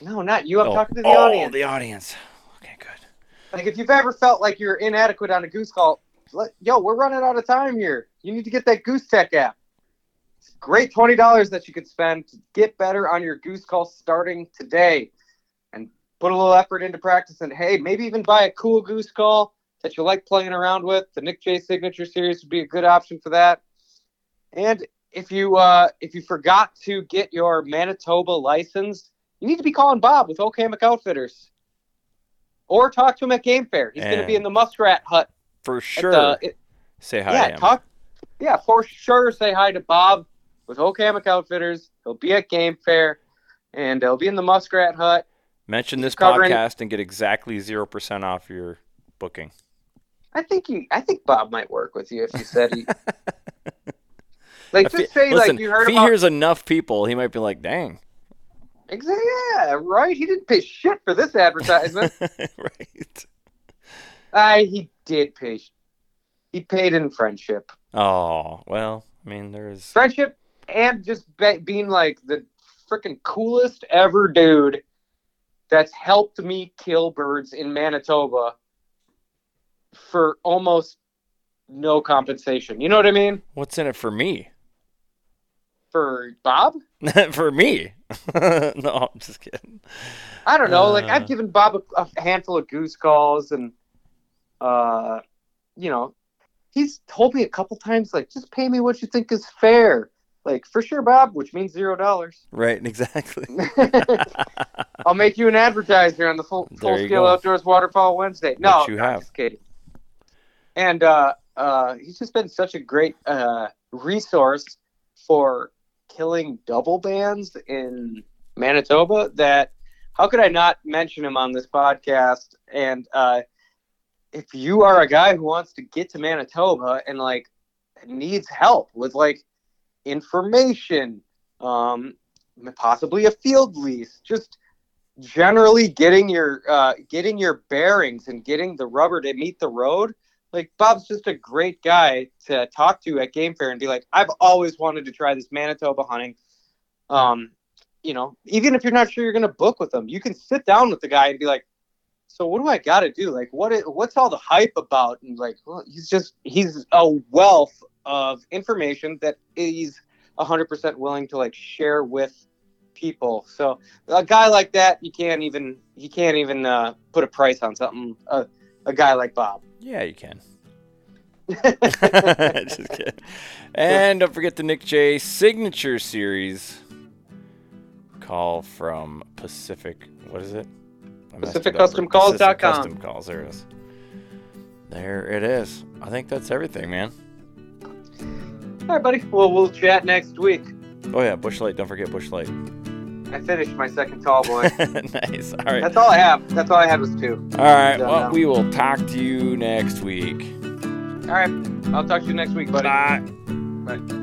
suck? 0.00 0.08
No, 0.08 0.22
not 0.22 0.46
you. 0.46 0.60
I'm 0.60 0.68
oh. 0.68 0.74
talking 0.74 0.96
to 0.96 1.02
the 1.02 1.08
oh, 1.08 1.12
audience. 1.28 1.52
the 1.52 1.62
audience. 1.64 2.14
Okay, 2.58 2.76
good. 2.78 3.06
Like 3.56 3.66
if 3.66 3.76
you've 3.76 3.90
ever 3.90 4.12
felt 4.12 4.40
like 4.40 4.60
you're 4.60 4.74
inadequate 4.74 5.30
on 5.32 5.42
a 5.42 5.48
goose 5.48 5.72
call, 5.72 6.00
yo, 6.60 6.78
we're 6.80 6.96
running 6.96 7.22
out 7.22 7.36
of 7.36 7.46
time 7.46 7.78
here. 7.78 8.08
You 8.22 8.32
need 8.32 8.44
to 8.44 8.50
get 8.50 8.64
that 8.66 8.84
Goose 8.84 9.06
Tech 9.06 9.32
app. 9.34 9.56
It's 10.38 10.50
a 10.50 10.58
great 10.58 10.92
twenty 10.92 11.14
dollars 11.14 11.50
that 11.50 11.68
you 11.68 11.74
could 11.74 11.86
spend 11.86 12.28
to 12.28 12.36
get 12.52 12.76
better 12.78 13.10
on 13.10 13.22
your 13.22 13.36
goose 13.36 13.64
call 13.64 13.84
starting 13.84 14.48
today, 14.58 15.10
and 15.72 15.88
put 16.18 16.32
a 16.32 16.36
little 16.36 16.54
effort 16.54 16.82
into 16.82 16.98
practice. 16.98 17.40
And 17.40 17.52
hey, 17.52 17.78
maybe 17.78 18.04
even 18.04 18.22
buy 18.22 18.44
a 18.44 18.50
cool 18.50 18.80
goose 18.80 19.10
call 19.10 19.54
that 19.82 19.96
you 19.96 20.02
like 20.02 20.26
playing 20.26 20.52
around 20.52 20.84
with. 20.84 21.04
The 21.14 21.20
Nick 21.20 21.40
J 21.40 21.60
Signature 21.60 22.06
Series 22.06 22.42
would 22.42 22.50
be 22.50 22.60
a 22.60 22.66
good 22.66 22.84
option 22.84 23.20
for 23.20 23.30
that. 23.30 23.62
And 24.52 24.86
if 25.12 25.30
you 25.30 25.56
uh, 25.56 25.88
if 26.00 26.14
you 26.14 26.22
forgot 26.22 26.74
to 26.84 27.02
get 27.02 27.32
your 27.32 27.62
Manitoba 27.62 28.32
license, 28.32 29.10
you 29.40 29.46
need 29.46 29.58
to 29.58 29.62
be 29.62 29.72
calling 29.72 30.00
Bob 30.00 30.28
with 30.28 30.38
Okamic 30.38 30.82
Outfitters, 30.82 31.50
or 32.68 32.90
talk 32.90 33.16
to 33.18 33.24
him 33.26 33.32
at 33.32 33.42
Game 33.42 33.66
Fair. 33.66 33.92
He's 33.94 34.02
going 34.02 34.18
to 34.18 34.26
be 34.26 34.34
in 34.36 34.42
the 34.42 34.50
Muskrat 34.50 35.02
Hut. 35.06 35.30
For 35.62 35.80
sure. 35.80 36.10
the- 36.10 36.38
it- 36.42 36.56
Say 37.00 37.20
hi 37.20 37.32
yeah, 37.32 37.46
to 37.48 37.52
him. 37.54 37.58
talk. 37.58 37.82
Yeah, 38.38 38.56
for 38.58 38.82
sure. 38.84 39.32
Say 39.32 39.52
hi 39.52 39.72
to 39.72 39.80
Bob 39.80 40.26
with 40.66 40.78
Okamic 40.78 41.26
Outfitters. 41.26 41.90
He'll 42.04 42.14
be 42.14 42.32
at 42.32 42.48
Game 42.48 42.76
Fair, 42.84 43.18
and 43.74 44.00
he'll 44.02 44.16
be 44.16 44.26
in 44.28 44.36
the 44.36 44.42
Muskrat 44.42 44.94
Hut. 44.94 45.26
Mention 45.66 46.00
this 46.00 46.14
covering- 46.14 46.50
podcast 46.52 46.80
and 46.80 46.88
get 46.90 47.00
exactly 47.00 47.58
zero 47.60 47.86
percent 47.86 48.22
off 48.24 48.48
your 48.50 48.78
booking. 49.18 49.50
I 50.34 50.42
think 50.42 50.66
he. 50.66 50.86
I 50.90 51.00
think 51.00 51.24
Bob 51.24 51.50
might 51.50 51.70
work 51.70 51.94
with 51.94 52.10
you 52.12 52.24
if 52.24 52.32
you 52.34 52.44
said 52.44 52.72
he. 52.74 52.86
like 54.72 54.90
just 54.90 54.96
he- 55.02 55.06
say 55.08 55.32
listen, 55.34 55.56
like 55.56 55.60
you 55.60 55.70
heard 55.70 55.82
if 55.82 55.88
he 55.88 55.94
about. 55.94 56.06
hears 56.06 56.24
enough 56.24 56.64
people, 56.64 57.04
he 57.04 57.14
might 57.14 57.32
be 57.32 57.38
like, 57.38 57.60
"Dang, 57.62 57.98
Exactly. 58.88 59.22
Yeah, 59.56 59.78
right. 59.80 60.16
He 60.16 60.26
didn't 60.26 60.46
pay 60.46 60.60
shit 60.60 61.00
for 61.04 61.14
this 61.14 61.34
advertisement. 61.34 62.12
right?" 62.58 63.26
I 64.32 64.62
he 64.62 64.90
did 65.04 65.34
pay. 65.34 65.60
He 66.52 66.60
paid 66.60 66.92
in 66.92 67.10
friendship, 67.10 67.72
Oh 67.94 68.62
well, 68.66 69.04
I 69.24 69.28
mean, 69.28 69.52
there's 69.52 69.90
friendship, 69.92 70.38
and 70.68 71.04
just 71.04 71.24
be, 71.36 71.58
being 71.58 71.88
like 71.88 72.18
the 72.24 72.44
freaking 72.90 73.22
coolest 73.22 73.84
ever 73.90 74.28
dude 74.28 74.82
that's 75.70 75.92
helped 75.92 76.38
me 76.38 76.72
kill 76.78 77.10
birds 77.10 77.52
in 77.52 77.72
Manitoba 77.72 78.54
for 79.94 80.38
almost 80.42 80.98
no 81.68 82.00
compensation. 82.00 82.80
You 82.80 82.88
know 82.88 82.96
what 82.96 83.06
I 83.06 83.12
mean? 83.12 83.42
what's 83.54 83.78
in 83.78 83.86
it 83.86 83.96
for 83.96 84.10
me? 84.10 84.48
For 85.90 86.32
Bob, 86.42 86.74
for 87.32 87.50
me? 87.50 87.92
no, 88.34 89.10
I'm 89.12 89.18
just 89.18 89.40
kidding. 89.40 89.80
I 90.46 90.56
don't 90.56 90.70
know. 90.70 90.90
like 90.90 91.04
Uh. 91.04 91.08
I've 91.08 91.26
given 91.26 91.48
Bob 91.48 91.82
a, 91.96 92.02
a 92.02 92.20
handful 92.20 92.56
of 92.56 92.66
goose 92.68 92.96
calls, 92.96 93.52
and 93.52 93.72
uh, 94.62 95.20
you 95.76 95.90
know, 95.90 96.14
he's 96.70 97.00
told 97.08 97.34
me 97.34 97.42
a 97.42 97.48
couple 97.48 97.76
times 97.76 98.14
like, 98.14 98.30
just 98.30 98.50
pay 98.52 98.68
me 98.68 98.80
what 98.80 99.02
you 99.02 99.08
think 99.08 99.32
is 99.32 99.46
fair. 99.60 100.10
Like 100.44 100.66
for 100.66 100.82
sure, 100.82 101.02
Bob, 101.02 101.34
which 101.34 101.54
means 101.54 101.72
zero 101.72 101.94
dollars. 101.94 102.46
Right, 102.50 102.84
exactly. 102.84 103.46
I'll 105.06 105.14
make 105.14 105.38
you 105.38 105.46
an 105.46 105.54
advertiser 105.54 106.28
on 106.28 106.36
the 106.36 106.42
full 106.42 106.68
full 106.80 106.96
scale 106.96 107.08
go. 107.22 107.26
outdoors 107.28 107.64
waterfowl 107.64 108.16
Wednesday. 108.16 108.56
No, 108.58 108.80
Which 108.80 108.88
you 108.88 108.96
no, 108.96 109.04
have. 109.04 109.20
just 109.20 109.34
kidding. 109.34 109.58
And 110.74 111.02
uh, 111.04 111.34
uh, 111.56 111.94
he's 111.94 112.18
just 112.18 112.34
been 112.34 112.48
such 112.48 112.74
a 112.74 112.80
great 112.80 113.14
uh, 113.26 113.68
resource 113.92 114.64
for 115.26 115.70
killing 116.08 116.58
double 116.66 116.98
bands 116.98 117.56
in 117.68 118.24
Manitoba 118.56 119.30
that 119.34 119.72
how 120.14 120.26
could 120.28 120.40
I 120.40 120.48
not 120.48 120.78
mention 120.84 121.24
him 121.24 121.36
on 121.36 121.52
this 121.52 121.66
podcast? 121.66 122.54
And 122.72 123.06
uh, 123.12 123.42
if 124.32 124.54
you 124.54 124.82
are 124.82 125.02
a 125.02 125.08
guy 125.08 125.36
who 125.36 125.42
wants 125.42 125.72
to 125.74 125.82
get 125.82 126.10
to 126.10 126.18
Manitoba 126.18 127.02
and 127.06 127.18
like 127.18 127.46
needs 128.06 128.48
help 128.48 128.90
with 128.94 129.14
like 129.14 129.42
information, 130.04 131.20
um, 131.60 132.14
possibly 132.76 133.26
a 133.26 133.30
field 133.30 133.76
lease, 133.76 134.20
just 134.24 134.58
generally 135.20 135.88
getting 135.88 136.28
your 136.28 136.62
uh, 136.68 136.94
getting 137.08 137.38
your 137.38 137.62
bearings 137.68 138.28
and 138.28 138.44
getting 138.44 138.76
the 138.76 138.86
rubber 138.86 139.20
to 139.20 139.34
meet 139.34 139.58
the 139.58 139.68
road. 139.68 140.12
Like 140.52 140.70
Bob's 140.78 141.06
just 141.06 141.26
a 141.26 141.34
great 141.34 141.82
guy 141.82 142.28
to 142.46 142.66
talk 142.76 143.02
to 143.04 143.20
at 143.20 143.32
Game 143.32 143.54
Fair 143.54 143.70
and 143.70 143.80
be 143.80 143.88
like, 143.88 144.06
I've 144.12 144.30
always 144.40 144.78
wanted 144.78 145.04
to 145.06 145.12
try 145.12 145.34
this 145.34 145.50
Manitoba 145.50 146.02
hunting. 146.02 146.34
Um, 147.08 147.52
you 148.02 148.14
know, 148.14 148.36
even 148.46 148.74
if 148.74 148.82
you're 148.82 148.92
not 148.92 149.10
sure 149.10 149.24
you're 149.24 149.32
going 149.32 149.42
to 149.42 149.48
book 149.48 149.78
with 149.80 149.90
them, 149.90 150.08
you 150.08 150.20
can 150.20 150.34
sit 150.34 150.66
down 150.66 150.90
with 150.90 151.00
the 151.00 151.08
guy 151.08 151.28
and 151.28 151.38
be 151.38 151.46
like, 151.46 151.64
so 152.32 152.46
what 152.46 152.60
do 152.62 152.68
I 152.68 152.78
got 152.78 153.00
to 153.00 153.12
do? 153.12 153.30
Like, 153.30 153.48
what? 153.52 153.72
i- 153.72 153.80
what's 153.80 154.16
all 154.16 154.30
the 154.30 154.38
hype 154.38 154.72
about? 154.76 155.20
And 155.22 155.38
like, 155.38 155.56
well, 155.66 155.84
he's 155.86 156.08
just 156.08 156.34
he's 156.44 156.86
a 156.92 157.08
wealth 157.30 157.82
of 158.06 158.42
information 158.50 159.18
that 159.20 159.36
he's 159.54 160.00
100% 160.38 160.96
willing 160.96 161.28
to 161.28 161.36
like 161.36 161.54
share 161.54 162.02
with 162.02 162.46
people. 162.94 163.44
So 163.48 163.78
a 164.08 164.24
guy 164.24 164.48
like 164.48 164.72
that, 164.72 164.98
you 165.02 165.12
can't 165.12 165.42
even 165.42 165.76
you 165.94 166.08
can't 166.08 166.36
even 166.36 166.64
uh, 166.64 166.94
put 167.12 167.22
a 167.22 167.26
price 167.26 167.60
on 167.62 167.76
something. 167.76 168.16
Uh, 168.26 168.44
a 168.86 168.92
guy 168.92 169.12
like 169.12 169.34
Bob. 169.34 169.62
Yeah, 169.78 170.02
you 170.02 170.14
can. 170.14 170.40
Just 171.48 172.88
kidding. 172.90 173.14
And 173.74 174.20
don't 174.20 174.32
forget 174.32 174.56
the 174.56 174.62
Nick 174.62 174.84
J 174.84 175.18
signature 175.18 175.98
series. 175.98 176.80
Call 178.20 178.62
from 178.62 179.22
Pacific. 179.36 180.08
What 180.30 180.40
is 180.40 180.54
it? 180.54 180.66
PacificCustomCalls.com. 181.40 182.32
Pacific 182.32 182.58
Custom 182.58 182.96
Calls. 182.96 183.26
There 183.26 183.42
it 183.42 183.48
is. 183.48 183.66
There 184.90 185.26
it 185.26 185.42
is. 185.42 185.84
I 186.00 186.10
think 186.10 186.28
that's 186.28 186.50
everything, 186.50 186.90
man. 186.90 187.12
All 188.82 188.88
right, 188.88 189.02
buddy. 189.02 189.24
Well, 189.30 189.52
we'll 189.52 189.70
chat 189.70 190.04
next 190.04 190.38
week. 190.38 190.62
Oh 191.14 191.22
yeah, 191.22 191.36
Busch 191.36 191.60
Light. 191.60 191.76
Don't 191.76 191.86
forget 191.86 192.10
Busch 192.10 192.30
Light. 192.30 192.48
I 193.32 193.40
finished 193.40 193.72
my 193.72 193.88
second 193.88 194.22
tall 194.22 194.42
boy. 194.42 194.68
nice. 194.78 195.54
All 195.54 195.64
right. 195.64 195.80
That's 195.80 195.96
all 195.96 196.10
I 196.10 196.18
have. 196.18 196.46
That's 196.54 196.70
all 196.70 196.76
I 196.76 196.86
had 196.86 197.00
was 197.00 197.14
two. 197.16 197.48
All 197.58 197.64
right. 197.64 197.98
Well, 197.98 198.20
now. 198.20 198.30
we 198.30 198.44
will 198.44 198.70
talk 198.70 198.98
to 198.98 199.24
you 199.24 199.56
next 199.56 200.00
week. 200.00 200.42
All 200.62 201.34
right. 201.34 201.50
I'll 201.94 202.06
talk 202.06 202.22
to 202.22 202.28
you 202.28 202.34
next 202.34 202.52
week, 202.52 202.70
buddy. 202.70 202.88
Bye. 202.88 203.20
Bye. 203.96 204.18